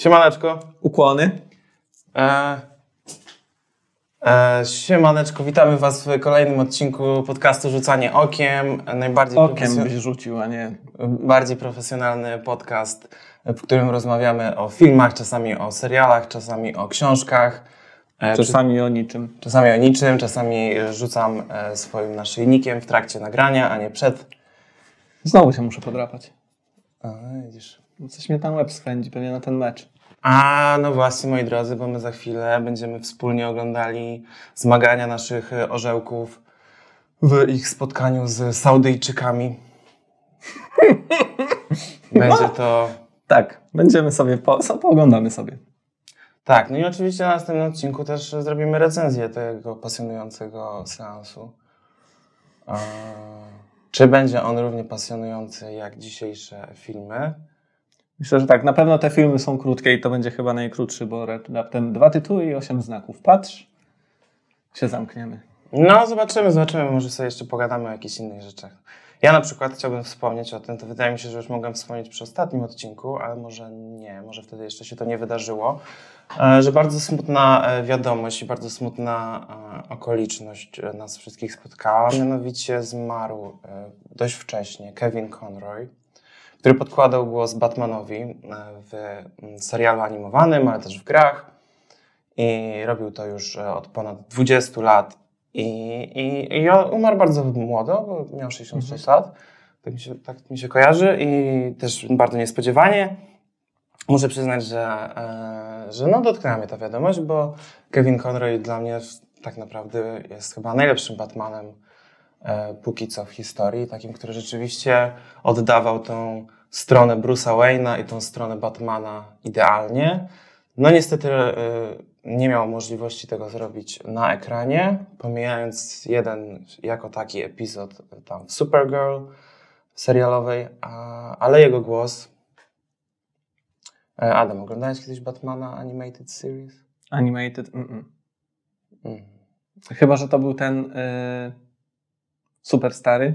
Siemaneczko. 0.00 0.58
Ukłony. 0.80 1.30
E, 2.16 2.60
e, 4.26 4.62
siemaneczko, 4.64 5.44
witamy 5.44 5.76
Was 5.76 6.04
w 6.06 6.20
kolejnym 6.20 6.60
odcinku 6.60 7.22
podcastu 7.22 7.70
Rzucanie 7.70 8.12
Okiem. 8.12 8.82
Najbardziej 8.94 9.38
Okiem 9.38 9.76
byś 9.76 9.92
rzucił, 9.92 10.40
a 10.40 10.46
nie... 10.46 10.74
bardziej 11.08 11.56
profesjonalny 11.56 12.38
podcast, 12.38 13.16
w 13.44 13.62
którym 13.62 13.90
rozmawiamy 13.90 14.56
o 14.56 14.68
filmach, 14.68 15.14
czasami 15.14 15.56
o 15.56 15.72
serialach, 15.72 16.28
czasami 16.28 16.76
o 16.76 16.88
książkach. 16.88 17.64
E, 18.18 18.36
Czasami 18.36 18.80
o 18.80 18.88
niczym. 18.88 19.36
Czasami 19.40 19.70
o 19.70 19.76
niczym, 19.76 20.18
czasami 20.18 20.70
rzucam 20.92 21.42
e, 21.48 21.76
swoim 21.76 22.16
naszyjnikiem 22.16 22.80
w 22.80 22.86
trakcie 22.86 23.20
nagrania, 23.20 23.70
a 23.70 23.76
nie 23.76 23.90
przed. 23.90 24.26
Znowu 25.24 25.52
się 25.52 25.62
muszę 25.62 25.80
podrapać. 25.80 26.32
A, 27.02 27.08
widzisz. 27.46 27.89
Coś 28.08 28.28
mnie 28.28 28.38
tam 28.38 28.54
łeb 28.54 28.72
swędzi, 28.72 29.10
pewnie 29.10 29.30
na 29.30 29.40
ten 29.40 29.54
mecz. 29.54 29.88
A, 30.22 30.78
no 30.82 30.92
właśnie, 30.92 31.30
moi 31.30 31.44
drodzy, 31.44 31.76
bo 31.76 31.88
my 31.88 32.00
za 32.00 32.10
chwilę 32.10 32.60
będziemy 32.64 33.00
wspólnie 33.00 33.48
oglądali 33.48 34.24
zmagania 34.54 35.06
naszych 35.06 35.52
e, 35.52 35.68
orzełków 35.68 36.42
w 37.22 37.48
ich 37.48 37.68
spotkaniu 37.68 38.26
z 38.26 38.56
Saudyjczykami. 38.56 39.56
Będzie 42.12 42.48
to. 42.48 42.88
Tak, 43.26 43.60
będziemy 43.74 44.12
sobie, 44.12 44.38
po, 44.38 44.62
so, 44.62 44.78
pooglądamy 44.78 45.30
sobie. 45.30 45.58
Tak, 46.44 46.70
no 46.70 46.78
i 46.78 46.84
oczywiście 46.84 47.24
na 47.24 47.30
następnym 47.30 47.72
odcinku 47.72 48.04
też 48.04 48.32
zrobimy 48.38 48.78
recenzję 48.78 49.28
tego 49.28 49.76
pasjonującego 49.76 50.84
seansu. 50.86 51.52
Czy 53.90 54.06
będzie 54.06 54.42
on 54.42 54.58
równie 54.58 54.84
pasjonujący 54.84 55.72
jak 55.72 55.98
dzisiejsze 55.98 56.68
filmy? 56.74 57.49
Myślę, 58.20 58.40
że 58.40 58.46
tak, 58.46 58.64
na 58.64 58.72
pewno 58.72 58.98
te 58.98 59.10
filmy 59.10 59.38
są 59.38 59.58
krótkie 59.58 59.94
i 59.94 60.00
to 60.00 60.10
będzie 60.10 60.30
chyba 60.30 60.54
najkrótszy, 60.54 61.06
bo 61.06 61.26
raptem 61.52 61.92
dwa 61.92 62.10
tytuły 62.10 62.44
i 62.44 62.54
osiem 62.54 62.82
znaków. 62.82 63.18
Patrz, 63.18 63.66
się 64.74 64.88
zamkniemy. 64.88 65.40
No, 65.72 66.06
zobaczymy, 66.06 66.52
zobaczymy. 66.52 66.90
Może 66.90 67.10
sobie 67.10 67.24
jeszcze 67.24 67.44
pogadamy 67.44 67.88
o 67.88 67.92
jakichś 67.92 68.18
innych 68.18 68.42
rzeczach. 68.42 68.72
Ja 69.22 69.32
na 69.32 69.40
przykład 69.40 69.74
chciałbym 69.74 70.04
wspomnieć 70.04 70.54
o 70.54 70.60
tym, 70.60 70.78
to 70.78 70.86
wydaje 70.86 71.12
mi 71.12 71.18
się, 71.18 71.28
że 71.28 71.36
już 71.36 71.48
mogłem 71.48 71.74
wspomnieć 71.74 72.08
przy 72.08 72.24
ostatnim 72.24 72.62
odcinku, 72.62 73.16
ale 73.16 73.36
może 73.36 73.70
nie, 73.70 74.22
może 74.22 74.42
wtedy 74.42 74.64
jeszcze 74.64 74.84
się 74.84 74.96
to 74.96 75.04
nie 75.04 75.18
wydarzyło, 75.18 75.80
e, 76.40 76.62
że 76.62 76.72
bardzo 76.72 77.00
smutna 77.00 77.66
e, 77.66 77.82
wiadomość 77.82 78.42
i 78.42 78.44
bardzo 78.44 78.70
smutna 78.70 79.46
e, 79.88 79.88
okoliczność 79.88 80.80
nas 80.94 81.16
wszystkich 81.18 81.52
spotkała. 81.54 82.08
Mianowicie 82.18 82.82
zmarł 82.82 83.58
dość 84.16 84.34
wcześnie 84.34 84.92
Kevin 84.92 85.28
Conroy, 85.28 85.88
który 86.60 86.74
podkładał 86.74 87.26
głos 87.26 87.54
Batmanowi 87.54 88.16
e, 88.16 88.34
w 88.90 88.94
mm, 89.42 89.58
serialu 89.58 90.00
animowanym, 90.00 90.68
ale 90.68 90.82
też 90.82 91.00
w 91.00 91.04
grach. 91.04 91.50
I 92.36 92.72
robił 92.86 93.10
to 93.10 93.26
już 93.26 93.56
e, 93.56 93.74
od 93.74 93.86
ponad 93.86 94.28
20 94.28 94.80
lat. 94.80 95.18
I, 95.54 95.64
i, 96.14 96.56
i 96.58 96.68
umarł 96.92 97.16
bardzo 97.16 97.44
młodo, 97.44 98.26
bo 98.30 98.36
miał 98.36 98.50
66 98.50 99.06
lat. 99.06 99.32
Tak 99.82 99.94
mi, 99.94 100.00
się, 100.00 100.14
tak 100.14 100.50
mi 100.50 100.58
się 100.58 100.68
kojarzy 100.68 101.18
i 101.20 101.74
też 101.74 102.06
bardzo 102.10 102.38
niespodziewanie. 102.38 103.16
Muszę 104.08 104.28
przyznać, 104.28 104.64
że, 104.64 104.84
e, 105.16 105.92
że 105.92 106.06
no 106.06 106.20
dotknęła 106.20 106.56
mnie 106.56 106.66
ta 106.66 106.78
wiadomość, 106.78 107.20
bo 107.20 107.54
Kevin 107.90 108.18
Conroy 108.18 108.58
dla 108.58 108.80
mnie 108.80 109.00
tak 109.42 109.56
naprawdę 109.56 110.22
jest 110.30 110.54
chyba 110.54 110.74
najlepszym 110.74 111.16
Batmanem 111.16 111.72
póki 112.82 113.08
co 113.08 113.24
w 113.24 113.30
historii, 113.30 113.86
takim, 113.86 114.12
który 114.12 114.32
rzeczywiście 114.32 115.12
oddawał 115.42 116.00
tą 116.00 116.46
stronę 116.70 117.16
Bruce'a 117.16 117.56
Wayne'a 117.56 118.00
i 118.00 118.04
tą 118.04 118.20
stronę 118.20 118.56
Batmana 118.56 119.24
idealnie. 119.44 120.28
No 120.76 120.90
niestety 120.90 121.32
e, 121.32 121.54
nie 122.24 122.48
miał 122.48 122.68
możliwości 122.68 123.26
tego 123.26 123.48
zrobić 123.48 124.04
na 124.04 124.34
ekranie, 124.34 125.04
pomijając 125.18 126.06
jeden 126.06 126.64
jako 126.82 127.10
taki 127.10 127.42
epizod 127.42 128.02
tam 128.24 128.46
w 128.46 128.52
Supergirl 128.52 129.18
serialowej, 129.94 130.68
ale 131.38 131.60
jego 131.60 131.80
głos. 131.80 132.28
E, 134.22 134.34
Adam, 134.34 134.60
oglądałeś 134.60 135.00
kiedyś 135.00 135.20
Batmana 135.20 135.76
Animated 135.76 136.32
Series? 136.32 136.84
Animated, 137.10 137.74
mm 137.74 137.88
-mm. 137.88 138.04
Mm. 139.04 139.22
Chyba, 139.90 140.16
że 140.16 140.28
to 140.28 140.38
był 140.38 140.54
ten 140.54 140.96
y, 140.96 141.69
super 142.62 142.94
stary. 142.94 143.34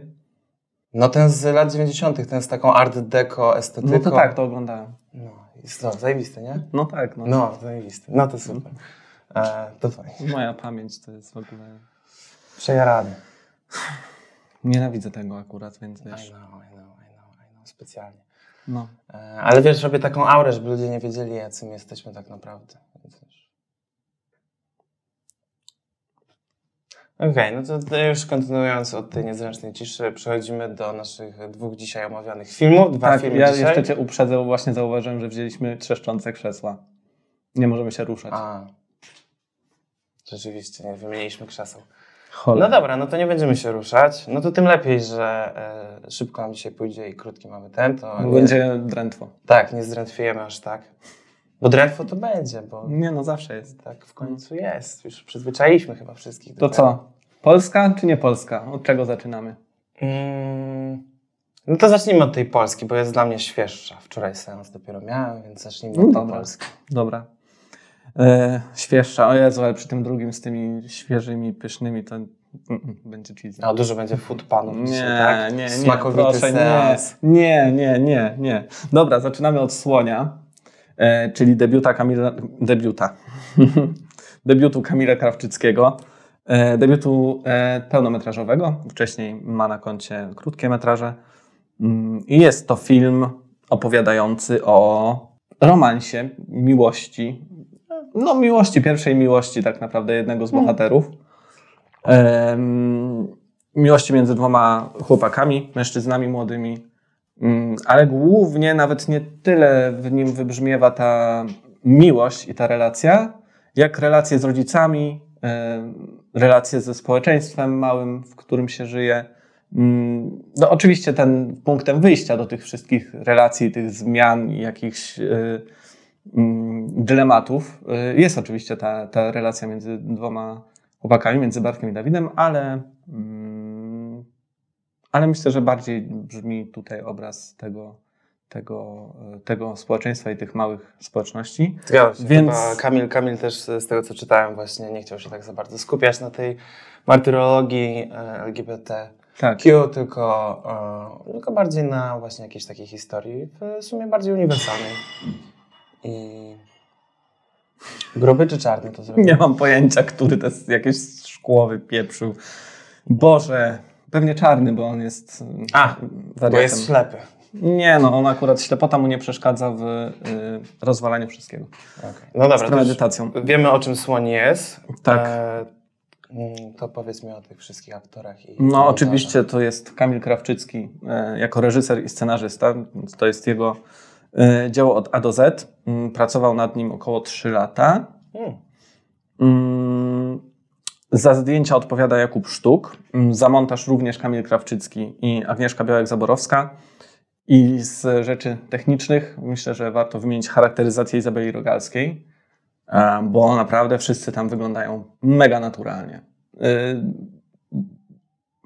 No 0.94 1.10
ten 1.10 1.30
z 1.30 1.44
lat 1.44 1.72
90., 1.72 2.30
ten 2.30 2.42
z 2.42 2.48
taką 2.48 2.74
art 2.74 3.00
deco 3.00 3.58
estetyką. 3.58 3.94
No 3.94 4.00
to 4.00 4.12
tak, 4.12 4.34
to 4.34 4.44
oglądałem. 4.44 4.94
No, 5.14 5.32
jest 5.64 5.82
to 5.82 5.92
zajebiste, 5.92 6.42
nie? 6.42 6.60
No 6.74 6.86
tak, 6.86 7.18
no. 7.18 7.26
No, 7.26 7.58
zajebiste. 7.62 8.12
No 8.16 8.28
to 8.28 8.40
super. 8.40 8.72
E, 9.36 9.72
to 9.80 9.90
fajnie. 9.90 10.32
Moja 10.32 10.54
pamięć 10.54 11.02
to 11.02 11.12
jest 11.12 11.34
w 11.34 11.38
ogóle... 11.38 11.80
Przejarany. 12.58 13.16
Nienawidzę 14.64 15.12
tego 15.12 15.40
akurat, 15.40 15.78
więc 15.78 16.02
I 16.02 16.04
wiesz. 16.04 16.30
know, 16.30 16.42
I 16.42 16.74
know, 16.74 16.88
I 16.98 17.14
know, 17.14 17.36
I 17.36 17.54
know, 17.54 17.68
specjalnie. 17.68 18.20
No. 18.68 18.88
E, 19.14 19.18
ale 19.42 19.62
wiesz, 19.62 19.84
robię 19.84 20.00
taką 20.00 20.28
aurę, 20.28 20.54
żeby 20.54 20.70
ludzie 20.70 20.90
nie 20.90 21.00
wiedzieli, 21.00 21.36
jacy 21.36 21.66
my 21.66 21.72
jesteśmy 21.72 22.14
tak 22.14 22.30
naprawdę. 22.30 22.78
Więc 23.04 23.16
Okej, 27.20 27.56
no 27.56 27.80
to, 27.90 27.98
już 27.98 28.26
kontynuując 28.26 28.94
od 28.94 29.10
tej 29.10 29.26
niezręcznej 29.26 29.74
ciszy, 29.74 30.12
przechodzimy 30.12 30.70
do 30.76 30.94
naszych 30.94 31.50
dwóch 31.52 31.76
dzisiaj 31.76 32.06
omawianych 32.06 32.52
filmów. 32.52 32.98
Dwa 32.98 33.08
Tak, 33.08 33.22
filmy 33.22 33.38
ja 33.38 33.52
dzisiaj. 33.54 33.66
jeszcze 33.66 33.84
Cię 33.84 33.96
uprzedzę, 33.96 34.36
bo 34.36 34.44
właśnie 34.44 34.74
zauważyłem, 34.74 35.22
że 35.22 35.28
wzięliśmy 35.28 35.78
trzeszczące 35.78 36.34
krzesła. 36.34 36.78
Nie 37.56 37.68
możemy 37.68 37.92
się 37.92 38.04
ruszać. 38.04 38.32
A, 38.36 38.66
rzeczywiście, 40.30 40.84
nie 40.84 40.94
wymieniliśmy 40.96 41.48
krzeseł. 41.48 41.82
Cholera. 42.32 42.68
No 42.70 42.76
dobra, 42.76 42.98
no 42.98 43.08
to 43.08 43.18
nie 43.18 43.28
będziemy 43.28 43.56
się 43.56 43.72
ruszać. 43.72 44.26
No 44.28 44.42
to 44.42 44.52
tym 44.52 44.66
lepiej, 44.66 45.02
że 45.02 45.52
e, 46.06 46.12
szybko 46.12 46.42
nam 46.42 46.54
dzisiaj 46.54 46.72
pójdzie 46.72 47.10
i 47.10 47.16
krótki 47.16 47.48
mamy 47.48 47.70
ten, 47.70 47.98
to 47.98 48.24
nie, 48.24 48.32
Będzie 48.34 48.80
drętwo. 48.84 49.28
tak, 49.46 49.74
nie 49.74 49.84
zdrętwiejemy 49.84 50.42
aż 50.42 50.60
tak. 50.60 50.82
Bo 51.62 51.70
drętwo 51.70 52.06
to 52.06 52.16
będzie, 52.16 52.62
bo 52.62 52.86
Nie 52.88 53.12
no, 53.12 53.24
zawsze 53.24 53.56
jest. 53.56 53.84
tak 53.84 54.06
w 54.06 54.14
końcu 54.14 54.56
jest. 54.56 55.06
Już 55.06 55.24
przyzwyczailiśmy 55.24 55.96
chyba 55.96 56.14
wszystkich 56.14 56.56
To 56.58 56.70
co? 56.70 57.12
Polska 57.42 57.94
czy 58.00 58.06
nie 58.06 58.18
Polska? 58.18 58.72
Od 58.72 58.84
czego 58.84 59.06
zaczynamy? 59.06 59.56
Mm, 60.02 61.04
no 61.68 61.76
to 61.78 61.90
zacznijmy 61.90 62.24
od 62.24 62.34
tej 62.34 62.46
Polski, 62.46 62.86
bo 62.86 62.96
jest 62.96 63.14
dla 63.14 63.26
mnie 63.26 63.40
świeższa. 63.40 63.98
Wczoraj 64.02 64.36
seans 64.36 64.70
dopiero 64.72 65.02
miałem, 65.02 65.44
więc 65.44 65.62
zacznijmy 65.64 65.98
No 65.98 66.08
od 66.08 66.14
tej. 66.28 66.36
Polski. 66.36 66.66
Dobra. 66.90 67.26
E, 68.20 68.62
świeższa. 68.76 69.28
O 69.28 69.34
Jezu, 69.36 69.64
ale 69.64 69.74
przy 69.74 69.88
tym 69.88 70.04
drugim 70.04 70.34
z 70.34 70.42
tymi 70.42 70.90
świeżymi, 70.90 71.54
pysznymi 71.54 72.04
to 72.04 72.16
mm, 72.16 72.30
mm, 72.70 72.98
będzie 73.06 73.34
cheesy. 73.42 73.64
A 73.64 73.74
dużo 73.74 73.96
będzie 73.96 74.18
food 74.18 74.44
panów 74.44 74.78
Nie, 74.78 74.86
dzisiaj, 74.88 75.08
tak? 75.18 75.52
nie, 75.54 75.58
nie, 75.58 75.70
Smakowity 75.70 76.24
proszę, 76.24 76.52
nie, 77.24 77.72
nie, 77.72 77.72
nie, 77.72 78.00
nie, 78.00 78.36
nie. 78.38 78.64
Dobra, 78.94 79.20
zaczynamy 79.20 79.60
od 79.60 79.74
Słonia, 79.74 80.38
czyli 81.34 81.56
debiuta 81.56 81.94
Kamila, 81.94 82.32
debiuta, 82.62 83.14
debiutu 84.46 84.82
Kamila 84.82 85.16
Krawczyckiego, 85.16 85.98
e, 86.46 86.78
debiutu 86.78 87.42
e, 87.46 87.82
pełnometrażowego, 87.90 88.76
wcześniej 88.90 89.36
ma 89.36 89.68
na 89.68 89.78
koncie 89.78 90.30
krótkie 90.36 90.70
metraże. 90.70 91.14
Mm, 91.80 92.28
i 92.28 92.40
jest 92.40 92.68
to 92.68 92.76
film 92.76 93.30
opowiadający 93.70 94.66
o 94.66 95.18
romansie, 95.62 96.30
miłości, 96.48 97.46
no 98.16 98.36
miłości, 98.36 98.82
pierwszej 98.82 99.16
miłości 99.16 99.64
tak 99.64 99.82
naprawdę 99.82 100.14
jednego 100.14 100.48
z 100.48 100.52
bohaterów. 100.52 101.10
Em, 102.04 103.28
miłości 103.76 104.14
między 104.14 104.36
dwoma 104.36 104.90
chłopakami, 105.04 105.72
mężczyznami 105.76 106.28
młodymi, 106.28 106.78
ale 107.86 108.08
głównie 108.08 108.74
nawet 108.74 109.08
nie 109.08 109.22
tyle 109.22 109.94
w 110.00 110.12
nim 110.12 110.32
wybrzmiewa 110.34 110.92
ta 110.92 111.46
miłość 111.86 112.48
i 112.48 112.56
ta 112.56 112.68
relacja, 112.68 113.34
jak 113.76 114.00
relacje 114.00 114.40
z 114.40 114.44
rodzicami, 114.44 115.22
relacje 116.34 116.82
ze 116.82 116.94
społeczeństwem 116.94 117.78
małym, 117.78 118.24
w 118.24 118.36
którym 118.36 118.70
się 118.70 118.86
żyje. 118.86 119.26
Mm, 119.76 120.44
No, 120.58 120.70
oczywiście 120.70 121.14
ten 121.14 121.56
punktem 121.64 122.02
wyjścia 122.02 122.38
do 122.38 122.46
tych 122.46 122.64
wszystkich 122.64 123.14
relacji, 123.14 123.72
tych 123.72 123.92
zmian 123.92 124.50
i 124.50 124.62
jakichś 124.62 125.20
y, 125.20 125.62
mm, 126.38 127.06
dylematów 127.06 127.84
y, 128.16 128.22
jest 128.22 128.38
oczywiście 128.38 128.78
ta, 128.78 129.08
ta 129.08 129.32
relacja 129.32 129.68
między 129.68 129.98
dwoma 129.98 130.62
chłopakami, 131.00 131.40
między 131.40 131.62
Bartkiem 131.62 131.90
i 131.90 131.94
Dawidem, 131.94 132.30
ale, 132.36 132.82
mm, 133.10 133.55
ale 135.16 135.28
myślę, 135.28 135.52
że 135.52 135.62
bardziej 135.62 136.02
brzmi 136.02 136.68
tutaj 136.68 137.02
obraz 137.02 137.56
tego, 137.56 137.96
tego, 138.50 139.10
tego 139.46 139.76
społeczeństwa 139.76 140.32
i 140.32 140.38
tych 140.38 140.56
małych 140.56 140.94
społeczności. 141.00 141.78
Się. 141.92 142.12
Więc- 142.20 142.52
Chyba 142.54 142.76
Kamil, 142.76 143.10
Kamil 143.10 143.38
też 143.38 143.54
z 143.60 143.88
tego, 143.88 144.04
co 144.04 144.14
czytałem, 144.14 144.56
właśnie 144.56 144.92
nie 144.92 145.02
chciał 145.02 145.20
się 145.20 145.30
tak 145.30 145.44
za 145.44 145.54
bardzo 145.54 145.78
skupiać 145.78 146.20
na 146.20 146.32
tej 146.32 146.58
martyrologii 147.08 148.12
e, 148.12 148.44
LGBT. 148.44 149.10
Tak. 149.40 149.62
Q, 149.62 149.88
tylko, 149.88 151.24
e, 151.28 151.32
tylko 151.32 151.52
bardziej 151.52 151.84
na 151.84 152.20
właśnie 152.20 152.46
jakiejś 152.46 152.66
takiej 152.66 152.88
historii, 152.88 153.48
w 153.82 153.84
sumie 153.84 154.08
bardziej 154.08 154.34
uniwersalnej. 154.34 154.92
I... 156.04 156.56
Gruby 158.16 158.48
czy 158.48 158.58
czarny 158.58 158.92
to 158.92 159.04
zrobił? 159.04 159.26
Nie 159.26 159.36
mam 159.36 159.56
pojęcia, 159.56 160.04
który 160.04 160.38
to 160.38 160.46
jest 160.46 160.70
jakieś 160.70 161.24
szkłowy 161.26 161.80
pieprzył. 161.80 162.36
Boże, 163.10 163.80
pewnie 164.16 164.36
czarny, 164.36 164.74
bo 164.74 164.88
on 164.88 165.02
jest 165.02 165.42
mm, 165.42 165.66
A, 165.74 165.96
wariatem. 166.36 166.52
Bo 166.52 166.60
jest 166.60 166.86
ślepy. 166.86 167.18
Nie, 167.54 168.00
no 168.00 168.18
on 168.18 168.28
akurat 168.28 168.62
ślepota 168.62 168.98
mu 168.98 169.08
nie 169.08 169.18
przeszkadza 169.18 169.72
w 169.72 169.82
y, 169.82 170.86
rozwalaniu 170.86 171.28
wszystkiego. 171.28 171.66
Okay. 172.00 172.14
No 172.36 172.42
dobra, 172.42 172.58
Z 172.58 172.64
premedytacją. 172.64 173.32
wiemy 173.44 173.72
o 173.72 173.80
czym 173.80 173.96
słoń 173.96 174.28
jest. 174.28 174.82
Tak. 175.04 175.26
E, 175.26 175.66
mm, 176.32 176.74
to 176.74 176.90
powiedz 176.90 177.24
mi 177.24 177.32
o 177.32 177.42
tych 177.42 177.58
wszystkich 177.58 177.96
aktorach. 177.96 178.46
I 178.50 178.56
No 178.60 178.88
oczywiście 178.88 179.44
to 179.44 179.62
jest 179.62 179.94
Kamil 179.94 180.22
Krawczycki 180.22 180.90
e, 181.08 181.40
jako 181.40 181.62
reżyser 181.62 182.04
i 182.04 182.10
scenarzysta. 182.10 182.74
To 183.18 183.26
jest 183.26 183.48
jego 183.48 183.76
e, 184.38 184.68
dzieło 184.72 184.96
od 184.96 185.10
A 185.12 185.20
do 185.20 185.32
Z. 185.32 185.68
Mm, 185.88 186.12
Pracował 186.12 186.54
nad 186.54 186.76
nim 186.76 186.92
około 186.92 187.22
3 187.22 187.50
lata. 187.50 188.08
Hmm. 188.34 188.54
Mm, 189.40 190.55
Za 191.16 191.34
zdjęcia 191.34 191.76
odpowiada 191.76 192.18
Jakub 192.18 192.48
Sztuk, 192.48 192.98
mm, 193.14 193.34
za 193.34 193.50
montaż 193.50 193.88
również 193.88 194.18
Kamil 194.18 194.44
Krawczycki 194.44 195.16
i 195.22 195.44
Agnieszka 195.48 195.84
Białek-Zaborowska. 195.84 196.70
I 197.48 197.80
z 197.80 198.26
rzeczy 198.26 198.58
technicznych 198.70 199.38
myślę, 199.42 199.74
że 199.74 199.92
warto 199.92 200.20
wymienić 200.20 200.50
charakteryzację 200.50 201.20
Izabeli 201.20 201.52
Rogalskiej, 201.52 202.28
e, 202.88 203.20
bo 203.24 203.56
naprawdę 203.56 203.98
wszyscy 203.98 204.32
tam 204.32 204.50
wyglądają 204.50 205.04
mega 205.22 205.60
naturalnie. 205.60 206.22
Y, 206.56 207.04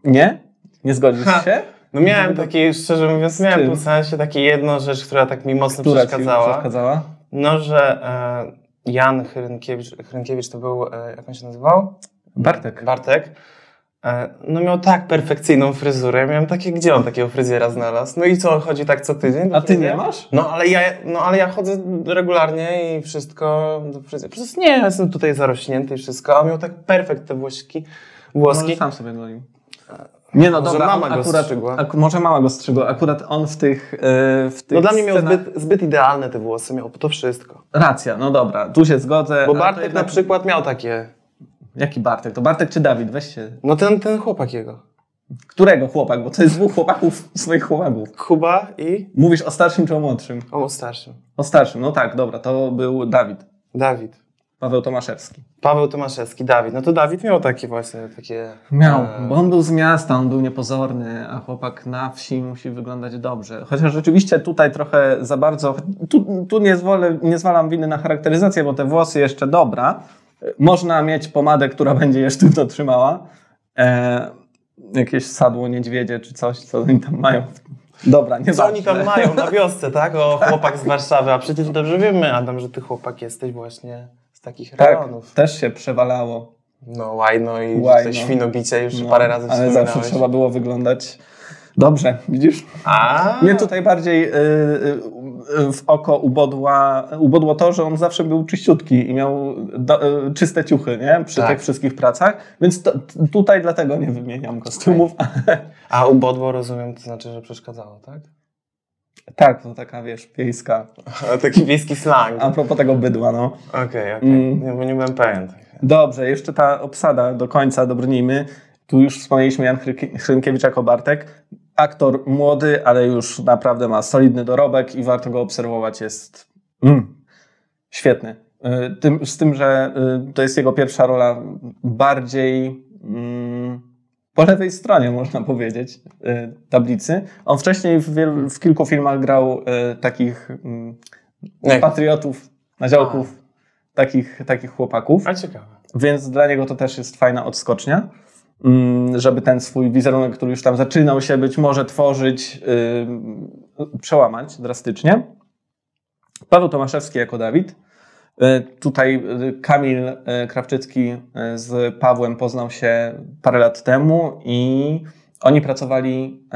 Nie? 0.04 0.40
Nie 0.84 0.94
zgodzisz 0.94 1.25
Ha. 1.25 1.42
się? 1.42 1.62
No 1.94 2.02
miałem 2.02 2.36
taki, 2.36 2.74
szczerze 2.74 3.13
mówiąc, 3.13 3.40
miałem 3.40 3.69
po 3.69 3.75
seansie 3.75 4.18
takie 4.18 4.42
jedną 4.42 4.80
rzecz, 4.80 5.06
która 5.06 5.25
tak 5.25 5.45
mi 5.45 5.56
mocno 5.56 5.84
Która 5.84 6.02
ci 6.02 6.07
przeszkadzała. 6.07 6.50
przeszkadzała? 6.54 7.02
No, 7.31 7.60
że 7.60 8.04
e, 8.86 8.92
Jan 8.92 9.25
Hrynkiewicz, 9.25 9.95
Hrynkiewicz 9.98 10.50
to 10.50 10.57
był, 10.60 10.84
e, 10.94 11.13
jak 11.18 11.28
on 11.28 11.34
się 11.34 11.45
nazywał? 11.45 11.94
Bartek. 12.44 12.83
Bartek. 12.86 13.30
E, 14.06 14.30
no 14.47 14.59
miał 14.62 14.80
tak 14.80 15.07
perfekcyjną 15.07 15.74
fryzurę. 15.74 16.27
Miałem 16.27 16.45
takie, 16.47 16.71
gdzie 16.71 16.95
on 16.95 17.03
takiego 17.03 17.30
fryzjera 17.30 17.69
znalazł? 17.69 18.19
No 18.19 18.25
i 18.25 18.38
co, 18.38 18.59
chodzi 18.59 18.86
tak 18.86 19.01
co 19.01 19.15
tydzień? 19.15 19.50
A 19.53 19.62
ty 19.62 19.77
nie 19.77 19.95
masz? 19.95 20.27
No 20.31 20.50
ale 20.50 20.68
ja, 20.68 20.80
no 21.06 21.19
ale 21.19 21.38
ja 21.38 21.50
chodzę 21.50 21.77
regularnie 22.06 22.97
i 22.97 23.01
wszystko 23.01 23.81
do 23.94 24.01
fryzjera. 24.01 24.31
Przecież 24.31 24.57
nie, 24.57 24.68
ja 24.68 24.86
jestem 24.86 25.09
tutaj 25.12 25.36
zarośnięty 25.36 25.95
i 25.95 25.97
wszystko, 25.97 26.39
a 26.39 26.44
miał 26.44 26.57
tak 26.57 26.74
perfekt 26.74 27.27
te 27.27 27.33
włoski. 27.36 27.83
Może 28.36 28.44
Włoski. 28.59 28.75
sam 28.75 28.92
sobie 28.92 29.13
golił. 29.13 29.42
Nie 30.33 30.50
no 30.51 30.62
Może 30.62 30.71
dobra, 30.71 30.88
mama 30.88 31.09
go 31.09 31.15
akurat, 31.21 31.44
strzygła. 31.45 31.75
ak- 31.77 31.94
może 31.94 32.19
mama 32.19 32.42
go 32.42 32.50
strzygła. 32.50 32.88
Akurat 32.88 33.24
on 33.27 33.47
w 33.47 33.57
tych, 33.57 33.94
e, 33.94 33.97
w 34.50 34.63
tych 34.63 34.75
No 34.75 34.81
dla 34.81 34.92
mnie 34.92 35.03
miał 35.03 35.18
scenach- 35.18 35.33
zbyt, 35.42 35.62
zbyt 35.62 35.81
idealne 35.81 36.30
te 36.30 36.39
włosy, 36.39 36.74
miał 36.74 36.89
to 36.89 37.09
wszystko. 37.09 37.63
Racja, 37.74 38.18
no 38.18 38.31
dobra, 38.31 38.69
tu 38.69 38.85
się 38.85 39.00
zgodzę. 39.00 39.44
Bo 39.47 39.53
to 39.53 39.59
Bartek 39.59 39.94
na 39.94 40.03
przykład 40.03 40.45
miał 40.45 40.62
takie, 40.62 41.09
Jaki 41.80 42.00
Bartek? 42.00 42.34
To 42.34 42.42
Bartek 42.42 42.70
czy 42.70 42.80
Dawid? 42.80 43.12
Weź 43.12 43.36
się. 43.36 43.52
no 43.64 43.76
ten, 43.76 44.00
ten 44.00 44.18
chłopak 44.18 44.54
jego. 44.54 44.80
Którego 45.48 45.88
chłopak? 45.88 46.24
Bo 46.24 46.30
to 46.30 46.44
jest 46.44 46.56
dwóch 46.56 46.74
chłopaków 46.74 47.30
swoich 47.44 47.64
chłopaków. 47.64 48.12
Kuba 48.18 48.68
i 48.78 49.10
Mówisz 49.16 49.42
o 49.42 49.52
starszym 49.52 49.88
czy 49.88 49.96
o 49.96 50.00
młodszym? 50.00 50.40
o 50.52 50.70
starszym. 50.70 51.14
O 51.38 51.44
starszym, 51.44 51.81
no 51.81 51.92
tak, 51.92 52.16
dobra, 52.16 52.40
to 52.40 52.72
był 52.72 53.06
Dawid. 53.06 53.46
Dawid. 53.76 54.20
Paweł 54.60 54.81
Tomaszewski. 54.81 55.42
Paweł 55.62 55.88
Tomaszewski, 55.88 56.46
Dawid. 56.46 56.74
No 56.74 56.81
to 56.81 56.94
Dawid 56.94 57.24
miał 57.24 57.40
takie 57.40 57.68
właśnie, 57.68 58.00
takie... 58.16 58.52
Miał, 58.72 59.02
e, 59.04 59.28
bo 59.30 59.36
on 59.36 59.50
był 59.50 59.62
z 59.62 59.72
miasta, 59.72 60.16
on 60.16 60.30
był 60.30 60.42
niepozorny, 60.42 61.30
a 61.30 61.40
chłopak 61.40 61.86
na 61.86 62.10
wsi 62.10 62.42
musi 62.42 62.70
wyglądać 62.70 63.18
dobrze. 63.20 63.66
Chociaż 63.70 63.94
rzeczywiście 63.94 64.40
tutaj 64.40 64.72
trochę 64.72 65.18
za 65.22 65.38
bardzo, 65.38 65.76
tu, 66.10 66.46
tu 66.50 66.60
nie, 66.60 66.78
zwolę, 66.78 67.18
nie 67.22 67.38
zwalam 67.38 67.70
winy 67.70 67.88
na 67.88 67.98
charakteryzację, 67.98 68.64
bo 68.64 68.74
te 68.74 68.86
włosy 68.86 69.20
jeszcze 69.20 69.48
dobra. 69.48 70.00
Można 70.59 71.01
mieć 71.01 71.27
pomadę, 71.27 71.69
która 71.69 71.95
będzie 71.95 72.19
je 72.19 72.31
sztywno 72.31 72.65
trzymała. 72.65 73.27
E, 73.77 74.31
jakieś 74.94 75.25
sadło 75.25 75.68
niedźwiedzie 75.68 76.19
czy 76.19 76.33
coś, 76.33 76.59
co 76.59 76.80
oni 76.81 77.00
tam 77.00 77.19
mają. 77.19 77.44
Dobra, 78.07 78.38
nie 78.38 78.53
Co 78.53 78.65
oni 78.65 78.83
tam 78.83 79.03
mają 79.03 79.33
na 79.33 79.51
wiosce, 79.51 79.91
tak? 79.91 80.15
O, 80.15 80.39
chłopak 80.50 80.77
z 80.77 80.83
Warszawy. 80.83 81.31
A 81.31 81.39
przecież 81.39 81.69
dobrze 81.69 81.97
wiemy, 81.97 82.33
Adam, 82.33 82.59
że 82.59 82.69
ty 82.69 82.81
chłopak 82.81 83.21
jesteś 83.21 83.51
właśnie 83.51 84.07
z 84.33 84.41
takich 84.41 84.71
Tak, 84.75 84.88
rejonów. 84.89 85.33
też 85.33 85.62
się 85.62 85.69
przewalało. 85.69 86.53
No, 86.88 87.13
łajno 87.13 87.62
i 87.62 87.80
Łajno. 87.81 88.09
to 88.12 88.15
świnobicie 88.18 88.83
już 88.83 89.00
No, 89.01 89.09
parę 89.09 89.27
razy 89.27 89.47
ale 89.51 89.71
zawsze 89.71 90.01
trzeba 90.01 90.27
było 90.27 90.50
wyglądać 90.50 91.19
dobrze, 91.77 92.18
widzisz? 92.30 92.65
A, 92.83 93.39
Mnie 93.42 93.56
tutaj 93.56 93.81
bardziej 93.81 94.24
y, 94.24 94.35
y, 94.35 95.01
w 95.74 95.83
oko 95.88 96.18
ubodła, 96.18 97.07
ubodło 97.19 97.56
to, 97.56 97.74
że 97.74 97.83
on 97.83 97.97
zawsze 97.97 98.24
był 98.24 98.45
czyściutki 98.45 99.09
i 99.09 99.13
miał 99.13 99.56
do, 99.77 100.27
y, 100.27 100.33
czyste 100.33 100.65
ciuchy 100.65 100.97
nie? 100.97 101.24
przy 101.25 101.36
Tak. 101.36 101.50
tych 101.50 101.59
wszystkich 101.62 101.95
pracach, 101.95 102.38
więc 102.62 102.83
to, 102.83 102.91
tutaj 103.31 103.62
dlatego 103.62 103.95
nie 103.95 104.12
wymieniam 104.12 104.62
kostiumów. 104.62 105.12
A 105.89 106.06
ubodło, 106.07 106.51
rozumiem, 106.51 106.95
to 106.95 107.01
znaczy, 107.01 107.31
że 107.31 107.41
przeszkadzało, 107.41 108.00
tak? 108.06 108.19
tak, 109.36 109.63
to 109.63 109.74
taka 109.74 110.03
wiesz, 110.03 110.30
wiejska. 110.38 110.88
Taki 111.42 111.65
wiejski 111.65 111.95
slang. 111.95 112.35
A 112.39 112.51
propos 112.51 112.77
tego 112.77 112.95
bydła, 112.95 113.31
no. 113.31 113.57
Okej, 113.69 114.13
okej. 114.13 114.30
Mm. 114.30 114.63
Nie, 114.63 114.71
bo 114.71 114.83
nie 114.83 114.94
byłem 114.94 115.13
pewien. 115.13 115.47
Dobrze, 115.83 116.30
jeszcze 116.30 116.53
ta 116.53 116.81
obsada 116.81 117.33
do 117.33 117.47
końca 117.47 117.85
dobrnijmy. 117.85 118.45
Tu 118.88 119.01
już 119.01 119.19
wspomnieliśmy 119.19 119.65
Jan 119.65 119.77
Hrynkiewicz 120.19 120.63
jako 120.63 120.83
Bartek. 120.83 121.44
Aktor 121.80 122.24
młody, 122.28 122.86
ale 122.86 123.08
już 123.08 123.40
naprawdę 123.40 123.88
ma 123.88 124.02
solidny 124.02 124.46
dorobek 124.46 124.96
i 124.96 125.04
warto 125.04 125.30
go 125.30 125.42
obserwować. 125.42 126.02
Jest 126.02 126.48
mm, 126.84 127.16
świetny. 127.90 128.36
Y, 128.66 128.96
Tym, 128.96 129.26
z 129.26 129.38
tym, 129.38 129.56
że 129.56 129.94
y, 130.30 130.34
to 130.34 130.42
jest 130.42 130.58
jego 130.58 130.74
pierwsza 130.74 131.06
rola 131.06 131.42
bardziej 131.84 132.84
mm, 133.04 133.81
po 134.34 134.44
lewej 134.44 134.72
stronie, 134.72 135.12
można 135.12 135.42
powiedzieć, 135.42 136.00
y, 136.26 136.54
tablicy. 136.70 137.22
On 137.46 137.58
wcześniej 137.58 138.00
w, 138.00 138.14
wielu, 138.14 138.50
w 138.50 138.60
kilku 138.60 138.86
filmach 138.86 139.20
grał 139.20 139.62
takich 140.02 140.52
mm, 140.66 140.98
patriotów, 141.81 142.50
naziałków, 142.80 143.36
takich, 143.94 144.42
takich 144.46 144.72
chłopaków. 144.72 145.28
A 145.28 145.34
ciekawe. 145.34 145.66
Więc 145.96 146.30
dla 146.30 146.48
niego 146.48 146.66
to 146.66 146.76
też 146.76 146.98
jest 146.98 147.18
fajna 147.18 147.46
odskocznia, 147.46 148.10
żeby 149.15 149.41
ten 149.41 149.59
swój 149.59 149.91
wizerunek, 149.91 150.33
który 150.33 150.51
już 150.51 150.63
tam 150.63 150.77
zaczynał 150.77 151.21
się 151.21 151.38
być 151.38 151.57
może 151.57 151.85
tworzyć, 151.85 152.61
przełamać 154.01 154.57
drastycznie. 154.61 155.23
Paweł 156.50 156.69
Tomaszewski 156.69 157.19
jako 157.19 157.38
Dawid. 157.38 157.75
Yy, 158.41 158.61
Tutaj 158.79 159.23
yy, 159.39 159.54
Kamil 159.61 160.04
yy, 160.04 160.47
Krawczycki 160.47 161.16
z 161.56 161.95
Pawłem 161.95 162.35
poznał 162.35 162.69
się 162.69 163.13
parę 163.42 163.59
lat 163.59 163.83
temu 163.83 164.39
i 164.45 165.04
oni 165.42 165.61
pracowali 165.61 166.47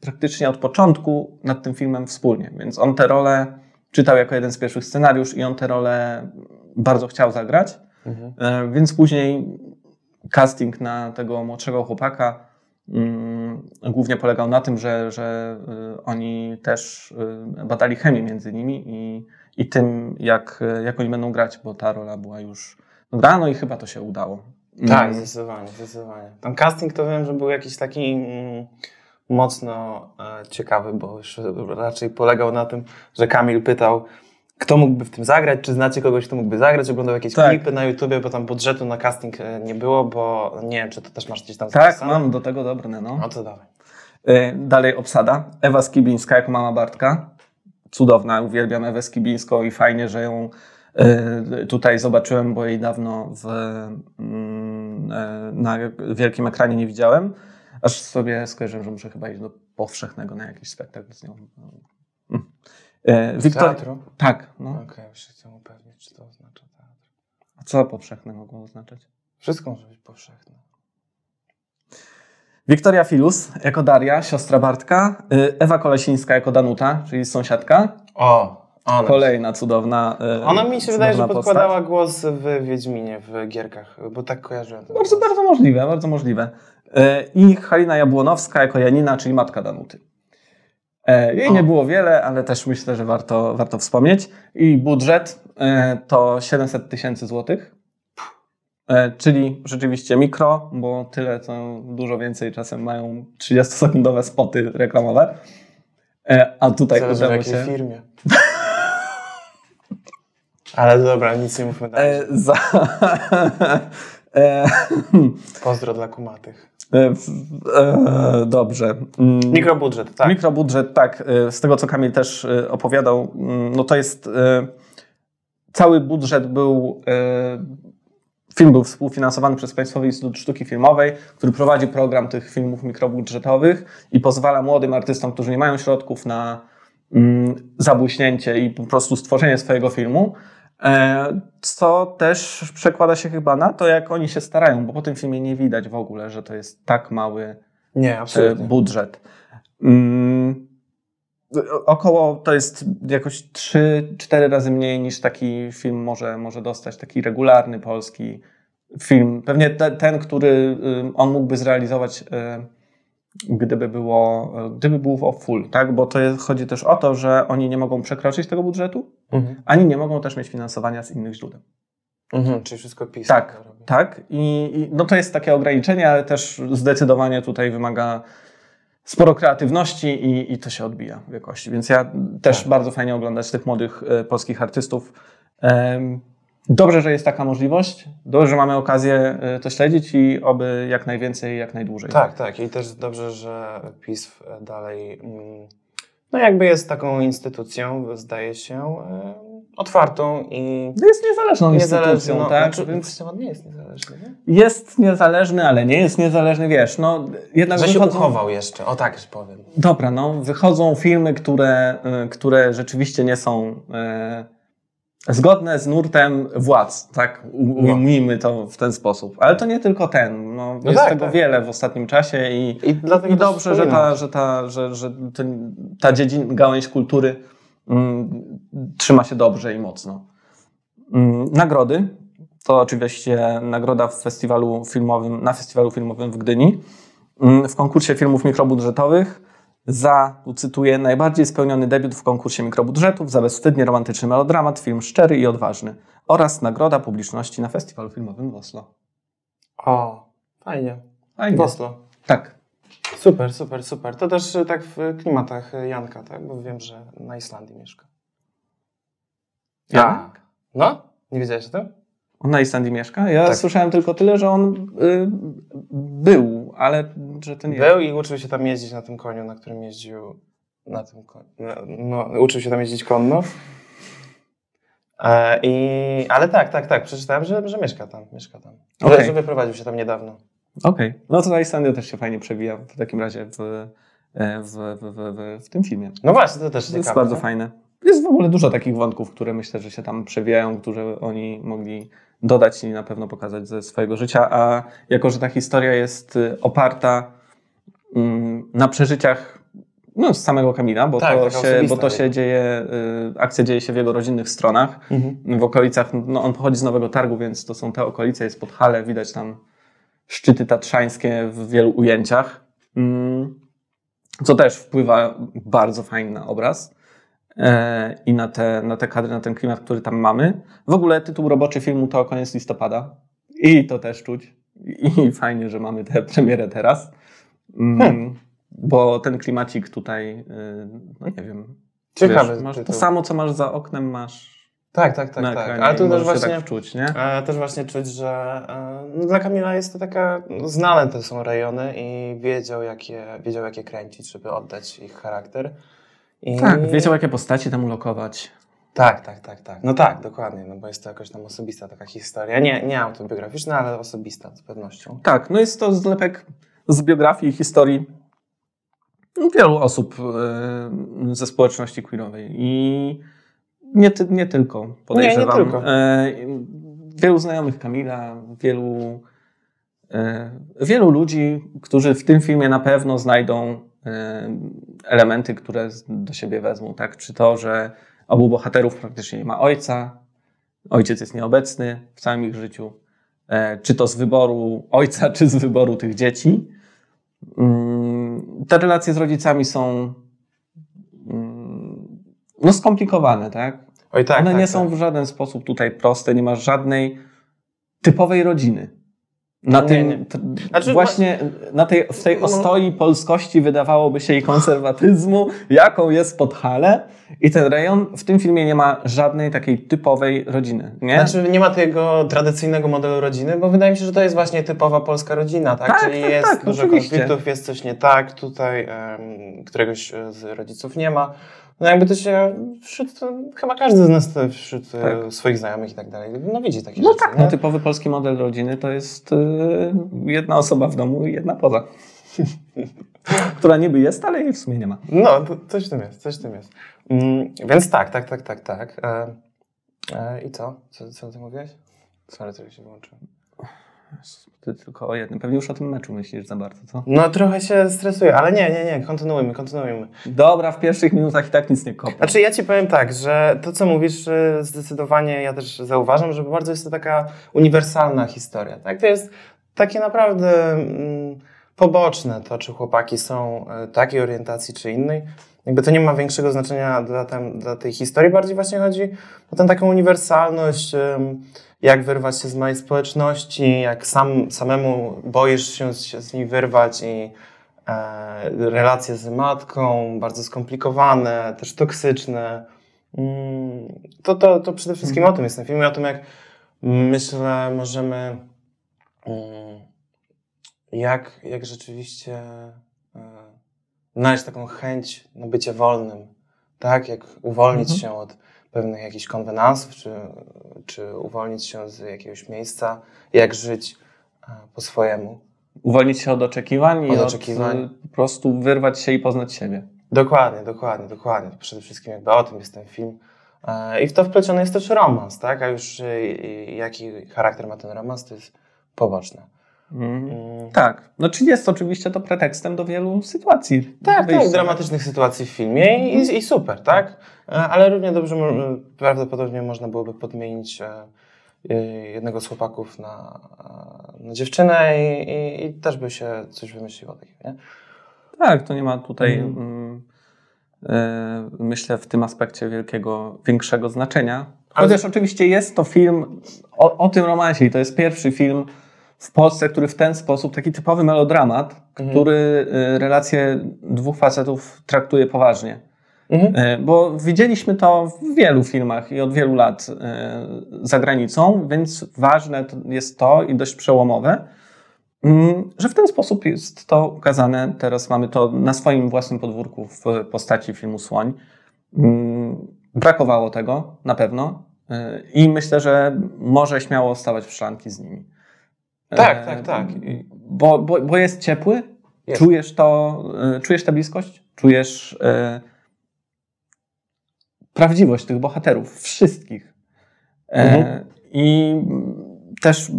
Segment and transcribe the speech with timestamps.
[0.00, 3.58] praktycznie od początku nad tym filmem wspólnie, więc on tę rolę
[3.90, 6.28] czytał jako jeden z pierwszych scenariusz i on tę rolę
[6.76, 7.78] bardzo chciał zagrać.
[8.06, 8.72] Mhm.
[8.72, 9.58] Więc później
[10.30, 12.38] casting na tego młodszego chłopaka
[12.88, 15.56] mm, głównie polegał na tym, że, że
[15.98, 17.12] y, oni też
[17.60, 21.92] y, badali chemię między nimi i, i tym, jak, jak oni będą grać, bo ta
[21.92, 22.76] rola była już
[23.12, 24.42] grana no i chyba to się udało.
[24.88, 26.30] Tak, Mm, zdecydowanie, zdecydowanie.
[26.40, 28.66] Tam casting to wiem, że był jakiś taki mm,
[29.28, 31.20] mocno e, ciekawy, bo
[31.74, 32.84] raczej polegał na tym,
[33.14, 34.04] że Kamil pytał,
[34.58, 37.50] kto mógłby w tym zagrać, czy znacie kogoś, kto mógłby zagrać, oglądał jakieś Tak.
[37.50, 41.02] klipy na YouTubie, bo tam budżetu na casting e, nie było, bo nie wiem, czy
[41.02, 42.12] to też masz gdzieś tam Tak, zapisane?
[42.12, 43.18] mam do tego dobre, no.
[43.20, 43.66] No to dawaj.
[44.24, 45.44] E, Dalej obsada.
[45.62, 47.30] Ewa Skibińska jako mama Bartka.
[47.90, 50.50] Cudowna, uwielbiam Ewę Skibińską i fajnie, że ją
[50.94, 53.90] e, tutaj zobaczyłem, bo jej dawno w, e,
[55.52, 55.78] na
[56.14, 57.34] wielkim ekranie nie widziałem.
[57.82, 61.36] Aż sobie skojarzyłem, że muszę chyba iść do powszechnego na jakiś spektakl z nią.
[63.04, 63.62] E, Wiktor...
[63.62, 63.98] teatru?
[64.16, 64.70] Tak, no.
[64.82, 67.08] Okej, już się chcę upewnić, czy to oznacza teatr.
[67.60, 69.08] A co powszechne mogło oznaczać?
[69.38, 70.54] Wszystko może być powszechne.
[72.68, 75.22] Wiktoria Filus jako Daria, siostra Bartka.
[75.32, 77.92] Y, Ewa Kolesińska jako Danuta, czyli sąsiadka.
[78.14, 80.16] O, Ona, Kolejna cudowna.
[80.20, 84.84] e, ona mi się wydaje, że podkładała głos w Wiedźminie, w gierkach, bo tak kojarzyłem.
[84.94, 86.50] Bardzo, bardzo możliwe, bardzo możliwe.
[86.94, 90.00] E, I Halina Jabłonowska jako Janina, czyli matka Danuty.
[91.08, 94.30] E, Jej nie było wiele, ale też myślę, że warto, warto wspomnieć.
[94.54, 97.74] I budżet e, to 700 tysięcy złotych.
[98.88, 105.34] E, Czyli rzeczywiście mikro, bo tyle to dużo więcej czasem mają 30-sekundowe spoty reklamowe.
[106.60, 107.64] A tutaj Zależy udało się.
[107.66, 108.02] firmie.
[110.76, 112.20] Ale dobra, nic nie mówmy dalej.
[112.30, 112.54] Za,
[114.34, 114.66] e,
[115.64, 116.68] Pozdro dla kumatych.
[116.94, 117.12] e,
[117.76, 118.94] e, dobrze.
[119.18, 119.40] Mm.
[119.52, 120.28] Mikrobudżet, tak.
[120.28, 121.24] Mikrobudżet, tak.
[121.48, 124.30] y, Z tego, co Kamil też y, opowiadał, mm, no to jest y,
[125.72, 127.02] cały budżet był.
[128.54, 134.20] Film był współfinansowany przez Państwowy Instytut Sztuki Filmowej, który prowadzi program tych filmów mikrobudżetowych i
[134.20, 136.60] pozwala młodym artystom, którzy nie mają środków na
[137.12, 140.34] mm, zabłyśnięcie i po prostu stworzenie swojego filmu.
[140.82, 145.14] E, Co też przekłada się chyba na to, jak oni się starają, bo po tym
[145.16, 147.56] filmie nie widać w ogóle, że to jest tak mały
[147.94, 148.64] Nie, e, absolutnie.
[148.64, 149.20] budżet.
[149.82, 150.68] Mm,
[151.86, 157.80] około to jest jakoś 3-4 razy mniej niż taki film może, może dostać, taki regularny
[157.80, 158.40] polski
[159.02, 159.42] film.
[159.42, 162.26] Pewnie te, ten, który y, on mógłby zrealizować, y,
[163.48, 165.94] gdyby było, gdyby był full, tak?
[165.94, 169.62] Bo to jest, chodzi też o to, że oni nie mogą przekroczyć tego budżetu, Mhm.
[169.64, 171.60] ani nie mogą też mieć finansowania z innych źródeł.
[172.32, 172.62] Mhm.
[172.62, 173.26] Czyli wszystko PiS.
[173.28, 174.20] Tak, tak.
[174.30, 178.22] I, I no to jest takie ograniczenie, ale też zdecydowanie tutaj wymaga
[179.04, 181.70] sporo kreatywności i, i to się odbija w jakości.
[181.70, 182.68] Więc ja też Tak.
[182.68, 185.12] bardzo fajnie oglądać tych młodych e, polskich artystów.
[185.62, 186.20] Em,
[186.68, 188.08] dobrze, że jest taka możliwość.
[188.26, 192.10] Dobrze, że mamy okazję e, to śledzić i oby jak najwięcej, jak najdłużej.
[192.10, 192.60] Tak, tak.
[192.60, 195.68] I też dobrze, że PiS dalej, mm,
[196.32, 199.34] no jakby jest taką instytucją, zdaje się, e,
[199.76, 202.48] otwartą i No Jest niezależną instytucją, niezależną.
[202.48, 202.74] tak?
[202.74, 204.54] Znaczy, Więc on nie jest niezależny, nie?
[204.54, 208.96] jest niezależny, ale nie jest niezależny, wiesz, no jednak Że się wychodzą- uchował jeszcze, o
[208.96, 209.58] tak już powiem.
[209.76, 214.57] Dobra, no wychodzą filmy, które, y, które rzeczywiście nie są y,
[215.28, 217.42] zgodne z nurtem władz, tak?
[217.52, 219.36] Ujmijmy to w ten sposób.
[219.40, 220.56] Ale to nie tylko ten.
[220.56, 221.34] No, No jest tak, tego tak.
[221.34, 222.90] wiele w ostatnim czasie i, I
[223.32, 227.36] i dobrze, że ta, że ta, że, że ten, ta dziedzina, gałęź kultury
[227.88, 228.42] mm,
[228.98, 230.24] trzyma się dobrze i mocno.
[231.12, 232.08] Mm, nagrody.
[232.64, 236.80] To oczywiście nagroda w festiwalu filmowym, na festiwalu filmowym w Gdyni.
[237.40, 239.42] Mm, W konkursie filmów mikrobudżetowych
[239.88, 245.38] za, tu cytuję, najbardziej spełniony debiut w konkursie mikrobudżetów, za bezwstydnie romantyczny melodramat, film szczery
[245.38, 245.94] i odważny
[246.26, 248.94] oraz nagroda publiczności na festiwalu filmowym w Oslo.
[249.78, 250.28] O,
[250.64, 250.96] fajnie.
[251.36, 251.56] Fajnie.
[251.56, 251.98] W Oslo.
[252.26, 252.58] Tak.
[253.16, 254.16] Super, super, super.
[254.16, 256.46] To też e, tak w klimatach e, Janka, tak?
[256.46, 258.06] Bo wiem, że na Islandii mieszka.
[259.90, 260.30] Ja?
[260.74, 261.02] No?
[261.32, 261.97] Nie wiedziałeś o tym?
[262.40, 263.30] On na Islandii mieszka?
[263.30, 263.56] Ja Tak.
[263.56, 265.28] słyszałem tylko tyle, że on y,
[266.22, 267.04] był, ale
[267.44, 267.84] że ten jest.
[267.88, 270.40] Był i uczył się tam jeździć na tym koniu, na którym jeździł.
[270.86, 271.46] Na tym koniu.
[271.98, 273.42] No, uczył się tam jeździć konno.
[275.20, 277.04] E, i, ale tak, tak, tak.
[277.04, 278.24] Przeczytałem, że, że mieszka tam.
[278.32, 278.72] Mieszka tam.
[279.00, 279.26] Że- Okej.
[279.26, 280.36] Że wyprowadził się tam niedawno.
[280.84, 281.14] Okej.
[281.28, 283.60] No to ta Islandia też się fajnie przewija w takim razie w,
[284.34, 286.10] e, w, w, w, w, tym filmie.
[286.24, 287.20] No właśnie, to też To jest ciekawe.
[287.20, 287.40] bardzo nie?
[287.40, 287.70] fajne.
[288.04, 292.10] Jest w ogóle dużo takich wątków, które myślę, że się tam przewijają, które oni mogli
[292.42, 294.50] dodać i na pewno pokazać ze swojego życia.
[294.50, 297.32] A jako, że ta historia jest y, oparta
[298.16, 299.58] mm, na przeżyciach
[300.16, 302.86] no, z samego Kamila, bo, Tak, to, się, bo to się dzieje,
[303.36, 304.98] y, akcja dzieje się w jego rodzinnych stronach.
[305.10, 305.58] Mhm.
[305.58, 308.72] W okolicach, no on pochodzi z Nowego Targu, więc to są te okolice, jest pod
[308.72, 309.56] Hale, widać tam
[310.26, 312.64] szczyty tatrzańskie w wielu ujęciach.
[312.96, 313.60] Mm,
[314.44, 316.94] Co też wpływa bardzo fajnie na obraz
[318.26, 320.60] i na te, na te kadry, na ten klimat, który tam mamy.
[320.86, 323.16] W ogóle tytuł roboczy filmu to koniec listopada
[323.58, 324.54] i to też czuć.
[325.18, 327.10] I fajnie, że mamy tę premierę teraz.
[327.78, 328.34] Mm, Hmm.
[328.70, 330.44] Bo ten klimacik tutaj, y,
[331.20, 331.74] no nie wiem.
[332.14, 334.58] Ciekawy wiesz, masz to samo, co masz za oknem, masz
[334.92, 335.54] Tak, tak, tak.
[335.54, 335.80] tak.
[335.80, 337.06] Ale tu też właśnie, tak wczuć, nie?
[337.16, 338.28] e, też właśnie czuć, że
[338.68, 343.26] e, no, dla Kamila jest to taka, no, znane te są rejony i wiedział, jakie,
[343.44, 345.74] wiedział, jakie kręcić, żeby oddać ich charakter.
[346.42, 346.56] I...
[346.56, 348.50] Tak, wiedział jakie postaci tam ulokować.
[348.94, 349.84] Tak, tak, tak, tak.
[349.84, 352.58] No tak, dokładnie, no bo jest to jakoś tam osobista taka historia.
[352.58, 355.18] Nie, nie autobiograficzna, ale osobista z pewnością.
[355.22, 356.46] Tak, no jest to zlepek
[356.88, 358.06] z biografii i historii
[359.54, 360.14] wielu osób
[361.30, 362.50] e, ze społeczności queerowej.
[362.52, 363.20] I
[363.94, 365.56] nie, ty, nie tylko, podejrzewam.
[365.56, 365.86] tylko.
[365.86, 366.32] E,
[367.16, 369.20] wielu znajomych Kamila, wielu,
[370.10, 373.80] e, wielu ludzi, którzy w tym filmie na pewno znajdą
[375.04, 376.94] elementy, które do siebie wezmą.
[376.94, 377.16] Tak?
[377.16, 377.90] Czy to, że
[378.28, 380.18] Obu bohaterów praktycznie nie ma ojca.
[380.90, 382.92] Ojciec jest nieobecny w całym ich życiu.
[383.48, 386.68] E, czy to z wyboru ojca, czy z wyboru tych dzieci.
[387.58, 390.14] Mm, Te relacje z rodzicami są
[391.26, 392.18] mm,
[392.62, 393.78] no, skomplikowane, tak?
[394.12, 394.70] Oj tak, One tak, nie tak.
[394.70, 397.18] są w żaden sposób tutaj proste, nie ma żadnej
[398.02, 398.97] typowej rodziny.
[399.62, 400.26] Na Nie, tym, nie.
[400.68, 401.38] Znaczy, właśnie
[401.72, 402.46] na tej, w tej No.
[402.46, 407.00] ostoi polskości wydawałoby się i konserwatyzmu, jaką jest Podhale
[407.40, 411.14] i ten rejon, w tym filmie nie ma żadnej takiej typowej rodziny, nie?
[411.26, 414.62] Znaczy nie ma tego tradycyjnego modelu rodziny, bo wydaje mi się, że to jest właśnie
[414.62, 415.88] typowa polska rodzina, tak?
[415.88, 417.10] Tak, Czyli tak, jest tak, dużo oczywiście.
[417.18, 421.34] konfliktów, jest coś nie tak, tutaj em, któregoś z rodziców nie ma.
[421.80, 423.08] No jakby to się wśród,
[423.54, 425.32] chyba każdy z nas to wśród e, Tak.
[425.32, 427.20] swoich znajomych i tak dalej, no widzi takie no rzeczy.
[427.20, 427.44] tak, nie?
[427.44, 429.36] no, typowy polski model rodziny to jest y,
[430.26, 431.84] jedna osoba w domu i jedna poza.
[433.58, 434.98] Która niby jest, ale jej w sumie nie ma.
[435.08, 436.70] No, coś w tym jest, coś w tym jest.
[437.10, 439.00] Mm, więc tak, tak, tak, tak, tak.
[439.04, 439.34] E,
[440.12, 440.80] e, I co?
[440.90, 441.10] co?
[441.12, 441.70] Co ty mówiłeś?
[442.28, 443.20] Sorry, tylko się wyłączyłem.
[444.60, 445.40] Ty tylko o jednym.
[445.40, 447.02] Pewnie już o tym meczu myślisz za bardzo, co?
[447.06, 450.08] No trochę się stresuję, ale nie, nie, nie, kontynuujmy, kontynuujmy.
[450.26, 452.16] Dobra, w pierwszych minutach i tak nic nie kopnę.
[452.16, 454.24] Znaczy ja ci powiem tak, że to co mówisz
[454.60, 459.00] zdecydowanie ja też zauważam, że bardzo jest to taka uniwersalna historia, tak?
[459.00, 459.30] To jest
[459.74, 461.38] takie naprawdę mm,
[461.76, 465.22] poboczne to, czy chłopaki są e, takiej orientacji, czy innej.
[465.68, 469.02] Jakby to nie ma większego znaczenia dla, tam, dla tej historii, bardziej właśnie chodzi
[469.52, 470.96] o tę taką uniwersalność,
[471.82, 477.02] jak wyrwać się z małej społeczności, jak sam, samemu boisz się z, z niej wyrwać
[477.02, 477.30] i
[477.86, 482.66] e, relacje z matką, bardzo skomplikowane, też toksyczne.
[483.18, 483.88] Mm,
[484.22, 486.22] To, to, to przede wszystkim o tym jest ten film i o tym, jak
[486.82, 488.36] myślę, możemy
[489.26, 489.80] mm,
[490.92, 492.42] jak, jak rzeczywiście
[494.16, 496.26] znaleźć taką chęć na bycie wolnym,
[496.78, 497.08] tak?
[497.08, 498.00] Jak uwolnić Mhm.
[498.00, 498.36] się od
[498.72, 500.10] pewnych jakichś konwenansów, czy,
[500.86, 503.00] czy uwolnić się z jakiegoś miejsca,
[503.32, 503.96] jak żyć
[504.48, 505.40] e, po swojemu.
[505.82, 507.84] Uwolnić się od oczekiwań i Od od oczekiwań.
[507.84, 509.82] y, po prostu wyrwać się i poznać siebie.
[510.12, 511.50] Dokładnie, dokładnie, dokładnie.
[511.58, 513.18] Przede wszystkim jakby o tym jest ten film.
[513.68, 515.62] E, I w to wpleciony jest też romans, tak?
[515.62, 516.24] A już e,
[516.64, 518.52] jaki charakter ma ten romans, to jest
[518.94, 519.42] poboczne.
[519.92, 520.70] Mm.
[520.72, 521.10] Tak.
[521.18, 523.96] No czyli jest oczywiście to pretekstem do wielu sytuacji.
[524.04, 524.42] Tak, wyjścia.
[524.44, 527.16] tak, dramatycznych sytuacji w filmie i, i super, tak?
[527.48, 528.36] E, Ale równie dobrze
[528.96, 530.82] prawdopodobnie można byłoby podmienić
[531.68, 531.74] e,
[532.12, 533.40] jednego z chłopaków na,
[534.20, 537.54] na dziewczynę i, i, i też by się coś wymyśliło takiego, nie?
[538.38, 540.02] Tak, to nie ma tutaj, mm,
[540.88, 544.46] e, myślę, w tym aspekcie wielkiego, większego znaczenia.
[544.74, 546.40] Ale- Chociaż oczywiście jest to film
[546.72, 548.66] o, o tym romansie i to jest pierwszy film
[549.18, 552.10] w Polsce, który w ten sposób, taki typowy melodramat, Mhm.
[552.10, 555.80] który e, relacje dwóch facetów traktuje poważnie.
[556.30, 556.56] Mhm.
[556.56, 560.46] E, Bo widzieliśmy to w wielu filmach i od wielu lat e,
[560.82, 564.44] za granicą, więc ważne jest to i dość przełomowe,
[565.24, 567.72] mm, że w ten sposób jest to ukazane.
[567.78, 571.32] Teraz mamy to na swoim własnym podwórku w postaci filmu Słoń.
[571.98, 574.62] Mm, Brakowało tego na pewno
[575.34, 578.24] i myślę, że może śmiało stawać w szranki z nimi.
[579.10, 579.90] E, Tak, tak, tak.
[579.90, 581.82] I- Bo, bo, bo jest ciepły,
[582.26, 582.42] Jest.
[582.42, 583.22] czujesz to,
[583.56, 585.60] e, czujesz tę bliskość, czujesz e,
[587.72, 589.74] prawdziwość tych bohaterów, wszystkich.
[590.48, 591.04] E, Mhm.
[591.32, 591.74] I
[592.62, 592.92] też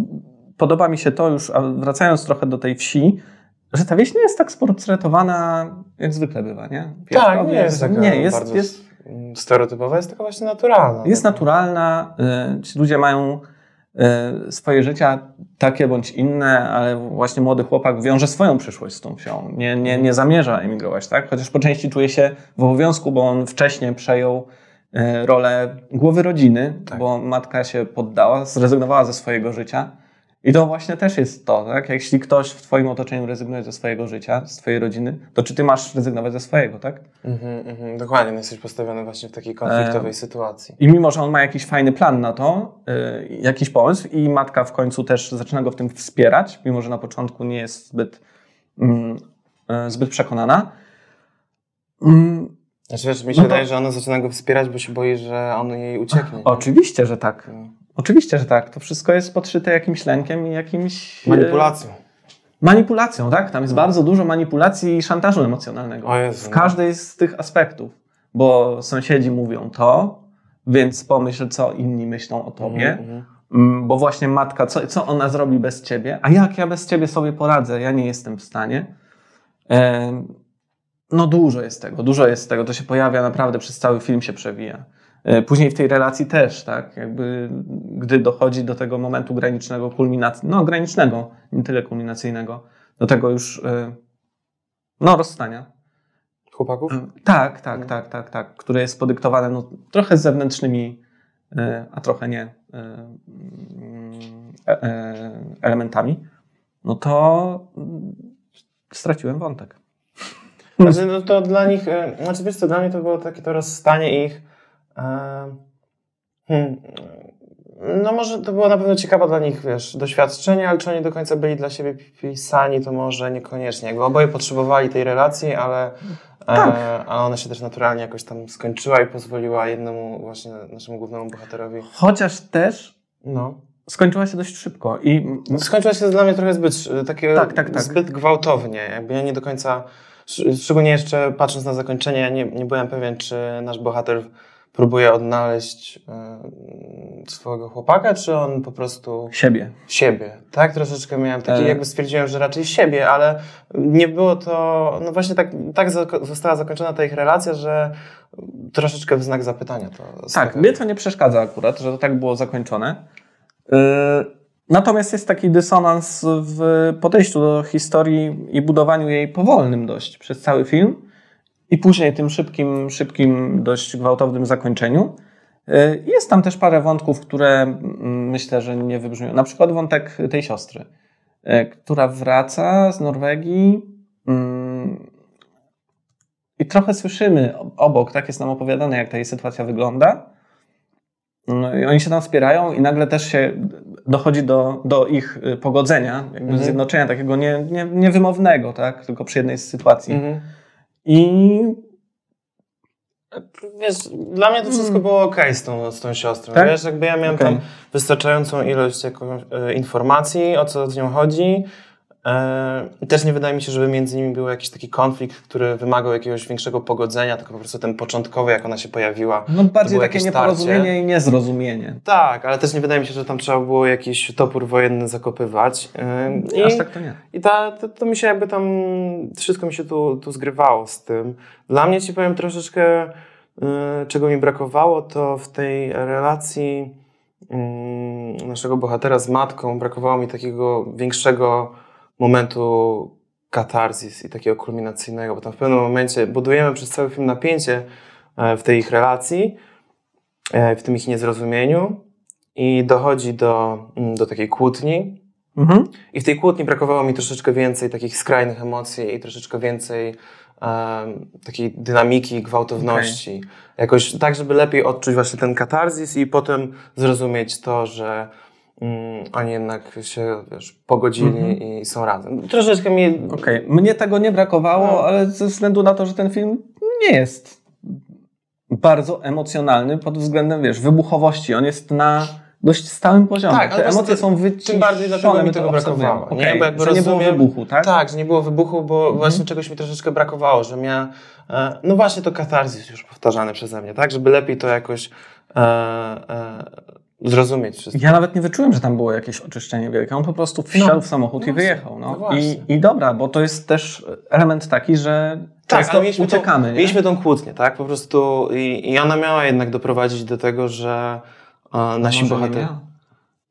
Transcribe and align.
podoba 0.56 0.88
mi 0.88 0.98
się 0.98 1.12
to 1.12 1.28
już, 1.28 1.50
a 1.50 1.60
wracając 1.60 2.24
trochę 2.24 2.46
do 2.46 2.58
tej 2.58 2.74
wsi, 2.76 3.16
że 3.72 3.84
ta 3.84 3.96
wieś 3.96 4.14
nie 4.14 4.20
jest 4.20 4.38
tak 4.38 4.52
sportretowana, 4.52 5.66
jak 5.98 6.14
zwykle 6.14 6.42
bywa, 6.42 6.66
nie? 6.66 6.94
Tak, 7.10 7.46
nie 7.46 7.54
jest 7.54 7.80
taka 7.80 8.00
nie, 8.00 8.16
jest, 8.16 8.36
bardzo 8.38 8.54
jest, 8.54 8.84
stereotypowa, 9.34 9.96
jest 9.96 10.10
taka 10.10 10.22
właśnie 10.22 10.46
naturalna. 10.46 11.02
jest 11.06 11.24
no. 11.24 11.30
naturalna, 11.30 12.14
y, 12.58 12.62
ci 12.62 12.78
ludzie 12.78 12.98
mają 12.98 13.40
swoje 14.50 14.82
życia 14.82 15.18
takie 15.58 15.88
bądź 15.88 16.10
inne, 16.10 16.70
ale 16.70 16.96
właśnie 16.96 17.42
młody 17.42 17.64
chłopak 17.64 18.02
wiąże 18.02 18.26
swoją 18.26 18.58
przyszłość 18.58 18.94
z 18.94 19.00
tą 19.00 19.16
wsią. 19.16 19.52
Nie, 19.56 19.76
nie, 19.76 19.98
nie 19.98 20.14
zamierza 20.14 20.58
emigrować, 20.58 21.08
tak? 21.08 21.30
Chociaż 21.30 21.50
po 21.50 21.58
części 21.58 21.90
czuje 21.90 22.08
się 22.08 22.30
w 22.58 22.62
obowiązku, 22.64 23.12
bo 23.12 23.28
on 23.28 23.46
wcześniej 23.46 23.94
przejął 23.94 24.46
y, 24.96 25.26
rolę 25.26 25.76
głowy 25.92 26.22
rodziny, 26.22 26.74
Tak. 26.86 26.98
bo 26.98 27.18
matka 27.18 27.64
się 27.64 27.86
poddała, 27.86 28.44
zrezygnowała 28.44 29.04
ze 29.04 29.12
swojego 29.12 29.52
życia. 29.52 29.90
I 30.44 30.52
to 30.52 30.66
właśnie 30.66 30.96
też 30.96 31.18
jest 31.18 31.46
to, 31.46 31.64
tak? 31.64 31.88
Jeśli 31.88 32.20
ktoś 32.20 32.50
w 32.50 32.62
twoim 32.62 32.88
otoczeniu 32.88 33.26
rezygnuje 33.26 33.62
ze 33.62 33.72
swojego 33.72 34.06
życia, 34.06 34.46
z 34.46 34.56
twojej 34.56 34.78
rodziny, 34.78 35.18
to 35.34 35.42
czy 35.42 35.54
ty 35.54 35.64
masz 35.64 35.94
rezygnować 35.94 36.32
ze 36.32 36.40
swojego, 36.40 36.78
tak? 36.78 37.00
Mhm, 37.24 37.68
mhm, 37.68 37.98
dokładnie, 37.98 38.32
no 38.32 38.38
jesteś 38.38 38.58
postawiony 38.58 39.04
właśnie 39.04 39.28
w 39.28 39.32
takiej 39.32 39.54
konfliktowej 39.54 40.14
sytuacji. 40.14 40.74
I 40.80 40.88
mimo, 40.88 41.10
że 41.10 41.22
on 41.22 41.30
ma 41.30 41.40
jakiś 41.42 41.66
fajny 41.66 41.92
plan 41.92 42.20
na 42.20 42.32
to, 42.32 42.78
y, 42.88 43.38
jakiś 43.40 43.70
pomysł 43.70 44.08
i 44.08 44.28
matka 44.28 44.64
w 44.64 44.72
końcu 44.72 45.04
też 45.04 45.32
zaczyna 45.32 45.62
go 45.62 45.70
w 45.70 45.76
tym 45.76 45.88
wspierać, 45.88 46.60
mimo, 46.64 46.82
że 46.82 46.90
na 46.90 46.98
początku 46.98 47.44
nie 47.44 47.56
jest 47.56 47.88
zbyt, 47.88 48.20
mm, 48.78 49.16
y, 49.86 49.90
zbyt 49.90 50.10
przekonana. 50.10 50.72
Mm, 52.02 52.56
Znaczy 52.88 53.08
wiesz, 53.08 53.24
mi 53.24 53.34
się 53.34 53.40
No 53.40 53.48
to- 53.48 53.48
wydaje, 53.48 53.66
że 53.66 53.76
ona 53.76 53.90
zaczyna 53.90 54.20
go 54.20 54.30
wspierać, 54.30 54.68
bo 54.68 54.78
się 54.78 54.92
boi, 54.92 55.16
że 55.16 55.54
on 55.56 55.70
jej 55.70 55.98
ucieknie. 55.98 56.38
nie? 56.38 56.44
oczywiście, 56.44 57.06
że 57.06 57.16
tak. 57.16 57.50
No. 57.52 57.79
Oczywiście, 57.96 58.38
że 58.38 58.44
tak. 58.44 58.70
To 58.70 58.80
wszystko 58.80 59.12
jest 59.12 59.34
podszyte 59.34 59.72
jakimś 59.72 60.06
lękiem 60.06 60.46
i 60.46 60.52
jakimś... 60.52 61.26
y, 61.26 61.30
Manipulacją. 61.30 61.90
Manipulacją, 62.62 63.30
tak? 63.30 63.50
Tam 63.50 63.62
jest 63.62 63.74
bardzo 63.74 64.02
dużo 64.02 64.24
manipulacji 64.24 64.96
i 64.96 65.02
szantażu 65.02 65.42
emocjonalnego. 65.44 66.16
Jezu, 66.16 66.46
w 66.46 66.50
no. 66.50 66.54
każdej 66.54 66.94
z 66.94 67.16
tych 67.16 67.40
aspektów. 67.40 67.92
Bo 68.34 68.78
sąsiedzi 68.82 69.30
mówią 69.30 69.70
to, 69.70 70.22
więc 70.66 71.04
pomyśl, 71.04 71.48
co 71.48 71.72
inni 71.72 72.06
myślą 72.06 72.44
o 72.44 72.50
tobie. 72.50 72.90
Mhm, 72.90 73.00
mhm. 73.00 73.24
Mm, 73.52 73.88
Bo 73.88 73.96
właśnie 73.96 74.28
matka, 74.28 74.66
co, 74.66 74.86
co 74.86 75.06
ona 75.06 75.28
zrobi 75.28 75.58
bez 75.58 75.82
ciebie? 75.82 76.18
A 76.22 76.30
jak 76.30 76.58
ja 76.58 76.66
bez 76.66 76.86
ciebie 76.86 77.06
sobie 77.06 77.32
poradzę? 77.32 77.80
Ja 77.80 77.90
nie 77.90 78.06
jestem 78.06 78.36
w 78.36 78.42
stanie. 78.42 78.86
No 81.12 81.26
dużo 81.26 81.62
jest 81.62 81.82
tego, 81.82 82.02
dużo 82.02 82.26
jest 82.26 82.48
tego. 82.48 82.64
To 82.64 82.72
się 82.72 82.84
pojawia 82.84 83.22
naprawdę 83.22 83.58
przez 83.58 83.78
cały 83.78 84.00
film 84.00 84.22
się 84.22 84.32
przewija. 84.32 84.84
E, 85.24 85.42
Później 85.42 85.70
w 85.70 85.74
tej 85.74 85.88
relacji 85.88 86.26
też, 86.26 86.64
tak, 86.64 86.96
jakby 86.96 87.50
gdy 87.90 88.18
dochodzi 88.18 88.64
do 88.64 88.74
tego 88.74 88.98
momentu 88.98 89.34
granicznego, 89.34 89.90
kulminacji, 89.90 90.48
no 90.48 90.64
granicznego, 90.64 91.30
nie 91.52 91.62
tyle 91.62 91.82
kulminacyjnego, 91.82 92.64
do 92.98 93.06
tego 93.06 93.30
już, 93.30 93.64
e, 93.64 93.92
no 95.00 95.16
rozstania. 95.16 95.66
Chłopaków? 96.52 96.92
Tak, 97.24 97.60
tak, 97.60 97.86
tak, 97.86 98.08
tak, 98.08 98.30
tak, 98.30 98.54
które 98.56 98.80
jest 98.80 99.00
podyktowane 99.00 99.48
no, 99.48 99.70
trochę 99.90 100.16
z 100.16 100.22
zewnętrznymi, 100.22 101.02
e, 101.56 101.86
a 101.92 102.00
trochę 102.00 102.28
nie, 102.28 102.42
e, 102.42 102.76
mm, 102.76 104.12
e, 104.68 104.82
e, 104.82 105.32
elementami, 105.62 106.26
no 106.84 106.94
to 106.94 107.66
mm, 107.76 108.12
straciłem 108.92 109.38
wątek. 109.38 109.80
Znaczy, 110.78 111.06
no 111.06 111.22
to 111.22 111.40
dla 111.40 111.66
nich, 111.66 111.88
e, 111.88 112.16
znaczy 112.24 112.44
wiesz 112.44 112.56
co, 112.56 112.66
dla 112.66 112.80
mnie 112.80 112.90
to 112.90 113.02
było 113.02 113.18
takie 113.18 113.42
to 113.42 113.52
rozstanie 113.52 114.24
ich. 114.24 114.49
E, 114.96 115.56
hmm, 116.48 116.76
no 118.02 118.12
może 118.12 118.38
to 118.38 118.52
było 118.52 118.68
na 118.68 118.78
pewno 118.78 118.94
ciekawe 118.96 119.26
dla 119.28 119.38
nich, 119.38 119.60
wiesz, 119.60 119.96
doświadczenie, 119.96 120.68
ale 120.68 120.78
czy 120.78 120.90
oni 120.90 121.02
do 121.02 121.12
końca 121.12 121.36
byli 121.36 121.56
dla 121.56 121.70
siebie 121.70 121.94
pisani, 122.20 122.80
to 122.80 122.92
może 122.92 123.30
niekoniecznie. 123.30 123.88
Jakby 123.88 124.04
oboje 124.04 124.28
potrzebowali 124.28 124.88
tej 124.88 125.04
relacji, 125.04 125.54
ale, 125.54 125.86
e, 125.86 126.46
Tak. 126.46 126.74
ale 127.06 127.20
ona 127.20 127.36
się 127.36 127.48
też 127.48 127.60
naturalnie 127.60 128.02
jakoś 128.02 128.24
tam 128.24 128.48
skończyła 128.48 129.00
i 129.00 129.06
pozwoliła 129.06 129.68
jednemu 129.68 130.18
właśnie 130.18 130.52
naszemu 130.72 130.98
głównemu 130.98 131.30
bohaterowi. 131.30 131.80
Chociaż 131.92 132.40
też 132.40 133.00
No. 133.24 133.60
skończyła 133.90 134.26
się 134.26 134.36
dość 134.36 134.56
szybko 134.56 134.98
i 135.02 135.26
Skończyła 135.58 135.94
się 135.94 136.10
dla 136.10 136.24
mnie 136.24 136.34
trochę 136.34 136.54
zbyt, 136.54 136.74
e, 137.00 137.04
takie, 137.04 137.34
Tak, 137.34 137.52
tak, 137.52 137.70
tak. 137.70 137.82
zbyt 137.82 138.10
gwałtownie. 138.10 138.78
Jakby 138.90 139.14
ja 139.14 139.22
nie 139.22 139.32
do 139.32 139.40
końca, 139.40 139.84
sz- 140.28 140.62
szczególnie 140.62 140.90
jeszcze 140.90 141.32
patrząc 141.32 141.64
na 141.64 141.74
zakończenie, 141.74 142.20
ja 142.20 142.28
nie, 142.28 142.44
nie 142.44 142.64
byłem 142.64 142.88
pewien, 142.88 143.16
czy 143.16 143.36
nasz 143.62 143.78
bohater 143.78 144.24
próbuje 144.72 145.12
odnaleźć 145.12 146.00
e, 146.08 146.38
swojego 147.28 147.68
chłopaka, 147.68 148.14
czy 148.14 148.36
on 148.36 148.62
po 148.62 148.72
prostu 148.72 149.28
siebie. 149.32 149.70
siebie. 149.88 150.36
Tak, 150.50 150.74
troszeczkę 150.74 151.18
miałem 151.18 151.42
taki, 151.42 151.62
E. 151.62 151.68
jakby 151.68 151.84
stwierdziłem, 151.84 152.28
że 152.28 152.38
raczej 152.38 152.64
siebie, 152.64 153.08
ale 153.08 153.40
nie 153.74 154.08
było 154.08 154.36
to, 154.36 155.00
no 155.04 155.12
właśnie 155.12 155.34
tak, 155.34 155.50
tak 155.74 155.90
została 156.22 156.56
zakończona 156.56 156.92
ta 156.92 157.04
ich 157.04 157.12
relacja, 157.12 157.54
że 157.54 157.90
troszeczkę 158.72 159.16
w 159.16 159.22
znak 159.22 159.44
zapytania 159.44 159.88
to 159.90 160.26
Tak, 160.34 160.56
mnie 160.56 160.72
to 160.72 160.84
nie 160.84 160.94
przeszkadza 160.94 161.40
akurat, 161.40 161.78
że 161.78 161.92
to 161.92 161.98
tak 161.98 162.18
było 162.18 162.36
zakończone. 162.36 163.04
Yy, 163.72 163.78
Natomiast 164.70 165.12
jest 165.12 165.28
taki 165.28 165.50
dysonans 165.50 166.26
w 166.42 166.92
podejściu 167.00 167.40
do 167.40 167.62
historii 167.62 168.46
i 168.50 168.62
budowaniu 168.62 169.08
jej 169.08 169.28
powolnym 169.28 169.86
dość 169.86 170.18
przez 170.18 170.40
cały 170.40 170.64
film 170.64 171.09
i 171.70 171.78
później 171.78 172.14
tym 172.14 172.30
szybkim, 172.30 172.90
szybkim, 172.90 173.62
dość 173.62 173.96
gwałtownym 173.96 174.46
zakończeniu. 174.46 175.16
Yy, 175.68 176.02
Jest 176.06 176.30
tam 176.30 176.42
też 176.42 176.56
parę 176.56 176.80
wątków, 176.80 177.20
które 177.20 177.62
mm, 177.62 178.30
myślę, 178.30 178.60
że 178.62 178.76
nie 178.76 178.98
wybrzmią. 178.98 179.32
Na 179.34 179.42
przykład 179.42 179.72
wątek 179.72 180.18
tej 180.30 180.42
siostry, 180.42 180.84
yy, 181.44 181.66
która 181.66 182.08
wraca 182.08 182.92
z 182.92 183.00
Norwegii 183.00 183.82
mm, 184.28 185.10
i 186.58 186.66
trochę 186.66 186.94
słyszymy 186.94 187.54
obok, 187.76 188.12
tak 188.12 188.28
jest 188.28 188.40
nam 188.40 188.48
opowiadane, 188.48 188.96
jak 188.96 189.08
ta 189.08 189.16
jej 189.16 189.24
sytuacja 189.24 189.64
wygląda. 189.64 190.30
No 191.48 191.76
i 191.76 191.84
oni 191.84 192.00
się 192.00 192.10
tam 192.10 192.20
wspierają 192.20 192.72
i 192.72 192.80
nagle 192.80 193.06
też 193.06 193.32
się 193.32 193.52
dochodzi 194.06 194.42
do, 194.42 194.82
do 194.84 195.06
ich 195.06 195.36
y, 195.36 195.56
pogodzenia, 195.56 196.14
jakby 196.34 196.38
Mhm. 196.38 196.58
zjednoczenia 196.58 197.06
takiego 197.06 197.36
nie, 197.36 197.66
nie, 197.70 197.84
niewymownego, 197.84 198.72
tak? 198.72 199.06
tylko 199.06 199.24
przy 199.24 199.38
jednej 199.38 199.58
z 199.58 199.68
sytuacji. 199.68 200.14
Mhm. 200.14 200.40
I 201.04 201.30
Wiesz, 203.80 203.96
dla 204.32 204.50
mnie 204.50 204.62
to 204.62 204.70
wszystko 204.70 204.88
Mm. 204.90 205.02
było 205.02 205.22
ok 205.22 205.36
z 205.52 205.62
tą, 205.62 205.90
z 205.92 206.00
tą 206.00 206.14
siostrą. 206.14 206.54
Tak? 206.54 206.68
Wiesz, 206.68 206.84
jakby 206.84 207.06
ja 207.06 207.16
miałem 207.16 207.34
Okej. 207.34 207.46
tam 207.46 207.60
wystarczającą 207.92 208.62
ilość 208.62 209.04
jakąś, 209.04 209.42
e, 209.50 209.74
informacji, 209.74 210.56
o 210.56 210.64
co 210.64 210.90
z 210.90 210.96
nią 210.96 211.08
chodzi. 211.08 211.64
E, 212.26 213.06
też 213.08 213.24
nie 213.24 213.32
wydaje 213.32 213.54
mi 213.54 213.62
się, 213.62 213.72
żeby 213.72 213.88
między 213.88 214.16
nimi 214.16 214.32
był 214.32 214.48
jakiś 214.48 214.70
taki 214.70 214.88
konflikt, 214.88 215.36
który 215.40 215.76
wymagał 215.76 216.12
jakiegoś 216.12 216.48
większego 216.48 216.80
pogodzenia, 216.80 217.36
tylko 217.36 217.52
po 217.52 217.58
prostu 217.58 217.78
ten 217.78 217.94
początkowy, 217.94 218.52
jak 218.52 218.64
ona 218.64 218.76
się 218.78 218.88
pojawiła. 218.88 219.44
no, 219.48 219.64
bardziej 219.64 220.00
takie 220.00 220.18
nieporozumienie 220.18 220.80
starcie. 220.80 221.00
i 221.00 221.04
niezrozumienie. 221.04 221.94
Tak, 222.04 222.44
ale 222.44 222.58
też 222.58 222.74
nie 222.74 222.80
wydaje 222.80 223.00
mi 223.00 223.06
się, 223.06 223.12
że 223.12 223.24
tam 223.24 223.38
trzeba 223.38 223.60
było 223.60 223.86
jakiś 223.86 224.34
topór 224.34 224.66
wojenny 224.66 225.08
zakopywać. 225.08 225.88
E, 225.98 226.42
I, 226.54 226.62
Aż 226.62 226.76
tak 226.78 226.90
to 226.90 227.00
nie. 227.00 227.14
i 227.32 227.40
ta, 227.40 227.72
to, 227.72 227.88
to 227.88 228.06
mi 228.06 228.16
się 228.16 228.26
jakby 228.26 228.46
tam, 228.48 228.62
wszystko 229.36 229.66
mi 229.66 229.74
się 229.74 229.84
tu, 229.84 230.16
tu 230.16 230.32
zgrywało 230.32 230.86
z 230.86 231.04
tym. 231.04 231.34
Dla 231.68 231.86
mnie 231.86 232.00
ci 232.00 232.14
powiem 232.14 232.34
troszeczkę, 232.34 233.04
y, 233.04 233.12
czego 234.08 234.28
mi 234.28 234.36
brakowało, 234.36 235.02
to 235.02 235.38
w 235.38 235.48
tej 235.48 235.92
relacji 235.92 236.94
y, 238.40 238.46
naszego 238.46 238.76
bohatera 238.76 239.18
z 239.18 239.28
matką 239.28 239.78
brakowało 239.78 240.18
mi 240.18 240.28
takiego 240.28 240.84
większego 240.94 241.72
momentu 242.20 243.16
katarzis 243.50 244.24
i 244.24 244.30
takiego 244.30 244.56
kulminacyjnego, 244.56 245.34
bo 245.34 245.40
tam 245.40 245.52
w 245.52 245.56
pewnym 245.56 245.78
momencie 245.78 246.26
budujemy 246.26 246.74
przez 246.74 246.90
cały 246.90 247.10
film 247.10 247.26
napięcie 247.26 247.82
e, 248.36 248.56
w 248.56 248.62
tej 248.62 248.78
ich 248.78 248.90
relacji, 248.90 249.56
e, 250.52 250.76
w 250.76 250.82
tym 250.82 250.96
ich 250.96 251.08
niezrozumieniu 251.08 252.00
i 252.56 252.84
dochodzi 252.84 253.34
do, 253.34 253.78
mm, 253.96 254.14
do 254.14 254.26
takiej 254.26 254.48
kłótni, 254.48 255.20
Mhm. 255.56 255.84
i 256.12 256.20
w 256.20 256.24
tej 256.24 256.36
kłótni 256.36 256.64
brakowało 256.64 257.04
mi 257.04 257.14
troszeczkę 257.14 257.52
więcej 257.52 257.90
takich 257.90 258.16
skrajnych 258.16 258.62
emocji 258.62 259.14
i 259.14 259.20
troszeczkę 259.20 259.58
więcej 259.58 260.08
em, 260.08 260.16
takiej 261.44 261.74
dynamiki, 261.76 262.42
gwałtowności. 262.42 263.40
Jakoś 263.78 264.18
tak, 264.18 264.34
żeby 264.34 264.54
lepiej 264.54 264.84
odczuć 264.84 265.14
właśnie 265.14 265.38
ten 265.38 265.54
katarzis 265.54 266.16
i 266.16 266.26
potem 266.26 266.72
zrozumieć 266.96 267.60
to, 267.60 267.86
że 267.86 268.28
oni 269.32 269.52
jednak 269.52 269.98
się 270.02 270.44
wiesz, 270.52 270.72
pogodzili 270.86 271.28
Mhm. 271.38 271.56
i 271.62 271.84
są 271.84 272.04
razem. 272.04 272.48
Troszeczkę 272.48 272.90
mi... 272.90 273.20
Okej, 273.32 273.64
mnie 273.68 273.94
tego 273.94 274.18
nie 274.18 274.32
brakowało, 274.32 274.86
No. 274.86 275.00
ale 275.00 275.26
ze 275.26 275.46
względu 275.46 275.82
na 275.82 275.94
to, 275.94 276.06
że 276.06 276.14
ten 276.14 276.30
film 276.30 276.58
nie 277.02 277.16
jest 277.16 277.60
bardzo 278.70 279.24
emocjonalny 279.24 279.98
pod 279.98 280.18
względem, 280.18 280.62
wiesz, 280.62 280.80
wybuchowości. 280.80 281.54
On 281.54 281.64
jest 281.64 281.90
na 281.90 282.26
dość 282.62 282.88
stałym 282.88 283.28
poziomie. 283.28 283.54
Tak, 283.56 283.72
ale 283.72 283.82
Te 283.82 283.88
emocje 283.88 284.16
są 284.16 284.36
wyciszone. 284.36 284.72
Tym 284.72 284.80
bardziej 284.80 285.08
dlatego 285.08 285.42
mi 285.42 285.50
tego 285.50 285.70
brakowało. 285.70 286.24
Okej, 286.28 286.58
Bo 286.58 286.64
jakby 286.64 286.84
że 286.84 286.92
nie 286.92 287.02
było 287.02 287.18
rozumiem- 287.18 287.32
wybuchu, 287.38 287.66
tak? 287.66 287.84
Tak, 287.84 288.08
że 288.08 288.16
nie 288.16 288.24
było 288.24 288.42
wybuchu, 288.42 288.82
bo 288.84 289.12
właśnie 289.12 289.44
czegoś 289.44 289.70
mi 289.70 289.76
troszeczkę 289.76 290.10
brakowało, 290.12 290.64
że 290.64 290.76
miałem, 290.76 291.08
no 291.82 291.96
właśnie 291.96 292.22
to 292.22 292.32
katarzis 292.32 292.90
już 292.90 293.04
powtarzane 293.04 293.52
przeze 293.52 293.82
mnie, 293.82 293.94
tak, 293.94 294.10
żeby 294.10 294.30
lepiej 294.30 294.56
to 294.56 294.68
jakoś 294.68 295.10
e, 295.56 295.60
e, 295.60 296.64
zrozumieć 297.22 297.76
wszystko. 297.76 298.04
Ja 298.04 298.12
nawet 298.12 298.34
nie 298.34 298.40
wyczułem, 298.40 298.72
że 298.72 298.80
tam 298.80 298.96
było 298.96 299.12
jakieś 299.12 299.40
oczyszczenie 299.40 299.90
wielkie. 299.90 300.16
On 300.16 300.24
po 300.24 300.32
prostu 300.32 300.62
wsiadł 300.62 300.94
No. 300.94 301.00
w 301.00 301.06
samochód 301.06 301.42
No 301.46 301.52
i 301.52 301.54
wyjechał. 301.54 301.98
No. 301.98 302.16
No. 302.20 302.36
I, 302.38 302.62
I 302.68 302.80
dobra, 302.80 303.14
bo 303.14 303.28
to 303.28 303.40
jest 303.40 303.68
też 303.68 304.06
element 304.30 304.68
taki, 304.68 304.96
że 304.96 305.38
Tak, 305.66 305.78
często 305.80 306.00
mieliśmy, 306.02 306.24
uciekamy. 306.24 306.68
tą, 306.68 306.74
mieliśmy 306.74 307.02
tą 307.02 307.16
kłótnię, 307.16 307.54
tak, 307.54 307.76
po 307.76 307.84
prostu 307.84 308.48
i, 308.52 308.90
i 308.92 308.98
ona 308.98 309.16
miała 309.16 309.44
jednak 309.44 309.70
doprowadzić 309.70 310.24
do 310.24 310.38
tego, 310.38 310.68
że 310.68 311.20
e, 311.74 311.98
nasi 311.98 312.24
bohaterowie... 312.24 312.68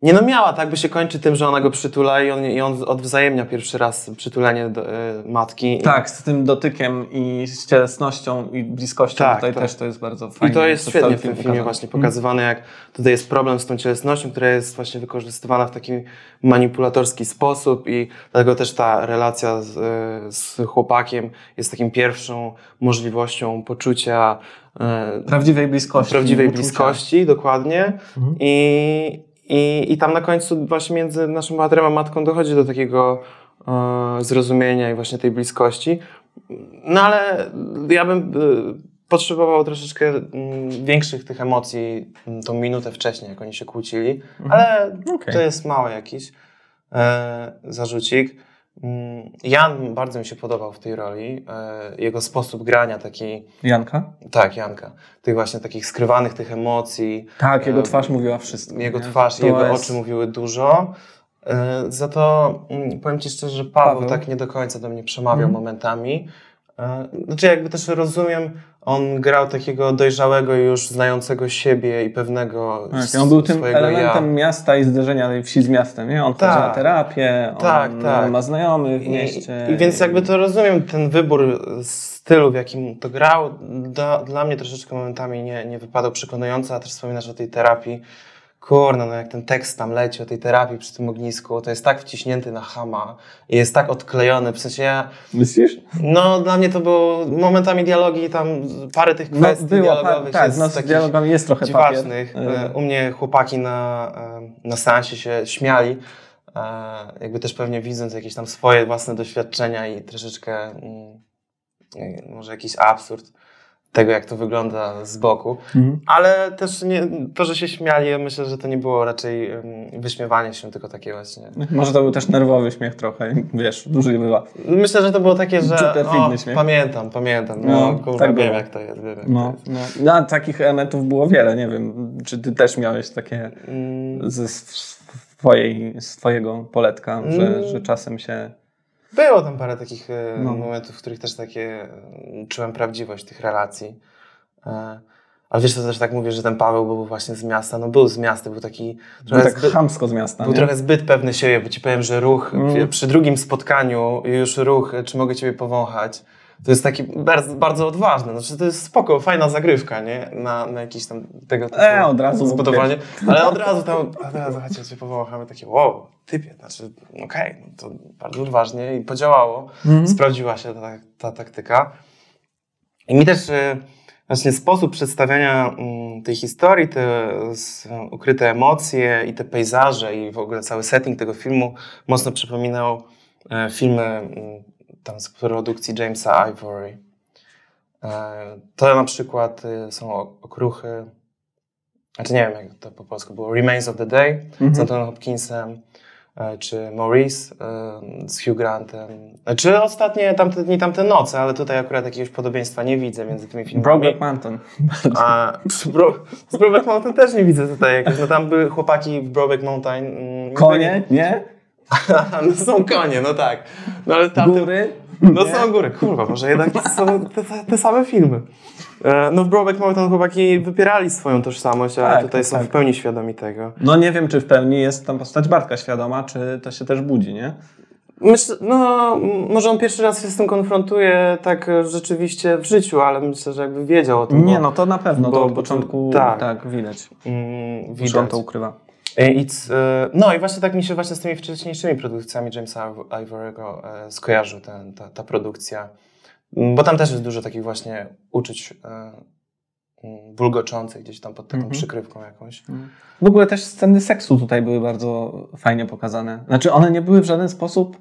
Nie 0.02 0.14
no 0.14 0.22
miała, 0.22 0.54
tak 0.54 0.70
by 0.70 0.78
się 0.78 0.90
kończy 0.90 1.20
tym, 1.20 1.36
że 1.36 1.48
ona 1.48 1.62
go 1.62 1.72
przytula 1.72 2.22
i 2.24 2.32
on, 2.32 2.46
i 2.46 2.62
on 2.62 2.84
odwzajemnia 2.88 3.46
pierwszy 3.46 3.78
raz 3.78 4.12
przytulenie 4.18 4.70
do, 4.70 4.90
e, 4.94 5.24
matki. 5.26 5.80
Tak, 5.84 6.10
z 6.10 6.24
tym 6.24 6.46
dotykiem 6.46 7.12
i 7.12 7.48
z 7.48 7.66
cielesnością 7.68 8.50
i 8.52 8.64
bliskością 8.64 9.18
Tak, 9.18 9.36
tutaj 9.36 9.54
tak. 9.54 9.64
też 9.64 9.76
to 9.76 9.86
jest 9.86 10.00
bardzo 10.00 10.32
fajne. 10.32 10.52
I 10.52 10.56
to 10.56 10.68
jest 10.68 10.82
przez 10.90 10.94
świetnie 10.94 11.18
w 11.18 11.22
tym 11.22 11.32
film 11.32 11.36
filmie 11.36 11.44
pokazane. 11.44 11.64
właśnie 11.64 11.90
pokazywane, 11.90 12.44
jak 12.44 12.64
tutaj 12.94 13.12
jest 13.12 13.30
problem 13.30 13.60
z 13.60 13.66
tą 13.66 13.78
cielesnością, 13.78 14.32
która 14.32 14.50
jest 14.50 14.76
właśnie 14.76 15.00
wykorzystywana 15.00 15.66
w 15.66 15.72
taki 15.72 15.92
manipulatorski 16.44 17.26
sposób 17.26 17.84
i 17.88 18.08
dlatego 18.32 18.56
też 18.56 18.74
ta 18.74 19.06
relacja 19.06 19.62
z, 19.62 19.78
e, 19.78 20.32
z 20.32 20.62
chłopakiem 20.68 21.30
jest 21.58 21.72
takim 21.72 21.92
pierwszą 21.92 22.54
możliwością 22.82 23.64
poczucia 23.64 24.38
e, 24.80 25.22
Prawdziwej 25.28 25.68
bliskości. 25.68 26.12
prawdziwej 26.12 26.48
uczucia. 26.48 26.62
bliskości, 26.62 27.26
dokładnie. 27.26 27.86
Mhm. 28.18 28.36
I, 28.40 29.29
i, 29.50 29.86
I 29.94 29.98
tam 29.98 30.14
na 30.14 30.22
końcu 30.22 30.66
właśnie 30.66 30.96
między 30.96 31.28
naszym 31.28 31.58
bohaterem 31.58 31.86
a 31.86 31.90
matką 31.90 32.24
dochodzi 32.24 32.56
do 32.56 32.66
takiego 32.66 33.22
e, 33.68 34.24
zrozumienia 34.24 34.92
i 34.92 34.96
właśnie 34.96 35.18
tej 35.18 35.32
bliskości. 35.32 36.00
No 36.84 37.02
ale 37.02 37.50
ja 37.90 38.06
bym 38.06 38.18
e, 38.20 38.90
potrzebował 39.10 39.64
troszeczkę 39.64 40.08
mm, 40.08 40.86
większych 40.86 41.26
tych 41.26 41.42
emocji 41.42 42.14
mm, 42.28 42.44
tą 42.44 42.54
minutę 42.54 42.92
wcześniej, 42.92 43.30
jak 43.30 43.42
oni 43.42 43.54
się 43.54 43.66
kłócili, 43.66 44.22
ale 44.50 44.98
Okej. 45.16 45.34
to 45.34 45.40
jest 45.40 45.66
mały 45.66 45.92
jakiś 45.92 46.32
e, 46.92 47.52
zarzucik. 47.64 48.49
Mm, 48.84 49.30
Jan 49.44 49.94
bardzo 49.94 50.20
mi 50.20 50.26
się 50.26 50.36
podobał 50.36 50.74
w 50.74 50.80
tej 50.80 50.96
roli. 50.96 51.46
E, 51.50 52.02
jego 52.02 52.22
sposób 52.22 52.64
grania 52.64 52.98
taki, 52.98 53.44
Janka? 53.64 54.04
tak, 54.32 54.58
Janka, 54.58 54.92
tych 55.22 55.34
właśnie 55.34 55.60
takich 55.60 55.86
skrywanych 55.86 56.34
tych 56.34 56.52
emocji, 56.52 57.26
Tak, 57.38 57.68
jego 57.68 57.82
twarz 57.82 58.10
mówiła 58.10 58.38
wszystko. 58.38 58.80
jego 58.80 59.00
nie? 59.00 59.06
twarz 59.06 59.38
To 59.40 59.46
jego 59.46 59.68
jest- 59.68 59.84
oczy 59.84 59.94
mówiły 59.94 60.28
dużo. 60.28 60.94
E, 61.46 61.84
Za 61.88 62.08
to 62.08 62.54
mm, 62.70 63.00
powiem 63.00 63.20
Ci 63.20 63.30
szczerze, 63.30 63.58
że 63.58 63.66
Paweł, 63.66 63.94
Paweł. 63.94 64.10
tak 64.10 64.28
nie 64.28 64.36
do 64.36 64.48
końca 64.48 64.80
do 64.80 64.90
mnie 64.90 65.04
przemawiał 65.04 65.48
Mhm. 65.48 65.52
momentami. 65.54 66.28
Znaczy 67.26 67.46
jakby 67.46 67.70
też 67.70 67.88
rozumiem, 67.88 68.52
on 68.82 69.22
grał 69.22 69.48
takiego 69.48 69.92
dojrzałego 69.92 70.54
już, 70.56 70.88
znającego 70.88 71.50
siebie 71.50 72.04
i 72.04 72.10
pewnego 72.10 72.90
Tak, 72.92 73.22
on 73.22 73.30
był 73.30 73.42
tym 73.42 73.64
elementem 73.64 74.26
ja. 74.26 74.32
miasta 74.32 74.78
i 74.78 74.84
zderzenia 74.84 75.28
tej 75.28 75.44
wsi 75.44 75.62
z 75.62 75.70
miastem, 75.70 76.10
nie? 76.10 76.26
On 76.26 76.34
chodzi 76.34 76.40
Tak. 76.40 76.68
na 76.68 76.70
terapię, 76.70 77.56
Tak, 77.60 77.92
on 77.92 78.02
tak. 78.02 78.32
ma 78.32 78.42
znajomych 78.42 79.02
w 79.02 79.06
I, 79.06 79.10
mieście. 79.10 79.68
I 79.74 79.78
więc 79.78 80.00
jakby 80.00 80.22
to 80.22 80.38
rozumiem, 80.38 80.84
ten 80.84 81.10
wybór 81.10 81.62
stylu, 81.84 82.52
w 82.52 82.56
jakim 82.56 83.00
to 83.00 83.10
grał, 83.10 83.54
da, 83.70 84.24
dla 84.24 84.46
mnie 84.46 84.58
troszeczkę 84.58 84.96
momentami 84.96 85.44
nie, 85.44 85.66
nie 85.66 85.80
wypadał 85.80 86.12
przekonująco, 86.12 86.76
a 86.76 86.80
też 86.80 86.90
wspominasz 86.90 87.30
o 87.30 87.34
tej 87.34 87.48
terapii. 87.48 88.02
Kurno, 88.60 89.06
no 89.06 89.14
jak 89.14 89.28
ten 89.28 89.46
tekst 89.46 89.78
tam 89.78 89.92
leci 89.92 90.24
o 90.24 90.26
tej 90.26 90.40
terapii 90.40 90.78
przy 90.78 90.94
tym 90.94 91.10
ognisku, 91.10 91.62
to 91.62 91.70
jest 91.70 91.86
tak 91.86 92.02
wciśnięty 92.02 92.52
na 92.52 92.62
hama 92.62 93.16
i 93.50 93.58
jest 93.58 93.74
tak 93.74 93.90
odklejony, 93.90 94.54
w 94.54 94.60
sensie 94.60 94.84
ja, 94.84 95.10
Myślisz? 95.34 95.72
no 96.02 96.42
dla 96.42 96.58
mnie 96.58 96.70
to 96.70 96.80
było 96.80 97.26
momentami 97.26 97.84
dialogi, 97.84 98.30
tam 98.30 98.48
parę 98.94 99.16
tych 99.16 99.32
No, 99.32 99.38
kwestii 99.40 99.66
było, 99.66 99.88
pa, 99.88 100.02
dialogowych 100.02 100.34
tak, 100.34 100.48
jest 100.48 100.60
no 100.60 100.70
z 100.70 100.84
dialogami 100.86 101.30
jest 101.30 101.48
trochę 101.48 101.66
dziwacznych. 101.66 102.34
papier. 102.34 102.50
E, 102.50 102.70
U 102.74 102.82
mnie 102.82 103.12
chłopaki 103.12 103.58
na, 103.58 104.12
e, 104.64 104.68
na 104.68 104.78
seansie 104.78 105.18
się 105.18 105.42
śmiali, 105.46 105.98
e, 106.56 106.62
jakby 107.22 107.40
też 107.40 107.54
pewnie 107.54 107.82
widząc 107.82 108.14
jakieś 108.14 108.34
tam 108.36 108.48
swoje 108.48 108.86
własne 108.86 109.16
doświadczenia 109.16 109.88
i 109.88 110.02
troszeczkę 110.02 110.62
mm, 110.72 111.22
może 112.30 112.52
jakiś 112.52 112.76
absurd 112.78 113.32
tego, 113.92 114.12
jak 114.12 114.26
to 114.26 114.36
wygląda 114.36 115.06
z 115.06 115.18
boku. 115.18 115.58
Mhm. 115.76 116.00
Ale 116.08 116.52
też 116.58 116.82
nie, 116.84 117.08
to, 117.36 117.46
że 117.46 117.56
się 117.56 117.68
śmiali, 117.68 118.24
myślę, 118.24 118.46
że 118.46 118.58
to 118.58 118.68
nie 118.68 118.78
było 118.78 119.06
raczej 119.06 119.52
wyśmiewanie 120.00 120.54
się, 120.54 120.72
tylko 120.72 120.88
takie 120.90 121.14
właśnie... 121.14 121.44
Może 121.72 121.94
to 121.94 122.02
był 122.02 122.12
też 122.12 122.28
nerwowy 122.28 122.72
śmiech 122.72 122.96
trochę, 122.96 123.34
wiesz, 123.54 123.88
duży 123.90 124.20
bywa. 124.20 124.44
Myślę, 124.66 125.02
że 125.02 125.12
to 125.12 125.20
było 125.20 125.36
takie, 125.36 125.62
że 125.62 126.06
o, 126.10 126.38
śmiech? 126.38 126.56
pamiętam, 126.56 127.10
pamiętam, 127.10 127.62
no, 127.62 127.92
No, 127.92 128.00
kurwa, 128.00 128.20
tak 128.20 128.28
wiem 128.28 128.36
było. 128.36 128.58
jak 128.58 128.70
to 128.70 128.80
jest, 128.80 129.02
wiem 129.02 129.18
jak 129.18 129.28
No, 129.28 129.54
to 129.66 129.72
jest. 129.72 130.00
no. 130.00 130.14
no, 130.20 130.26
takich 130.26 130.62
elementów 130.62 131.06
było 131.08 131.28
wiele, 131.28 131.56
nie 131.56 131.68
wiem, 131.68 132.18
czy 132.26 132.40
ty 132.40 132.52
też 132.52 132.78
miałeś 132.78 133.10
takie 133.10 133.52
Mm, 133.68 134.32
ze 134.32 134.48
swojej, 134.48 136.02
swojego 136.02 136.64
poletka, 136.72 137.22
że, 137.28 137.48
Mm. 137.48 137.68
że 137.68 137.82
czasem 137.82 138.20
się... 138.20 138.52
Było 139.14 139.42
tam 139.42 139.58
parę 139.58 139.78
takich 139.78 140.10
e, 140.10 140.36
No. 140.40 140.54
momentów, 140.54 140.96
w 140.96 141.00
których 141.00 141.20
też 141.20 141.36
takie 141.36 141.84
e, 141.84 142.48
czułem 142.50 142.74
prawdziwość 142.74 143.26
tych 143.26 143.40
relacji. 143.40 144.00
E, 144.66 145.00
ale 145.50 145.62
wiesz, 145.62 145.74
co 145.76 145.84
też 145.84 145.98
tak 145.98 146.14
mówię, 146.14 146.32
że 146.32 146.44
ten 146.44 146.58
Paweł 146.58 146.86
był 146.86 147.06
właśnie 147.06 147.36
z 147.36 147.44
miasta. 147.44 147.78
No 147.78 147.88
był 147.88 148.08
z 148.08 148.18
miasta, 148.18 148.50
był 148.50 148.62
taki 148.62 148.98
Był 149.20 149.28
trochę, 149.30 149.44
tak 149.44 149.60
zbyt, 149.60 149.74
chamsko 149.74 150.08
z 150.08 150.14
miasta, 150.14 150.44
był 150.44 150.54
nie? 150.54 150.58
trochę 150.60 150.76
zbyt 150.76 151.06
pewny 151.08 151.34
siebie, 151.34 151.60
bo 151.60 151.70
ci 151.70 151.82
powiem, 151.82 152.04
że 152.04 152.20
ruch 152.20 152.54
Mm. 152.54 152.88
przy 152.88 153.08
drugim 153.08 153.38
spotkaniu 153.38 154.22
już 154.26 154.58
ruch, 154.58 154.94
czy 155.06 155.18
mogę 155.18 155.36
ciebie 155.36 155.54
powąchać, 155.54 156.24
to 156.66 156.72
jest 156.72 156.84
taki 156.84 157.04
bardzo, 157.04 157.56
bardzo 157.56 157.88
odważny. 157.88 158.32
Znaczy, 158.32 158.58
to 158.58 158.66
jest 158.66 158.84
spoko, 158.84 159.20
fajna 159.20 159.50
zagrywka, 159.50 160.02
nie? 160.02 160.30
Na, 160.34 160.66
na 160.66 160.82
jakiś 160.82 161.08
tam 161.08 161.28
tego 161.48 161.70
typu 161.70 161.82
E, 161.82 162.06
od 162.06 162.20
razu 162.20 162.48
zbudowanie. 162.48 162.98
Ale 163.28 163.48
od 163.48 163.58
razu 163.58 163.84
tam, 163.84 163.98
od 163.98 164.36
razu 164.36 164.60
chodźcie, 164.62 164.96
powąchamy, 164.98 165.46
takie 165.46 165.68
wow, 165.68 166.08
typie, 166.26 166.56
znaczy 166.60 166.92
okej, 167.24 167.56
no 167.62 167.68
to 167.78 167.90
bardzo 168.20 168.42
odważnie 168.42 168.98
i 168.98 169.02
podziałało 169.02 169.70
Mhm. 169.86 170.08
sprawdziła 170.08 170.58
się 170.58 170.74
ta, 170.74 171.00
ta 171.18 171.32
taktyka. 171.32 171.92
I 173.08 173.16
mi 173.16 173.26
też 173.26 173.50
e, 173.50 173.78
właśnie 174.28 174.52
sposób 174.52 174.92
przedstawiania 174.92 175.76
mm, 175.78 176.24
tej 176.24 176.36
historii, 176.36 176.88
te 176.88 177.30
ukryte 178.12 178.50
emocje 178.52 179.24
i 179.28 179.34
te 179.34 179.44
pejzaże 179.44 180.16
i 180.16 180.32
w 180.32 180.38
ogóle 180.38 180.62
cały 180.62 180.84
setting 180.84 181.20
tego 181.20 181.34
filmu 181.34 181.74
mocno 182.08 182.32
przypominał 182.32 183.04
e, 183.50 183.70
filmy 183.70 184.04
mm, 184.04 184.64
tam 185.10 185.20
z 185.20 185.30
produkcji 185.30 185.94
Jamesa 186.00 186.48
Ivory. 186.50 186.98
E, 188.04 188.10
To 188.76 188.96
na 188.96 189.04
przykład 189.04 189.62
e, 189.66 189.92
są 189.92 190.14
okruchy, 190.42 191.06
znaczy 192.16 192.34
nie 192.34 192.40
wiem 192.48 192.66
jak 192.66 192.74
to 192.80 192.92
po 192.92 193.04
polsku 193.04 193.34
było, 193.34 193.54
Remains 193.54 193.88
of 193.88 193.96
the 193.98 194.06
Day 194.06 194.46
z 194.52 194.62
Mhm. 194.62 194.82
Antonem 194.82 195.06
Hopkinsem, 195.06 195.82
e, 196.38 196.58
czy 196.58 196.92
Maurice 196.92 197.56
e, 197.56 198.02
z 198.30 198.44
Hugh 198.46 198.58
Grantem, 198.58 199.08
czy 199.58 199.82
ostatnie 199.82 200.34
tamte 200.34 200.64
dni, 200.64 200.78
tamte 200.78 201.04
noce, 201.04 201.40
ale 201.40 201.54
tutaj 201.54 201.78
akurat 201.78 202.06
jakiegoś 202.06 202.30
podobieństwa 202.30 202.84
nie 202.84 202.98
widzę 202.98 203.26
między 203.26 203.48
tymi 203.48 203.66
filmami. 203.66 203.84
Brokeback 203.84 204.20
Mountain. 204.20 204.60
A 205.16 205.54
Bro, 205.86 206.14
z 206.50 206.58
Brokeback 206.58 206.86
Mountain 206.86 207.16
też 207.16 207.34
nie 207.34 207.44
widzę 207.46 207.68
tutaj 207.68 207.94
jakoś, 207.96 208.20
no 208.20 208.28
tam 208.28 208.50
były 208.50 208.70
chłopaki 208.70 209.22
w 209.22 209.30
Brokeback 209.30 209.64
Mountain. 209.64 210.06
mm, 210.06 210.54
Konie, 210.54 211.04
nie? 211.12 211.44
no 212.48 212.54
są 212.66 212.84
konie, 212.86 213.22
no 213.22 213.34
tak. 213.34 213.64
No 214.08 214.16
ale 214.16 214.30
tamte, 214.30 214.60
Góry? 214.60 214.94
no 215.22 215.44
Nie? 215.44 215.52
są 215.56 215.72
góry, 215.72 215.92
kurwa, 215.92 216.26
może 216.26 216.50
jednak 216.50 216.72
to 216.72 216.90
są 216.90 217.26
te, 217.26 217.44
te, 217.68 217.78
same 217.78 218.06
filmy. 218.06 218.42
E, 219.06 219.32
No 219.32 219.44
w 219.44 219.48
Brokeback 219.48 219.80
Mountain 219.80 220.10
chłopaki 220.10 220.60
wypierali 220.60 221.10
swoją 221.10 221.42
tożsamość, 221.42 222.00
ale 222.00 222.14
Tak, 222.14 222.22
tutaj 222.22 222.42
tak, 222.42 222.48
są 222.50 222.58
tak. 222.58 222.66
w 222.66 222.70
pełni 222.70 222.94
świadomi 222.94 223.34
tego. 223.36 223.72
No 223.82 223.96
nie 223.96 224.12
wiem, 224.12 224.28
czy 224.28 224.42
w 224.42 224.46
pełni 224.46 224.82
jest 224.82 225.06
tam 225.08 225.20
postać 225.20 225.48
Bartka 225.48 225.78
świadoma, 225.78 226.24
czy 226.24 226.60
to 226.64 226.72
się 226.72 226.86
też 226.86 227.02
budzi, 227.02 227.34
nie? 227.34 227.54
Myślę, 228.22 228.56
no 228.62 229.16
może 229.50 229.70
on 229.70 229.78
pierwszy 229.78 230.04
raz 230.04 230.22
się 230.22 230.28
z 230.28 230.38
tym 230.38 230.48
konfrontuje 230.48 231.38
tak 231.42 231.68
rzeczywiście 231.90 232.58
w 232.58 232.66
życiu, 232.66 233.02
ale 233.02 233.20
myślę, 233.20 233.54
że 233.54 233.62
jakby 233.62 233.86
wiedział 233.86 234.22
o 234.22 234.28
tym. 234.28 234.46
Nie, 234.46 234.56
bo, 234.56 234.62
no 234.62 234.72
to 234.72 234.86
na 234.86 234.98
pewno, 234.98 235.30
bo- 235.30 235.38
to 235.38 235.40
bo 235.40 235.46
od 235.46 235.52
to- 235.52 235.56
początku 235.56 236.10
tak. 236.14 236.40
tak, 236.40 236.68
widać. 236.68 237.10
mm, 237.26 237.82
Widać. 237.82 238.00
On 238.00 238.06
widać. 238.06 238.30
to 238.32 238.38
ukrywa. 238.38 238.74
E, 239.20 239.32
I 239.32 239.42
e, 239.70 240.10
no 240.14 240.34
i 240.34 240.40
właśnie 240.40 240.62
tak 240.62 240.74
mi 240.74 240.84
się 240.84 240.96
właśnie 240.96 241.16
z 241.16 241.20
tymi 241.20 241.36
wcześniejszymi 241.36 241.96
produkcjami 242.00 242.52
Jamesa 242.56 242.94
Ivory'ego 242.94 243.88
e, 243.88 244.12
skojarzył 244.12 244.62
ten, 244.62 244.94
ta, 244.94 245.10
ta 245.10 245.24
produkcja. 245.24 245.90
Mm, 246.58 246.76
Bo 246.76 246.84
tam 246.84 246.98
też 246.98 247.12
jest 247.12 247.24
dużo 247.24 247.42
takich 247.42 247.64
właśnie 247.64 248.08
uczuć 248.32 248.74
e, 248.86 248.88
mm, 250.04 250.36
bulgoczących 250.36 251.04
gdzieś 251.04 251.20
tam 251.22 251.34
pod 251.34 251.48
taką 251.48 251.58
Mhm. 251.58 251.72
przykrywką 251.72 252.22
jakąś. 252.22 252.64
W 253.22 253.28
ogóle 253.28 253.48
też 253.48 253.64
sceny 253.64 254.02
seksu 254.02 254.40
tutaj 254.40 254.62
były 254.62 254.82
bardzo 254.82 255.34
fajnie 255.58 255.86
pokazane. 255.86 256.44
Znaczy 256.48 256.72
one 256.72 256.92
nie 256.92 257.02
były 257.02 257.22
w 257.22 257.26
żaden 257.26 257.50
sposób, 257.50 257.98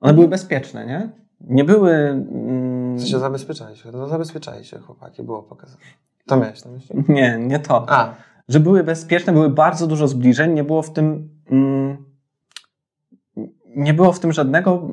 one 0.00 0.14
były 0.14 0.28
bezpieczne, 0.28 0.86
nie? 0.86 1.08
Nie 1.40 1.64
były... 1.64 1.92
Mm, 1.92 2.96
W 2.96 3.00
sensie 3.00 3.18
zabezpieczali 3.18 3.76
się, 3.76 3.90
no 3.92 4.08
zabezpieczali 4.08 4.64
się 4.64 4.78
chłopaki, 4.78 5.22
było 5.22 5.42
pokazane. 5.42 5.82
To 6.26 6.36
miałeś 6.36 6.64
na 6.64 6.70
myśli? 6.70 6.96
nie, 7.08 7.38
nie 7.40 7.58
to. 7.58 7.84
A, 7.88 8.14
Że 8.48 8.60
były 8.60 8.84
bezpieczne, 8.84 9.32
były 9.32 9.50
bardzo 9.50 9.86
dużo 9.86 10.08
zbliżeń, 10.08 10.52
nie 10.52 10.64
było 10.64 10.82
w 10.82 10.92
tym... 10.92 11.28
Mm, 11.50 11.96
nie 13.76 13.94
było 13.94 14.12
w 14.12 14.20
tym 14.20 14.32
żadnego, 14.32 14.88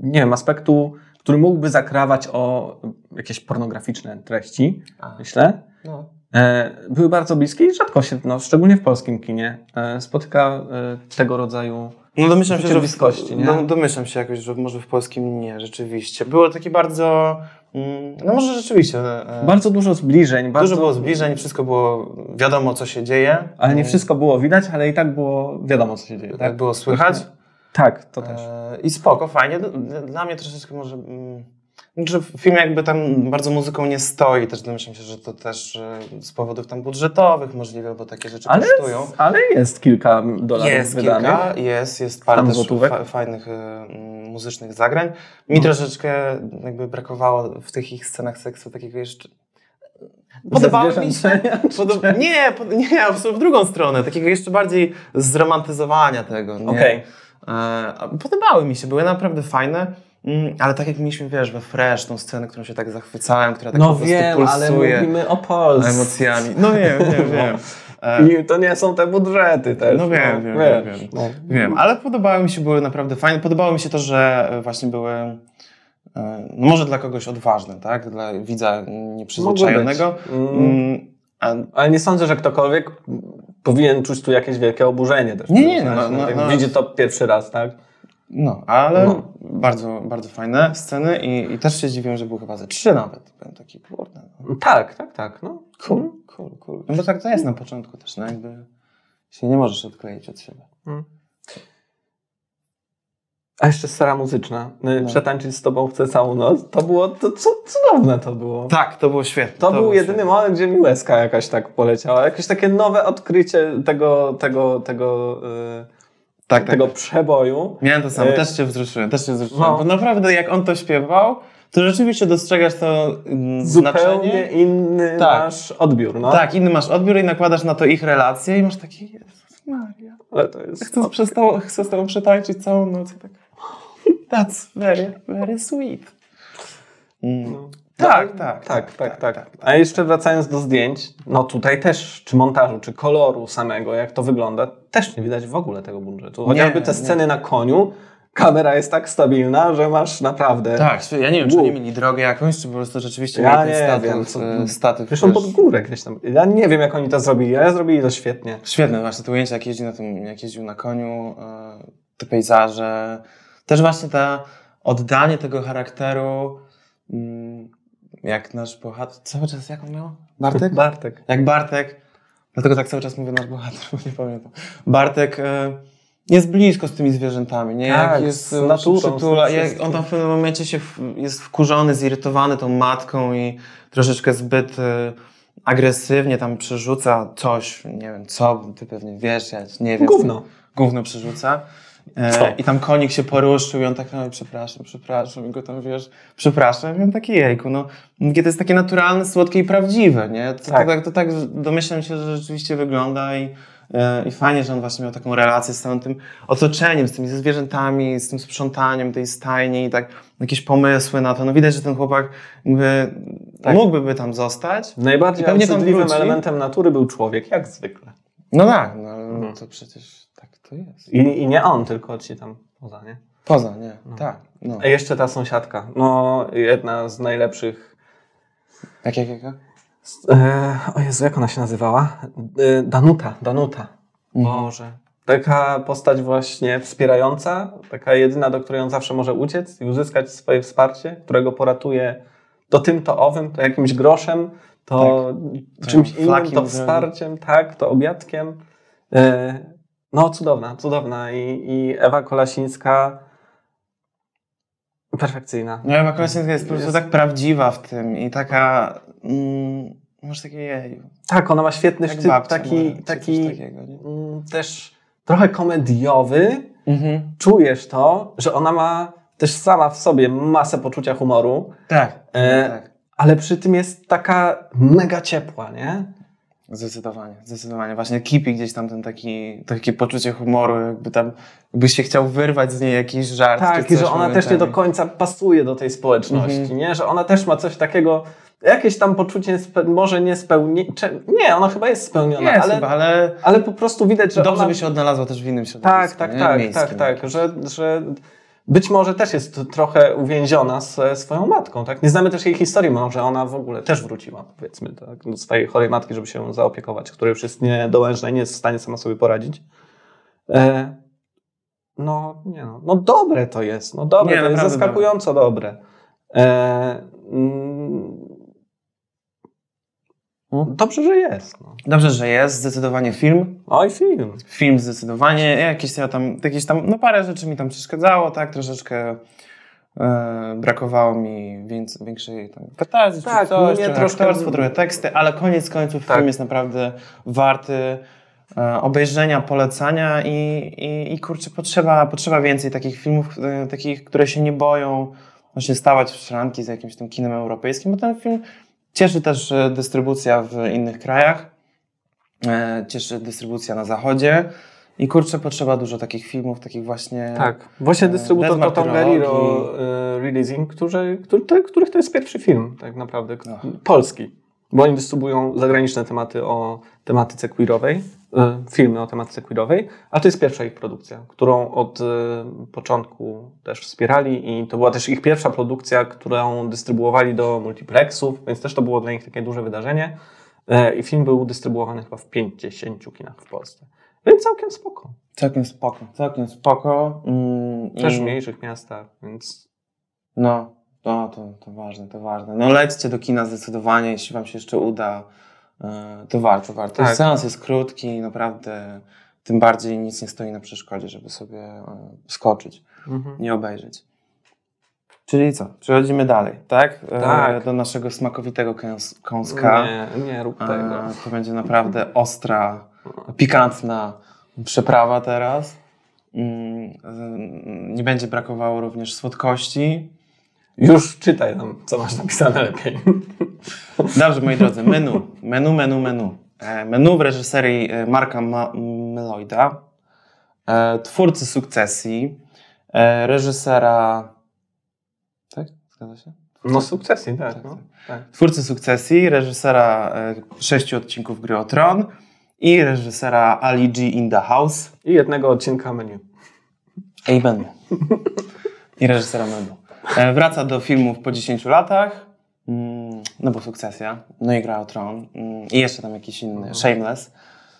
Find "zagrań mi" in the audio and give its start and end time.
44.72-45.56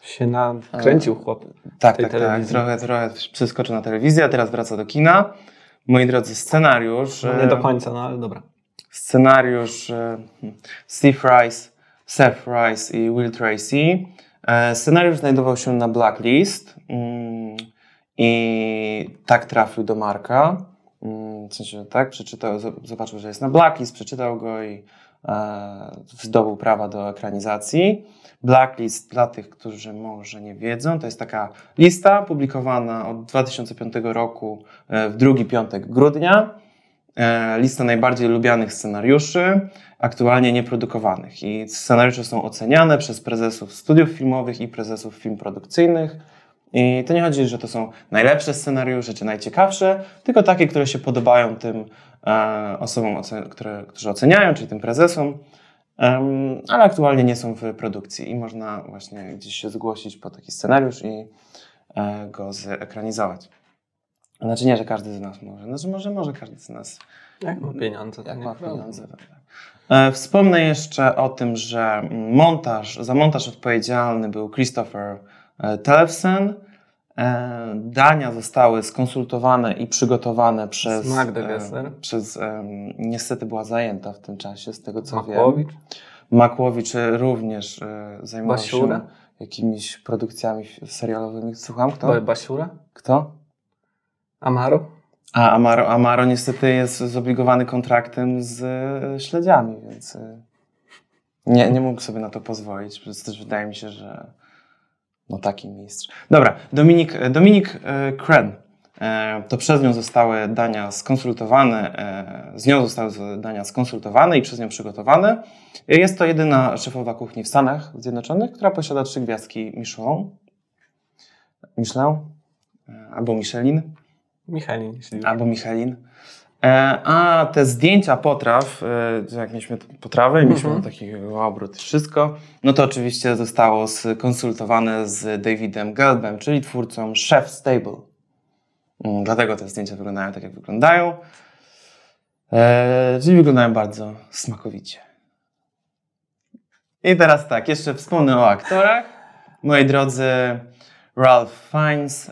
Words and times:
Się 0.03 0.27
nakręcił 0.27 1.15
chłop. 1.15 1.45
Tak, 1.45 1.57
tak, 1.79 1.97
tak. 1.97 2.11
telewizji. 2.11 2.53
Trochę, 2.55 2.77
trochę 2.77 3.11
przeskoczył 3.33 3.75
na 3.75 3.83
telewizję, 3.83 4.25
a 4.25 4.29
teraz 4.29 4.51
wraca 4.51 4.77
do 4.77 4.87
kina. 4.87 5.33
Moi 5.89 6.07
drodzy, 6.07 6.35
scenariusz. 6.35 7.23
No, 7.23 7.35
e, 7.35 7.43
nie 7.43 7.47
do 7.47 7.57
końca, 7.57 7.93
no 7.93 8.03
ale 8.03 8.19
dobra. 8.19 8.43
Scenariusz 8.91 9.91
e, 9.91 10.19
Steve 10.87 11.19
Rice, 11.43 11.71
Seth 12.07 12.47
Rice 12.47 12.97
i 12.99 13.11
Will 13.11 13.31
Tracy. 13.31 13.99
E, 14.47 14.75
Scenariusz 14.75 15.17
znajdował 15.19 15.57
się 15.57 15.73
na 15.73 15.89
Blacklist 15.89 16.75
mm, 16.89 17.57
i 18.19 19.11
tak 19.27 19.45
trafił 19.45 19.85
do 19.85 19.95
Marka. 19.95 20.57
Mm, 21.03 21.49
W 21.49 21.55
sensie, 21.55 21.85
tak, 21.85 22.11
przeczytał, 22.11 22.59
zobaczył, 22.85 23.19
że 23.19 23.29
jest 23.29 23.41
na 23.41 23.49
Blacklist, 23.49 23.95
przeczytał 23.95 24.37
go 24.39 24.63
i 24.63 24.73
e, 24.75 24.83
zdobył 26.07 26.57
prawa 26.57 26.89
do 26.89 27.11
ekranizacji. 27.11 28.05
Blacklist, 28.43 29.11
dla 29.11 29.27
tych, 29.27 29.51
którzy 29.51 29.93
może 29.93 30.41
nie 30.41 30.55
wiedzą, 30.55 30.99
to 30.99 31.07
jest 31.07 31.19
taka 31.19 31.49
lista 31.79 32.23
publikowana 32.23 33.09
od 33.09 33.25
2005 33.25 33.95
roku 34.03 34.65
e, 34.89 35.09
w 35.09 35.17
drugi 35.17 35.45
piątek 35.45 35.87
grudnia. 35.87 36.55
E, 37.17 37.61
Lista 37.61 37.85
najbardziej 37.85 38.29
lubianych 38.29 38.73
scenariuszy, 38.73 39.61
aktualnie 39.99 40.53
nieprodukowanych. 40.53 41.43
I 41.43 41.69
scenariusze 41.69 42.25
są 42.25 42.43
oceniane 42.43 42.99
przez 42.99 43.21
prezesów 43.21 43.73
studiów 43.73 44.11
filmowych 44.11 44.61
i 44.61 44.69
prezesów 44.69 45.15
film 45.15 45.37
produkcyjnych. 45.37 46.17
I 46.73 47.05
to 47.07 47.13
nie 47.13 47.21
chodzi, 47.21 47.47
że 47.47 47.59
to 47.59 47.69
są 47.69 47.91
najlepsze 48.11 48.55
scenariusze 48.55 49.15
czy 49.15 49.25
najciekawsze, 49.25 50.05
tylko 50.25 50.43
takie, 50.43 50.67
które 50.67 50.87
się 50.87 50.99
podobają 50.99 51.57
tym 51.57 51.85
e, 52.27 52.77
osobom, 52.81 53.17
oce- 53.17 53.49
które, 53.49 53.85
którzy 53.89 54.11
oceniają, 54.11 54.55
czyli 54.55 54.69
tym 54.69 54.81
prezesom, 54.81 55.39
ale 56.69 56.85
aktualnie 56.85 57.25
nie 57.25 57.37
są 57.37 57.55
w 57.55 57.75
produkcji 57.75 58.31
i 58.31 58.35
można 58.35 58.83
właśnie 58.89 59.25
gdzieś 59.35 59.55
się 59.55 59.71
zgłosić 59.71 60.17
po 60.17 60.31
taki 60.31 60.53
scenariusz 60.53 61.03
i 61.05 61.27
e, 61.97 62.29
go 62.31 62.53
zekranizować. 62.53 63.49
Znaczy 64.41 64.67
nie, 64.67 64.77
że 64.77 64.85
każdy 64.85 65.13
z 65.15 65.21
nas 65.21 65.43
może, 65.43 65.65
znaczy 65.65 65.89
może, 65.89 66.11
może 66.11 66.33
każdy 66.33 66.59
z 66.59 66.69
nas 66.69 66.99
Jak 67.43 67.61
ma 67.61 67.73
pieniądze, 67.73 68.23
jak 68.27 68.39
ma 68.39 68.55
pieniądze. 68.55 69.09
tak. 69.09 69.21
E, 70.09 70.13
Wspomnę 70.13 70.61
jeszcze 70.61 71.17
o 71.17 71.29
tym, 71.29 71.57
że 71.57 72.03
montaż, 72.31 72.97
za 72.97 73.15
montaż 73.15 73.49
odpowiedzialny 73.49 74.29
był 74.29 74.51
Christopher 74.51 75.19
Telefsen. 75.83 76.55
E, 77.19 77.73
Dania 77.77 78.33
zostały 78.33 78.83
skonsultowane 78.83 79.73
i 79.73 79.87
przygotowane 79.87 80.69
przez. 80.69 81.07
Magdę 81.07 81.45
e, 81.45 81.49
Gessler. 81.49 81.93
Przez, 82.01 82.39
niestety 82.99 83.47
była 83.47 83.65
zajęta 83.65 84.13
w 84.13 84.19
tym 84.19 84.37
czasie, 84.37 84.73
z 84.73 84.83
tego 84.83 85.03
co 85.03 85.17
wiem. 85.17 85.37
Makłowicz? 85.37 85.69
Makłowicz 86.31 86.95
e, 86.95 87.19
również 87.19 87.83
e, 87.83 88.19
zajmował 88.23 88.57
Basiura? 88.57 88.97
się 88.97 89.07
jakimiś 89.41 89.99
produkcjami 89.99 90.65
serialowymi. 90.87 91.55
Słucham, 91.55 91.93
kto? 91.93 92.07
Ba- 92.07 92.21
Basiura? 92.21 92.69
Kto? 92.93 93.33
Amaro? 94.41 94.87
A 95.33 95.51
Amaro, 95.51 95.89
Amaro 95.89 96.25
niestety 96.25 96.71
jest 96.71 96.99
zobligowany 96.99 97.67
kontraktem 97.67 98.43
z 98.43 98.63
e, 98.63 99.21
śledziami, 99.21 99.77
więc 99.91 100.17
e, 100.17 100.43
nie, 101.47 101.71
nie 101.71 101.81
mógł 101.81 102.01
sobie 102.01 102.21
na 102.21 102.31
to 102.31 102.41
pozwolić. 102.41 103.05
Też 103.25 103.39
wydaje 103.45 103.67
mi 103.67 103.75
się, 103.75 103.89
że 103.89 104.31
no 105.31 105.39
taki 105.39 105.69
mistrz. 105.69 106.09
Dobra, 106.31 106.57
Dominik, 106.73 107.29
Dominik 107.31 107.81
e, 107.85 108.13
Kren. 108.13 108.53
E, 109.01 109.43
To 109.49 109.57
przez 109.57 109.83
nią 109.83 109.93
zostały 109.93 110.49
dania 110.49 110.91
skonsultowane, 110.91 111.95
e, 112.55 112.59
z 112.59 112.67
nią 112.67 112.83
zostały 112.83 113.11
dania 113.39 113.65
skonsultowane 113.65 114.39
i 114.39 114.43
przez 114.43 114.59
nią 114.59 114.69
przygotowane. 114.69 115.43
Jest 115.89 116.19
to 116.19 116.25
jedyna 116.25 116.77
szefowa 116.77 117.15
kuchni 117.15 117.45
w 117.45 117.49
Stanach 117.49 117.93
Zjednoczonych, 117.99 118.53
która 118.53 118.71
posiada 118.71 119.03
trzy 119.03 119.21
gwiazdki 119.21 119.73
Michelin. 119.77 120.31
Michelin? 121.79 122.17
E, 122.89 123.11
Albo 123.15 123.35
Michelin 123.35 123.83
już. 124.95 125.25
albo 125.25 125.47
Michelin. 125.47 125.97
E, 126.65 126.99
a 127.05 127.47
te 127.53 127.67
zdjęcia 127.67 128.17
potraw, 128.17 128.83
e, 129.33 129.37
jak 129.37 129.51
mieliśmy 129.51 129.77
potrawę 129.77 130.43
i 130.43 130.47
mieliśmy 130.47 130.71
Mhm. 130.71 130.85
taki 130.93 131.15
obrót 131.35 131.77
i 131.77 131.79
wszystko, 131.79 132.37
no 132.63 132.73
to 132.73 132.85
oczywiście 132.85 133.37
zostało 133.37 133.89
skonsultowane 133.89 135.09
z 135.09 135.43
Davidem 135.43 135.95
Gelbem, 135.95 136.39
czyli 136.39 136.61
twórcą 136.61 137.13
Chef 137.29 137.49
Stable. 137.51 137.97
Mm, 139.05 139.25
Dlatego 139.25 139.57
te 139.57 139.69
zdjęcia 139.69 139.97
wyglądają 139.97 140.33
tak, 140.33 140.43
jak 140.43 140.53
wyglądają. 140.55 141.15
E, 142.53 143.19
czyli 143.23 143.37
wyglądają 143.37 143.73
bardzo 143.73 144.15
smakowicie. 144.31 144.99
I 147.05 147.17
teraz 147.17 147.49
tak, 147.49 147.69
jeszcze 147.69 147.95
wspomnę 147.95 148.37
o 148.39 148.49
aktorach. 148.49 149.05
Moi 149.63 149.85
drodzy, 149.85 150.25
Ralph 151.17 151.69
Fiennes, 151.71 152.31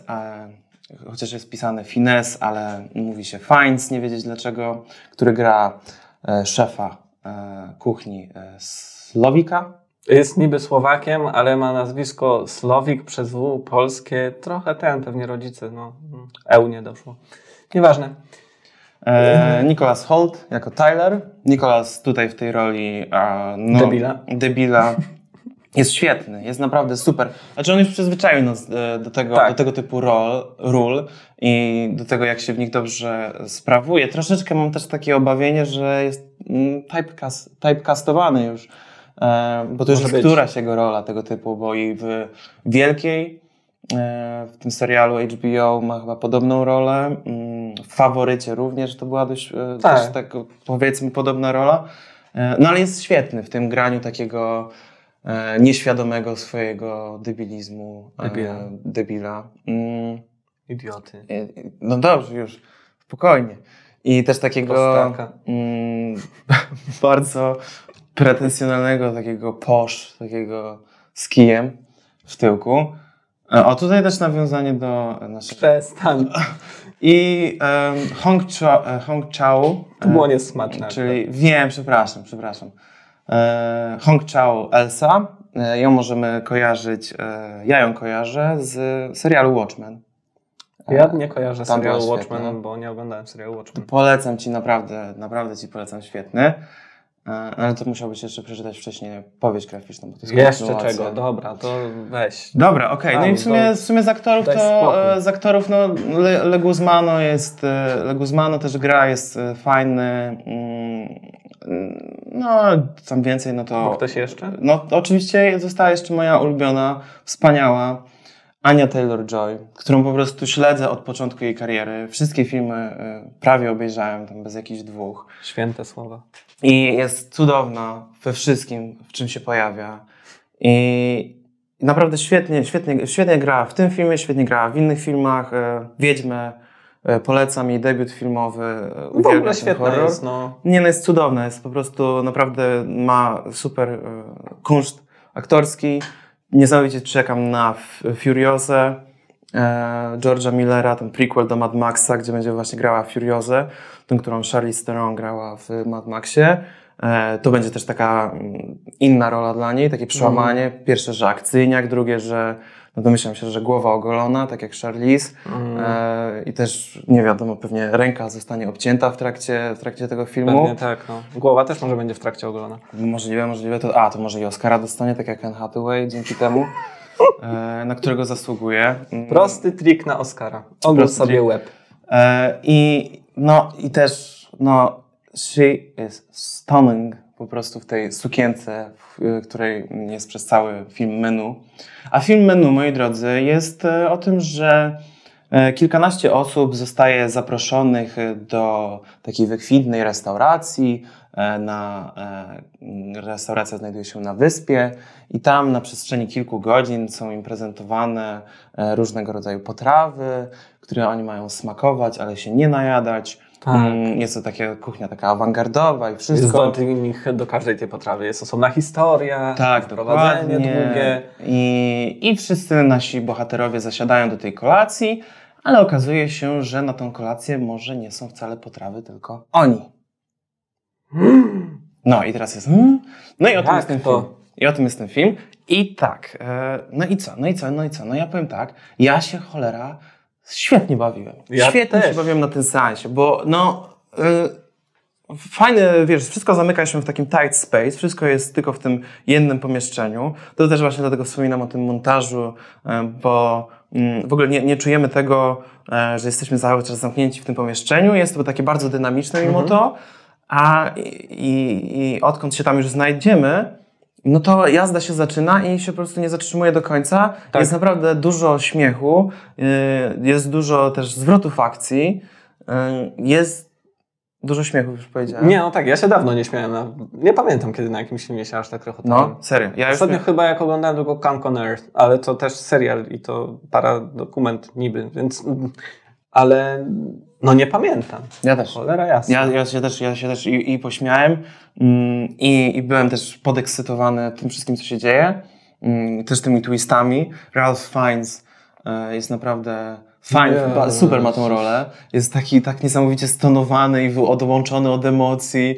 chociaż 1.09 1.31
jest 1.31 1.49
pisane 1.49 1.83
Fines, 1.83 2.37
ale 2.41 2.87
mówi 2.95 3.25
się 3.25 3.39
Fiennes, 3.39 3.91
nie 3.91 4.01
wiedzieć 4.01 4.23
dlaczego, 4.23 4.85
który 5.11 5.33
gra 5.33 5.79
e, 6.27 6.45
szefa 6.45 6.97
e, 7.25 7.73
kuchni 7.79 8.29
e, 8.35 8.55
Slowika. 8.59 9.73
Jest 10.07 10.37
niby 10.37 10.59
Słowakiem, 10.59 11.27
ale 11.27 11.57
ma 11.57 11.73
nazwisko 11.73 12.47
Slowik 12.47 13.03
przez 13.03 13.29
W, 13.31 13.59
polskie. 13.59 14.33
Trochę 14.41 14.75
ten, 14.75 15.03
pewnie 15.03 15.25
rodzice, 15.25 15.71
no. 15.71 15.93
EU 16.49 16.67
nie 16.67 16.81
doszło. 16.81 17.15
Nieważne. 17.75 18.09
E, 19.05 19.63
Nicholas 19.63 20.05
Holt 20.05 20.47
jako 20.51 20.71
Tyler. 20.71 21.21
Nicholas 21.45 22.01
tutaj 22.01 22.29
w 22.29 22.35
tej 22.35 22.51
roli 22.51 23.05
e, 23.11 23.55
no, 23.57 23.79
Debila. 23.79 24.19
debila 24.27 24.95
jest 25.75 25.91
świetny, 25.93 26.43
jest 26.43 26.59
naprawdę 26.59 26.97
super. 26.97 27.29
Znaczy 27.53 27.73
on 27.73 27.79
już 27.79 27.87
przyzwyczaił 27.87 28.43
nas 28.43 28.67
e, 28.71 28.99
do 28.99 29.11
tego, 29.11 29.35
Tak. 29.35 29.49
do 29.49 29.55
tego 29.57 29.71
typu 29.71 30.01
rol, 30.01 30.43
ról 30.57 31.07
i 31.41 31.89
do 31.93 32.05
tego, 32.05 32.25
jak 32.25 32.39
się 32.39 32.53
w 32.53 32.59
nich 32.59 32.69
dobrze 32.69 33.33
sprawuje. 33.47 34.07
Troszeczkę 34.07 34.55
mam 34.55 34.71
też 34.71 34.87
takie 34.87 35.15
obawienie, 35.15 35.65
że 35.65 36.03
jest 36.03 36.27
mm, 36.49 36.83
typecast, 36.83 37.59
typecastowany 37.59 38.45
już, 38.45 38.67
e, 39.21 39.65
bo 39.71 39.85
to 39.85 39.91
już 39.91 40.01
Może 40.01 40.13
jest 40.15 40.23
być. 40.23 40.31
któraś 40.31 40.55
jego 40.55 40.75
rola 40.75 41.03
tego 41.03 41.23
typu, 41.23 41.57
bo 41.57 41.73
i 41.75 41.95
w 41.95 42.03
Wielkiej, 42.65 43.39
e, 43.93 44.47
w 44.53 44.57
tym 44.57 44.71
serialu 44.71 45.15
HBO 45.19 45.81
ma 45.81 45.99
chyba 45.99 46.15
podobną 46.15 46.65
rolę. 46.65 47.15
Mm, 47.25 47.75
W 47.89 47.93
Faworycie 47.95 48.55
również 48.55 48.97
to 48.97 49.05
była 49.05 49.25
dość, 49.25 49.53
Tak. 49.81 49.99
też 49.99 50.13
tak 50.13 50.33
powiedzmy 50.65 51.11
podobna 51.11 51.51
rola. 51.51 51.83
No 52.59 52.69
ale 52.69 52.79
jest 52.79 53.03
świetny 53.03 53.43
w 53.43 53.49
tym 53.49 53.69
graniu 53.69 53.99
takiego 53.99 54.69
nieświadomego 55.59 56.35
swojego 56.35 57.19
debilizmu. 57.23 58.11
e, 58.19 58.23
Debila. 58.23 58.59
debila. 58.85 59.49
Mm, 59.67 60.19
Idioty. 60.69 61.17
e, 61.17 61.47
No 61.81 61.97
dobrze, 61.97 62.35
już 62.35 62.61
spokojnie. 62.99 63.57
I 64.03 64.23
też 64.23 64.39
takiego 64.39 65.13
mm, 65.47 66.21
bardzo 67.01 67.57
pretensjonalnego, 68.15 69.11
takiego 69.11 69.53
posz, 69.53 70.15
takiego 70.19 70.83
z 71.13 71.29
kijem 71.29 71.77
w 72.25 72.35
tyłku. 72.37 72.85
E, 73.53 73.65
O, 73.65 73.75
tutaj 73.75 74.03
też 74.03 74.19
nawiązanie 74.19 74.73
do 74.73 75.19
naszego... 75.29 75.57
Przestań. 75.57 76.29
I 77.01 77.59
um, 77.61 78.09
Hong, 78.15 78.43
Chao, 78.59 78.87
e, 78.95 78.99
Hong 78.99 79.25
Chao, 79.37 79.83
To 79.99 80.07
było 80.09 80.27
niesmaczne. 80.27 80.87
czyli 80.87 81.27
wiem, 81.29 81.69
przepraszam, 81.69 82.23
przepraszam. 82.23 82.71
E, 83.29 83.97
Hong 84.01 84.25
Chao 84.31 84.69
Elsa, 84.71 85.27
e, 85.55 85.79
ją 85.79 85.91
możemy 85.91 86.41
kojarzyć, 86.45 87.13
e, 87.19 87.61
ja 87.65 87.79
ją 87.79 87.93
kojarzę 87.93 88.55
z 88.59 89.17
serialu 89.17 89.55
Watchmen. 89.55 90.01
Ja 90.87 91.11
nie 91.13 91.27
kojarzę 91.27 91.65
Tam 91.65 91.79
serialu 91.79 92.07
Watchmen, 92.07 92.61
bo 92.61 92.77
nie 92.77 92.91
oglądałem 92.91 93.27
serialu 93.27 93.57
Watchmen. 93.57 93.85
Polecam 93.85 94.37
ci 94.37 94.49
naprawdę, 94.49 95.13
naprawdę 95.17 95.57
ci 95.57 95.67
polecam, 95.67 96.01
świetny. 96.01 96.53
Ale 97.57 97.73
to 97.73 97.85
musiałbyś 97.85 98.23
jeszcze 98.23 98.43
przeczytać 98.43 98.79
wcześniej 98.79 99.23
powieść 99.39 99.67
graficzną, 99.67 100.11
bo 100.11 100.17
to 100.17 100.21
jest 100.21 100.33
Jeszcze 100.33 100.75
czego? 100.75 101.11
Dobra, 101.11 101.55
to 101.55 101.77
weź. 102.05 102.51
Dobra, 102.55 102.91
okej. 102.91 103.15
No 103.15 103.21
Daj, 103.21 103.31
i 103.31 103.35
w 103.35 103.39
sumie, 103.39 103.75
w 103.75 103.79
sumie 103.79 104.03
z 104.03 104.07
aktorów 104.07 104.45
to 104.45 105.21
z 105.21 105.27
aktorów 105.27 105.69
no 105.69 105.87
Le, 106.19 106.43
Leguzmano 106.43 107.21
jest 107.21 107.63
e, 107.63 107.95
Leguzmano 108.03 108.59
też 108.59 108.77
gra 108.77 109.07
jest 109.07 109.39
fajny. 109.55 110.37
Mm, 110.45 111.19
no 112.31 112.61
tam 113.09 113.21
więcej 113.21 113.53
no 113.53 113.63
to 113.63 113.91
A 113.91 113.95
ktoś 113.95 114.15
jeszcze? 114.15 114.51
no 114.61 114.85
oczywiście 114.91 115.59
została 115.59 115.91
jeszcze 115.91 116.13
moja 116.13 116.37
ulubiona, 116.37 117.01
wspaniała 117.25 118.03
Ania 118.63 118.87
Taylor-Joy, 118.87 119.57
którą 119.73 120.03
po 120.03 120.13
prostu 120.13 120.47
śledzę 120.47 120.89
od 120.89 120.99
początku 120.99 121.43
jej 121.43 121.55
kariery. 121.55 122.07
Wszystkie 122.07 122.45
filmy 122.45 122.75
e, 122.75 123.29
prawie 123.39 123.71
obejrzałem 123.71 124.27
tam 124.27 124.43
bez 124.43 124.55
jakichś 124.55 124.81
dwóch. 124.81 125.27
Święte 125.43 125.85
słowa. 125.85 126.21
I 126.63 126.83
jest 126.83 127.33
cudowna 127.35 128.05
we 128.23 128.33
wszystkim, 128.33 128.95
w 129.07 129.11
czym 129.11 129.27
się 129.27 129.39
pojawia. 129.39 130.05
I 130.59 131.35
naprawdę 131.81 132.17
świetnie, 132.17 132.65
świetnie, 132.65 133.07
świetnie 133.07 133.37
gra 133.37 133.65
w 133.65 133.73
tym 133.73 133.91
filmie, 133.91 134.17
świetnie 134.17 134.45
gra 134.45 134.69
w 134.69 134.77
innych 134.77 134.99
filmach. 134.99 135.51
Wiedźmę 135.99 136.35
e, 136.35 136.68
polecam 137.23 137.69
jej 137.69 137.79
debiut 137.79 138.11
filmowy. 138.11 138.63
e, 139.15 139.21
W 139.21 139.27
ogóle 139.27 139.53
świetna 139.53 139.89
horror. 139.89 140.03
jest, 140.03 140.23
no. 140.23 140.59
Nie, 140.65 140.81
no 140.81 140.87
jest 140.87 141.03
cudowna, 141.03 141.45
jest 141.45 141.63
po 141.63 141.69
prostu 141.69 142.23
naprawdę 142.23 142.83
ma 142.87 143.43
super 143.51 143.89
e, 143.89 143.99
kunszt 144.63 145.07
aktorski. 145.33 146.01
Niesamowicie 146.51 147.01
czekam 147.01 147.51
na 147.51 147.73
Furiosę 148.15 148.95
e, 149.53 150.17
George'a 150.17 150.53
Millera, 150.53 150.95
ten 150.95 151.09
prequel 151.11 151.47
do 151.47 151.55
Mad 151.55 151.75
Maxa, 151.75 152.17
gdzie 152.17 152.31
będzie 152.31 152.51
właśnie 152.51 152.79
grała 152.79 153.03
Furiosę, 153.03 153.67
tę, 154.07 154.17
którą 154.17 154.41
Charlize 154.51 154.85
Theron 154.85 155.15
grała 155.15 155.57
w 155.57 155.69
Mad 155.85 156.07
Maxie. 156.07 156.57
E, 157.03 157.39
to 157.39 157.51
będzie 157.51 157.71
też 157.71 157.85
taka 157.85 158.31
mm, 158.33 158.77
inna 158.99 159.29
rola 159.29 159.53
dla 159.53 159.73
niej, 159.73 159.89
takie 159.89 160.07
przełamanie. 160.07 160.71
Pierwsze, 160.85 161.13
że 161.13 161.27
akcyjniak, 161.27 161.87
drugie, 161.87 162.19
że 162.19 162.55
no 162.99 163.03
domyślam 163.03 163.35
się, 163.35 163.49
że 163.51 163.61
głowa 163.61 163.93
ogolona, 163.93 164.47
tak 164.47 164.61
jak 164.61 164.71
Charlize. 164.75 165.29
Mm, 165.45 165.77
E, 165.79 166.43
I 166.45 166.53
też 166.53 166.99
nie 167.07 167.23
wiadomo, 167.23 167.55
pewnie 167.55 167.89
ręka 167.91 168.29
zostanie 168.29 168.69
obcięta 168.69 169.09
w 169.11 169.17
trakcie, 169.17 169.73
w 169.75 169.79
trakcie 169.79 170.07
tego 170.07 170.25
filmu. 170.25 170.59
Pewnie 170.59 170.75
tak, 170.75 170.99
no. 171.09 171.23
Głowa 171.35 171.65
też 171.65 171.81
może 171.81 171.95
będzie 171.95 172.13
w 172.13 172.19
trakcie 172.19 172.47
ogolona. 172.47 172.77
Możliwe, 172.93 173.47
możliwe. 173.47 173.79
To, 173.79 173.97
a, 173.97 174.09
to 174.09 174.19
może 174.19 174.39
i 174.39 174.45
Oscara 174.45 174.79
dostanie, 174.79 175.15
tak 175.15 175.27
jak 175.27 175.45
Anne 175.45 175.55
Hathaway, 175.55 176.07
dzięki 176.07 176.35
temu, 176.35 176.65
e, 177.41 177.83
na 177.85 177.95
którego 177.95 178.25
zasługuje. 178.25 178.95
Mm, 179.11 179.27
Prosty 179.27 179.71
trik 179.71 180.05
na 180.05 180.19
Oscara. 180.19 180.63
Ogól 180.85 181.07
sobie 181.07 181.33
trik. 181.35 181.43
łeb. 181.47 181.69
E, 182.11 182.59
I 182.63 183.11
no, 183.37 183.71
i 183.77 183.89
też, 183.89 184.47
no, 184.59 185.03
she 185.35 185.73
is 186.07 186.27
stunning 186.31 187.15
po 187.39 187.47
prostu 187.47 187.79
w 187.79 187.85
tej 187.85 188.11
sukience, 188.11 188.91
w 188.97 189.21
y, 189.23 189.41
której 189.41 189.87
jest 190.09 190.27
przez 190.27 190.45
cały 190.45 190.85
film 190.89 191.19
menu. 191.19 191.55
A 192.11 192.19
film 192.19 192.45
menu, 192.45 192.71
moi 192.71 192.93
drodzy, 192.93 193.41
jest 193.41 193.85
e, 193.85 194.09
o 194.09 194.17
tym, 194.17 194.39
że 194.39 194.97
e, 195.51 195.73
kilkanaście 195.73 196.33
osób 196.33 196.75
zostaje 196.75 197.29
zaproszonych 197.29 198.15
do 198.35 199.01
takiej 199.21 199.47
wykwintnej 199.47 200.03
restauracji. 200.03 201.03
Na, 201.59 202.13
restauracja 203.15 203.77
znajduje 203.77 204.05
się 204.05 204.19
na 204.19 204.33
wyspie 204.33 204.91
i 205.31 205.39
tam 205.39 205.71
na 205.71 205.81
przestrzeni 205.81 206.27
kilku 206.27 206.59
godzin 206.59 207.09
są 207.09 207.31
im 207.31 207.43
prezentowane 207.43 208.41
różnego 208.77 209.31
rodzaju 209.33 209.59
potrawy, 209.59 210.47
które 210.81 211.07
oni 211.07 211.23
mają 211.23 211.49
smakować, 211.49 212.17
ale 212.17 212.37
się 212.37 212.51
nie 212.51 212.69
najadać. 212.69 213.39
Tak. 213.59 213.75
Mm, 213.75 214.21
Jest 214.21 214.33
to 214.33 214.41
taka 214.41 214.75
kuchnia 214.75 215.07
taka 215.07 215.27
awangardowa 215.27 216.09
i 216.09 216.13
Jest 216.13 216.23
wszystko. 216.23 216.71
do 216.71 216.81
nich 216.81 217.25
do 217.33 217.47
każdej 217.47 217.77
tej 217.77 217.87
potrawy. 217.87 218.25
Jest 218.25 218.43
osobna 218.43 218.69
historia, 218.69 219.55
Tak, 219.57 219.83
wprowadzenie 219.85 220.53
dokładnie. 220.59 220.83
długie. 220.85 221.21
I, 221.39 222.19
I 222.21 222.35
wszyscy 222.35 222.83
nasi 222.83 223.21
bohaterowie 223.21 223.79
zasiadają 223.79 224.29
do 224.29 224.37
tej 224.37 224.53
kolacji, 224.53 225.21
ale 225.63 225.79
okazuje 225.79 226.29
się, 226.29 226.63
że 226.63 226.81
na 226.81 226.93
tą 226.93 227.11
kolację 227.11 227.57
może 227.57 227.95
nie 227.95 228.11
są 228.11 228.29
wcale 228.29 228.57
potrawy, 228.57 229.01
tylko 229.03 229.45
oni. 229.51 229.81
No 232.05 232.23
i 232.23 232.33
teraz 232.33 232.55
jest. 232.55 232.67
hmm? 232.67 232.99
No 233.39 233.49
i 233.49 233.57
o 233.57 233.63
tym 233.63 233.75
jest 233.75 233.87
ten 233.87 233.99
to? 233.99 234.21
film. 234.21 234.33
I 234.57 234.67
o 234.67 234.73
tym 234.73 234.83
jest 234.83 234.97
ten 234.97 235.07
film. 235.07 235.35
I 235.67 235.95
tak. 235.95 236.37
E, 236.41 236.79
no 236.91 237.05
i 237.05 237.17
co? 237.17 237.31
No 237.37 237.47
i 237.47 237.53
co? 237.53 237.71
No 237.71 237.83
i 237.83 237.89
co? 237.89 238.05
No 238.05 238.15
ja 238.15 238.27
powiem 238.27 238.47
tak. 238.47 238.73
Ja 238.99 239.21
się 239.21 239.37
cholera 239.37 239.97
świetnie 240.49 240.97
bawiłem. 240.97 241.35
Ja 241.49 241.69
świetnie 241.69 242.01
też. 242.01 242.09
się 242.09 242.15
bawiłem 242.15 242.39
na 242.39 242.47
tym 242.47 242.63
seansie, 242.63 243.09
bo 243.09 243.43
no. 243.45 243.89
E, 244.17 244.49
fajne, 245.37 246.05
wiesz, 246.05 246.29
wszystko 246.29 246.55
zamyka 246.55 246.85
się 246.85 247.01
w 247.01 247.05
takim 247.05 247.25
tight 247.25 247.55
space, 247.55 247.91
wszystko 247.91 248.25
jest 248.25 248.55
tylko 248.55 248.73
w 248.73 248.79
tym 248.79 249.01
jednym 249.27 249.59
pomieszczeniu. 249.59 250.33
To 250.55 250.67
też 250.67 250.81
właśnie 250.81 251.01
dlatego 251.01 251.23
wspominam 251.23 251.61
o 251.61 251.67
tym 251.67 251.85
montażu, 251.85 252.53
e, 252.85 253.03
bo 253.21 253.67
mm, 253.93 254.27
w 254.27 254.33
ogóle 254.33 254.47
nie, 254.47 254.61
nie 254.61 254.77
czujemy 254.77 255.09
tego, 255.09 255.61
e, 255.91 256.19
że 256.19 256.27
jesteśmy 256.27 256.59
cały 256.59 256.83
czas 256.83 256.97
zamknięci 256.97 257.41
w 257.41 257.45
tym 257.45 257.55
pomieszczeniu. 257.55 258.15
Jest 258.15 258.35
to 258.35 258.43
takie 258.43 258.63
bardzo 258.63 258.89
dynamiczne 258.89 259.45
mimo 259.45 259.63
to. 259.63 259.95
A 260.47 260.91
i, 261.29 261.81
i 261.93 262.21
odkąd 262.21 262.55
się 262.55 262.63
tam 262.63 262.77
już 262.77 262.87
znajdziemy, 262.87 263.79
no 264.25 264.39
to 264.39 264.67
jazda 264.67 265.01
się 265.01 265.13
zaczyna 265.13 265.65
i 265.65 265.79
się 265.79 265.91
po 265.91 265.95
prostu 265.95 266.21
nie 266.21 266.29
zatrzymuje 266.29 266.71
do 266.71 266.81
końca. 266.81 267.33
Tak. 267.51 267.59
Jest 267.59 267.71
naprawdę 267.71 268.15
dużo 268.15 268.59
śmiechu, 268.59 269.31
yy, 269.57 269.65
jest 270.21 270.49
dużo 270.49 270.91
też 270.91 271.15
zwrotów 271.15 271.59
akcji, 271.59 272.21
yy, 272.67 272.73
jest 273.17 273.69
dużo 274.43 274.63
śmiechu, 274.63 274.91
już 274.91 275.07
powiedziałem. 275.07 275.47
Nie, 275.47 275.59
no 275.59 275.71
tak, 275.71 275.87
ja 275.87 275.97
się 275.97 276.07
dawno 276.07 276.33
nie 276.33 276.45
śmiałem. 276.45 276.71
Na... 276.71 276.87
Nie 277.13 277.33
pamiętam, 277.33 277.73
kiedy 277.73 277.89
na 277.89 277.99
jakimś 277.99 278.27
filmie 278.27 278.45
się 278.45 278.57
aż 278.57 278.69
tak 278.69 278.85
rechotałem. 278.85 279.29
No, 279.29 279.43
serio. 279.43 279.69
Ja 279.75 279.87
już 279.87 279.93
Ostatnio 279.93 280.19
chyba 280.19 280.45
jak 280.45 280.61
oglądałem 280.61 280.95
tylko 280.95 281.15
Camp 281.15 281.45
on 281.45 281.57
Earth, 281.57 281.83
ale 281.93 282.19
to 282.19 282.35
też 282.35 282.53
serial 282.53 283.05
i 283.09 283.19
to 283.19 283.59
paradokument 283.71 284.75
niby, 284.75 285.09
więc... 285.15 285.43
Ale 286.31 286.85
no 287.43 287.53
nie 287.53 287.67
pamiętam. 287.67 288.21
ja 288.43 288.55
też. 288.55 288.73
Cholera 288.73 289.07
jasna. 289.07 289.33
Ja, 289.35 289.45
ja 289.45 289.65
się 289.65 289.81
też, 289.81 290.01
ja 290.01 290.15
się 290.15 290.27
też 290.27 290.45
i, 290.45 290.73
i 290.73 290.79
pośmiałem 290.79 291.37
mm, 291.81 292.37
i, 292.37 292.77
i 292.77 292.83
byłem 292.83 293.09
też 293.09 293.37
podekscytowany 293.37 294.31
tym 294.31 294.49
wszystkim, 294.49 294.77
co 294.77 294.83
się 294.83 294.97
dzieje. 294.97 295.41
Mm, 295.81 296.23
też 296.23 296.41
tymi 296.41 296.61
twistami. 296.61 297.29
Ralph 297.55 297.89
Fiennes 297.93 298.45
e, 298.85 299.15
jest 299.15 299.29
naprawdę 299.29 299.97
fajny, 300.21 300.57
Jezus. 300.57 300.73
chyba 300.73 300.91
super 300.91 301.21
ma 301.21 301.31
tą 301.31 301.49
rolę. 301.49 301.85
Jest 302.13 302.33
taki 302.33 302.61
tak 302.61 302.83
niesamowicie 302.83 303.27
stonowany 303.27 304.05
i 304.05 304.17
odłączony 304.17 304.91
od 304.91 305.05
emocji, 305.05 305.75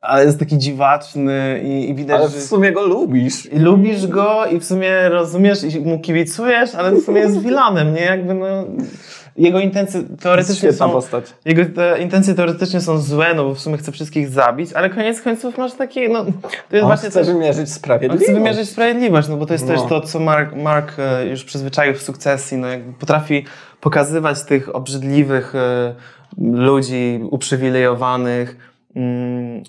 ale 0.00 0.24
jest 0.24 0.38
taki 0.38 0.58
dziwaczny 0.58 1.60
i, 1.64 1.90
i 1.90 1.94
widać, 1.94 2.20
Ale 2.20 2.30
w 2.30 2.42
sumie 2.42 2.72
go 2.72 2.86
lubisz. 2.86 3.52
I 3.52 3.58
lubisz 3.58 4.06
go 4.06 4.46
i 4.46 4.60
w 4.60 4.64
sumie 4.64 5.08
rozumiesz 5.08 5.62
i 5.64 5.80
mu 5.80 5.98
kibicujesz, 5.98 6.74
ale 6.74 6.92
w 6.92 7.04
sumie 7.04 7.20
jest 7.20 7.42
wilanem, 7.46 7.94
nie? 7.94 8.04
Jakby 8.04 8.34
no... 8.34 8.64
Jego 9.36 9.60
intencje 9.60 10.02
teoretycznie 10.20 10.72
są... 10.72 10.90
postać. 10.90 11.24
Jego 11.44 11.62
te 11.74 12.00
intencje 12.02 12.34
teoretycznie 12.34 12.80
są 12.80 12.98
złe, 12.98 13.34
no 13.34 13.44
bo 13.44 13.54
w 13.54 13.60
sumie 13.60 13.76
chce 13.76 13.92
wszystkich 13.92 14.28
zabić, 14.28 14.72
ale 14.72 14.90
koniec 14.90 15.22
końców 15.22 15.58
masz 15.58 15.72
takie, 15.72 16.08
no... 16.08 16.24
To 16.24 16.30
jest 16.76 16.82
On 16.82 16.86
właśnie 16.86 17.10
chce 17.10 17.24
coś... 17.24 17.34
wymierzyć 17.34 17.60
On 17.60 17.66
sprawiedliwość. 17.74 18.24
chce 18.24 18.34
wymierzyć 18.34 18.68
sprawiedliwość, 18.70 19.28
no 19.28 19.36
bo 19.36 19.46
to 19.46 19.52
jest 19.52 19.66
też 19.66 19.80
No. 19.80 19.88
to, 19.88 20.00
co 20.00 20.20
Mark, 20.20 20.56
Mark 20.56 20.92
e, 20.98 21.26
już 21.26 21.44
przyzwyczaił 21.44 21.94
w 21.94 22.02
sukcesji, 22.02 22.58
no 22.58 22.66
jakby 22.68 22.92
potrafi 22.92 23.44
pokazywać 23.80 24.42
tych 24.44 24.74
obrzydliwych 24.76 25.54
e, 25.54 25.94
ludzi, 26.38 27.20
uprzywilejowanych, 27.30 28.56
mm, 28.96 29.62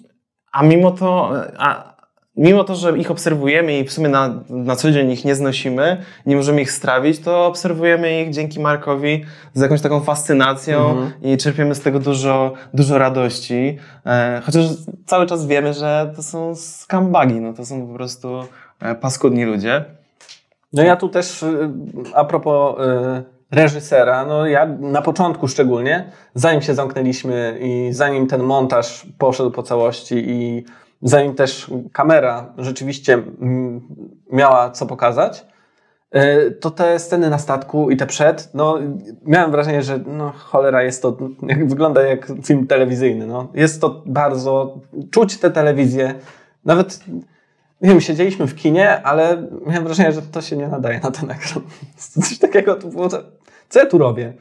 a 0.52 0.64
mimo 0.64 0.92
to, 0.92 1.32
a, 1.58 1.93
mimo 2.38 2.64
to, 2.64 2.76
że 2.76 2.98
ich 2.98 3.12
obserwujemy 3.12 3.80
i 3.80 3.84
w 3.84 3.94
sumie 3.94 4.10
na, 4.10 4.44
na 4.50 4.76
co 4.76 4.92
dzień 4.92 5.12
ich 5.12 5.26
nie 5.26 5.36
znosimy, 5.36 5.98
nie 6.26 6.36
możemy 6.36 6.62
ich 6.62 6.72
strawić, 6.72 7.20
to 7.20 7.46
obserwujemy 7.46 8.22
ich 8.22 8.30
dzięki 8.30 8.60
Markowi 8.60 9.26
z 9.54 9.62
jakąś 9.62 9.82
taką 9.82 10.00
fascynacją 10.02 10.90
Mhm. 10.90 11.12
i 11.22 11.38
czerpiemy 11.38 11.76
z 11.76 11.82
tego 11.82 12.00
dużo, 12.00 12.54
dużo 12.74 12.98
radości. 12.98 13.78
E, 14.06 14.42
chociaż 14.46 14.66
cały 15.06 15.26
czas 15.26 15.48
wiemy, 15.48 15.74
że 15.74 16.14
to 16.16 16.24
są 16.24 16.56
skambagi, 16.56 17.42
no 17.42 17.54
to 17.54 17.66
są 17.66 17.88
po 17.88 17.94
prostu 17.94 18.44
e, 18.82 18.96
paskudni 18.96 19.44
ludzie. 19.46 19.86
No 20.74 20.84
ja 20.84 20.96
tu 20.96 21.10
też 21.10 21.44
y, 21.44 21.70
a 22.14 22.26
propos 22.26 22.80
y, 22.80 23.24
reżysera, 23.52 24.26
no 24.26 24.48
ja 24.48 24.66
na 24.66 25.02
początku 25.02 25.48
szczególnie, 25.48 26.12
zanim 26.36 26.62
się 26.62 26.74
zamknęliśmy 26.76 27.58
i 27.62 27.90
zanim 27.92 28.28
ten 28.28 28.44
montaż 28.44 29.06
poszedł 29.18 29.52
po 29.52 29.64
całości 29.64 30.16
i 30.28 30.66
zanim 31.04 31.36
też 31.36 31.72
kamera 31.92 32.54
rzeczywiście 32.58 33.14
mm, 33.14 33.82
miała 34.32 34.72
co 34.72 34.86
pokazać, 34.86 35.46
E, 36.14 36.52
To 36.52 36.72
te 36.72 37.00
sceny 37.00 37.30
na 37.30 37.38
statku 37.38 37.92
i 37.92 37.98
te 37.98 38.06
przed, 38.06 38.50
no 38.54 38.80
miałem 39.26 39.52
wrażenie, 39.52 39.82
że 39.82 40.00
no 40.06 40.32
cholera 40.32 40.84
jest 40.84 41.02
to, 41.02 41.18
wygląda 41.66 42.02
jak 42.02 42.32
film 42.44 42.68
telewizyjny, 42.68 43.28
no. 43.28 43.48
Jest 43.54 43.82
to 43.82 44.04
bardzo, 44.06 44.80
czuć 45.12 45.38
tę 45.38 45.52
telewizję, 45.52 46.14
nawet, 46.66 47.00
nie 47.82 47.90
wiem, 47.90 48.02
siedzieliśmy 48.02 48.48
w 48.48 48.56
kinie, 48.56 49.04
ale 49.04 49.48
miałem 49.68 49.84
wrażenie, 49.84 50.12
że 50.12 50.22
to 50.22 50.42
się 50.42 50.58
nie 50.58 50.68
nadaje 50.68 51.00
na 51.00 51.12
ten 51.12 51.32
ekran. 51.32 51.64
Coś 52.22 52.40
takiego, 52.40 52.76
to 52.76 52.88
było, 52.88 53.10
co 53.70 53.80
ja 53.80 53.86
tu 53.86 53.98
robię? 53.98 54.34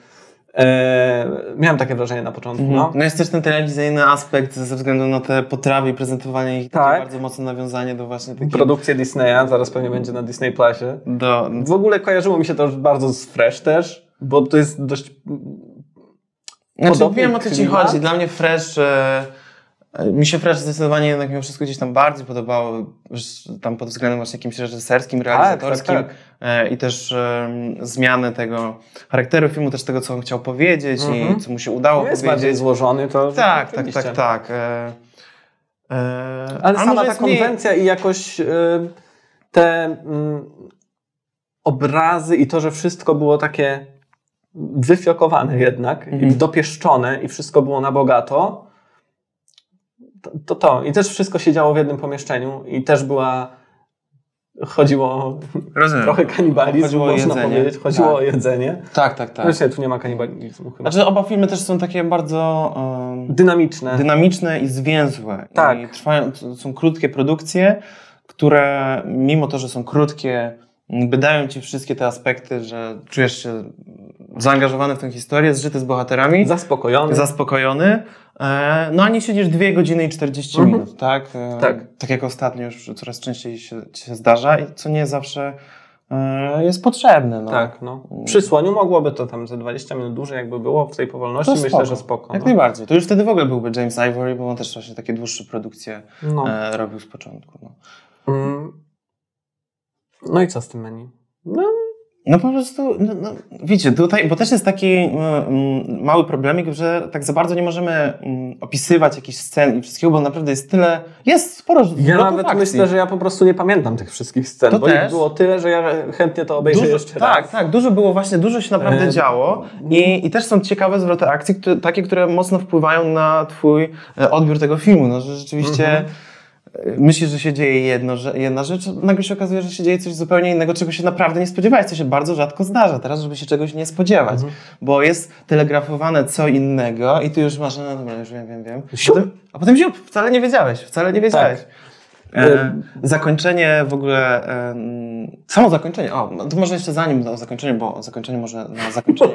E, 0.59 1.27
miałem 1.57 1.79
takie 1.79 1.95
wrażenie 1.95 2.23
na 2.23 2.33
początku, 2.33 2.65
No. 2.65 2.73
no. 2.77 2.93
no 2.95 3.05
jest 3.05 3.19
też 3.19 3.29
ten 3.29 3.43
telewizyjny 3.43 4.05
aspekt 4.07 4.55
ze 4.57 4.77
względu 4.77 5.07
na 5.07 5.21
te 5.21 5.43
potrawy 5.43 5.91
i 5.91 5.95
prezentowanie 5.95 6.63
ich, 6.63 6.71
Tak. 6.71 6.85
takie 6.87 6.99
bardzo 7.03 7.19
mocne 7.19 7.45
nawiązanie 7.45 7.95
do 7.95 8.07
właśnie 8.07 8.35
takich... 8.35 8.53
Produkcję 8.53 8.95
Disneya, 8.95 9.49
zaraz 9.49 9.71
pewnie 9.71 9.91
będzie 9.91 10.13
na 10.13 10.23
Disney 10.23 10.53
Plusie. 10.53 10.99
Do, 11.07 11.51
W 11.65 11.73
ogóle 11.73 12.01
kojarzyło 12.01 12.39
mi 12.39 12.45
się 12.45 12.55
to 12.55 12.69
bardzo 12.69 13.09
z 13.13 13.25
Fresh 13.27 13.61
też, 13.61 14.09
bo 14.21 14.43
to 14.47 14.57
jest 14.57 14.85
dość 14.85 15.11
Znaczy 16.79 16.93
Podobny 16.99 17.23
wiem 17.23 17.35
o 17.35 17.39
co 17.39 17.51
ci 17.51 17.57
klimat? 17.57 17.87
chodzi. 17.87 18.01
Dla 18.01 18.15
mnie 18.15 18.29
Fresh... 18.29 18.79
E, 18.79 19.25
mi 20.13 20.27
się 20.27 20.39
Fresh 20.39 20.59
zdecydowanie 20.59 21.09
jednak 21.09 21.31
mimo 21.31 21.43
wszystko 21.43 21.65
gdzieś 21.65 21.79
tam 21.79 21.93
bardziej 21.93 22.27
podobało, 22.27 22.87
tam 23.63 23.77
pod 23.77 23.89
względem 23.89 24.19
właśnie 24.19 24.37
jakimś 24.39 24.59
reżyserskim, 24.59 25.23
realizatorskim 25.23 25.95
tak, 25.95 26.07
tak. 26.09 26.17
E, 26.41 26.69
i 26.69 26.77
też 26.77 27.13
e, 27.13 27.51
zmiany 27.81 28.33
tego 28.33 28.77
charakteru 29.09 29.49
filmu, 29.49 29.71
też 29.71 29.83
tego, 29.85 30.01
co 30.01 30.15
on 30.15 30.21
chciał 30.21 30.41
powiedzieć 30.41 31.03
Mhm. 31.03 31.37
i 31.39 31.41
co 31.41 31.51
mu 31.53 31.59
się 31.59 31.71
udało 31.71 32.03
No 32.05 32.11
jest 32.11 32.23
bardziej 32.27 32.41
powiedzieć. 32.43 32.59
złożony, 32.59 33.09
to 33.09 33.33
Tak, 33.33 33.73
tak, 33.73 33.87
tak, 33.93 34.13
tak. 34.17 34.51
E, 34.51 34.93
e, 35.91 36.59
Ale 36.63 36.79
sama 36.79 36.95
ta 37.03 37.05
jest 37.09 37.21
mniej- 37.21 37.39
konwencja 37.39 37.73
i 37.75 37.85
jakoś 37.85 38.41
y, 38.41 38.45
te 39.51 39.85
mm, 39.85 40.45
obrazy 41.65 42.37
i 42.37 42.47
to, 42.47 42.61
że 42.61 42.71
wszystko 42.71 43.15
było 43.15 43.39
takie 43.39 43.87
wyfiokowane 44.77 45.59
jednak 45.59 46.07
i 46.07 46.11
Mhm. 46.15 46.39
dopieszczone 46.39 47.23
i 47.23 47.29
wszystko 47.29 47.63
było 47.63 47.81
na 47.81 47.93
bogato, 47.93 48.67
to, 50.23 50.31
to 50.47 50.55
to. 50.55 50.85
I 50.85 50.93
też 50.93 51.09
wszystko 51.09 51.39
się 51.39 51.53
działo 51.53 51.75
w 51.75 51.77
jednym 51.77 51.97
pomieszczeniu 51.97 52.65
i 52.67 52.83
też 52.83 53.05
była 53.05 53.51
chodziło 54.67 55.41
Rozumiem. 55.75 56.05
trochę 56.05 56.25
kanibalizm, 56.27 56.83
Chodziło 56.83 57.07
można 57.07 57.27
jedzenie. 57.35 57.57
powiedzieć. 57.57 57.83
Chodziło 57.83 58.07
Tak. 58.09 58.17
o 58.17 58.21
jedzenie. 58.21 58.83
Tak, 58.95 59.15
tak, 59.15 59.31
tak. 59.31 59.45
Właśnie 59.47 59.69
tu 59.69 59.81
nie 59.83 59.89
ma 59.89 59.99
kanibalizmu 59.99 60.71
chyba. 60.71 60.91
Znaczy 60.91 61.07
oba 61.09 61.23
filmy 61.23 61.47
też 61.47 61.61
są 61.61 61.79
takie 61.79 62.05
bardzo 62.05 62.73
em, 63.13 63.35
Dynamiczne. 63.35 63.97
dynamiczne 63.99 64.61
i 64.61 64.69
zwięzłe. 64.69 65.49
Tak. 65.55 65.79
I 65.79 65.89
trwają, 65.89 66.33
są 66.57 66.75
krótkie 66.75 67.09
produkcje, 67.09 67.83
które 68.27 69.03
mimo 69.07 69.47
to, 69.47 69.59
że 69.59 69.69
są 69.69 69.85
krótkie, 69.85 70.59
jakby 70.89 71.19
dają 71.19 71.49
ci 71.49 71.61
wszystkie 71.61 71.97
te 71.97 72.07
aspekty, 72.07 72.65
że 72.65 72.99
czujesz 73.11 73.43
się 73.43 73.65
zaangażowany 74.37 74.95
w 74.97 74.99
tę 74.99 75.11
historię, 75.11 75.55
zżyty 75.55 75.79
z 75.81 75.85
bohaterami, 75.85 76.47
Zaspokojony. 76.47 77.15
zaspokojony. 77.15 78.03
E, 78.41 78.91
No 78.93 79.03
a 79.03 79.09
nie 79.09 79.21
siedzisz 79.21 79.49
2 79.49 79.73
godziny 79.75 80.05
i 80.05 80.09
40 80.09 80.59
Mhm. 80.61 80.73
minut, 80.81 80.97
tak? 80.99 81.25
E, 81.35 81.59
Tak. 81.61 81.77
Tak 81.99 82.11
jak 82.11 82.25
ostatnio 82.25 82.65
już 82.65 82.91
coraz 82.97 83.21
częściej 83.21 83.59
się, 83.59 83.83
się 83.95 84.15
zdarza 84.15 84.59
i 84.59 84.75
co 84.75 84.89
nie 84.89 85.07
zawsze 85.07 85.53
e, 86.11 86.65
jest 86.65 86.85
potrzebne. 86.85 87.43
No. 87.43 87.51
Tak, 87.51 87.83
no. 87.83 88.05
Przy 88.25 88.43
słoniu 88.43 88.73
mogłoby 88.73 89.13
to 89.13 89.27
tam 89.27 89.49
ze 89.49 89.59
20 89.59 89.95
minut 89.95 90.15
dłużej 90.15 90.37
jakby 90.37 90.61
było 90.61 90.87
w 90.87 90.97
tej 90.97 91.07
powolności, 91.07 91.51
To 91.53 91.55
myślę, 91.57 91.69
spoko. 91.71 91.85
że 91.87 91.97
spoko. 91.97 92.33
Jak 92.35 92.43
no. 92.43 92.47
najbardziej. 92.47 92.87
To 92.87 92.95
już 92.95 93.05
wtedy 93.05 93.25
w 93.25 93.29
ogóle 93.29 93.47
byłby 93.47 93.71
James 93.77 93.99
Ivory, 93.99 94.35
bo 94.35 94.49
on 94.49 94.57
też 94.57 94.75
właśnie 94.75 94.95
takie 94.95 95.13
dłuższe 95.13 95.45
produkcje 95.45 96.03
No. 96.23 96.45
robił 96.73 97.01
z 97.01 97.07
początku. 97.07 97.59
No. 97.63 97.75
Mm. 98.35 98.73
no 100.27 100.43
i 100.43 100.49
co 100.49 100.61
z 100.61 100.69
tym 100.69 100.81
menu? 100.81 101.11
No, 101.45 101.63
No 102.27 102.39
po 102.39 102.51
prostu, 102.51 102.95
no, 102.99 103.15
no, 103.23 103.31
wiecie, 103.63 103.93
tutaj, 103.93 104.29
bo 104.29 104.37
też 104.37 104.51
jest 104.51 104.65
taki 104.65 104.95
mm, 104.97 105.17
mm, 105.49 106.03
mały 106.05 106.25
problemik, 106.25 106.73
że 106.73 107.09
tak 107.13 107.25
za 107.25 107.33
bardzo 107.33 107.55
nie 107.55 107.63
możemy 107.63 107.93
mm, 107.93 108.55
opisywać 108.61 109.17
jakichś 109.17 109.39
scen 109.39 109.79
i 109.79 109.83
wszystkiego, 109.83 110.11
bo 110.11 110.21
naprawdę 110.21 110.51
jest 110.51 110.71
tyle, 110.71 111.01
jest 111.27 111.57
sporo 111.57 111.83
ja 111.99 112.17
nawet 112.17 112.47
akcji. 112.47 112.59
myślę, 112.61 112.87
że 112.87 112.97
ja 112.97 113.07
po 113.07 113.17
prostu 113.19 113.45
nie 113.45 113.55
pamiętam 113.55 113.97
tych 113.97 114.11
wszystkich 114.11 114.49
scen, 114.49 114.71
To 114.71 114.79
bo 114.79 114.87
też. 114.87 115.11
było 115.11 115.31
tyle, 115.31 115.61
że 115.61 115.71
ja 115.71 115.83
chętnie 116.13 116.45
to 116.45 116.59
obejrzę 116.59 116.81
Dużo, 116.81 116.93
jeszcze 116.93 117.21
tak, 117.21 117.43
raz. 117.43 117.51
tak, 117.51 117.71
dużo 117.71 117.91
było 117.91 118.13
właśnie, 118.13 118.39
dużo 118.39 118.61
się 118.61 118.75
naprawdę 118.79 119.05
E, 119.05 119.11
działo 119.11 119.65
i, 119.91 120.27
i 120.27 120.31
też 120.31 120.45
są 120.45 120.61
ciekawe 120.61 121.01
zwroty 121.01 121.29
akcji, 121.29 121.55
które, 121.55 121.77
takie, 121.77 122.03
które 122.03 122.27
mocno 122.27 122.59
wpływają 122.59 123.09
na 123.09 123.47
twój 123.49 123.89
e, 124.19 124.31
odbiór 124.31 124.59
tego 124.59 124.77
filmu, 124.77 125.09
no, 125.09 125.21
że 125.21 125.37
rzeczywiście 125.37 125.89
Mhm. 125.89 126.05
Myślisz, 126.99 127.31
że 127.31 127.39
się 127.39 127.53
dzieje 127.53 127.81
jedno, 127.81 128.17
że, 128.17 128.39
jedna 128.39 128.65
rzecz, 128.65 128.87
nagle 129.03 129.25
się 129.25 129.35
okazuje, 129.35 129.63
że 129.63 129.71
się 129.71 129.83
dzieje 129.83 129.99
coś 129.99 130.15
zupełnie 130.15 130.51
innego, 130.51 130.75
czego 130.75 130.93
się 130.93 131.05
naprawdę 131.05 131.41
nie 131.41 131.47
spodziewałeś, 131.47 131.87
co 131.87 131.97
się 131.97 132.05
bardzo 132.05 132.35
rzadko 132.35 132.65
zdarza 132.65 132.99
teraz, 132.99 133.21
żeby 133.21 133.37
się 133.37 133.47
czegoś 133.47 133.75
nie 133.75 133.87
spodziewać, 133.87 134.35
Mhm. 134.35 134.53
bo 134.83 135.03
jest 135.03 135.33
telegrafowane 135.47 136.25
co 136.25 136.49
innego 136.49 137.21
i 137.21 137.31
ty 137.31 137.41
już 137.41 137.59
masz, 137.59 137.77
no 137.77 137.97
dobra, 137.97 138.15
już 138.15 138.33
wiem, 138.33 138.47
wiem, 138.47 138.65
wiem. 138.65 138.83
Potem, 139.09 139.31
a 139.53 139.59
potem 139.59 139.77
ziup, 139.77 139.97
wcale 140.07 140.31
nie 140.31 140.41
wiedziałeś, 140.41 140.81
wcale 140.81 141.13
nie 141.13 141.21
wiedziałeś. 141.21 141.59
Tak. 141.59 141.69
E, 142.45 142.75
zakończenie 143.03 143.85
w 143.89 143.95
ogóle, 143.95 144.49
e, 144.49 144.75
samo 145.47 145.71
zakończenie, 145.71 146.15
o, 146.15 146.31
no 146.37 146.45
to 146.47 146.57
może 146.57 146.75
jeszcze 146.75 146.93
zanim 146.93 147.27
o 147.29 147.37
zakończeniu, 147.37 147.79
bo 147.79 147.95
o 147.95 148.03
zakończeniu 148.03 148.39
może 148.39 148.59
na 148.59 148.91
zakończenie 148.91 149.35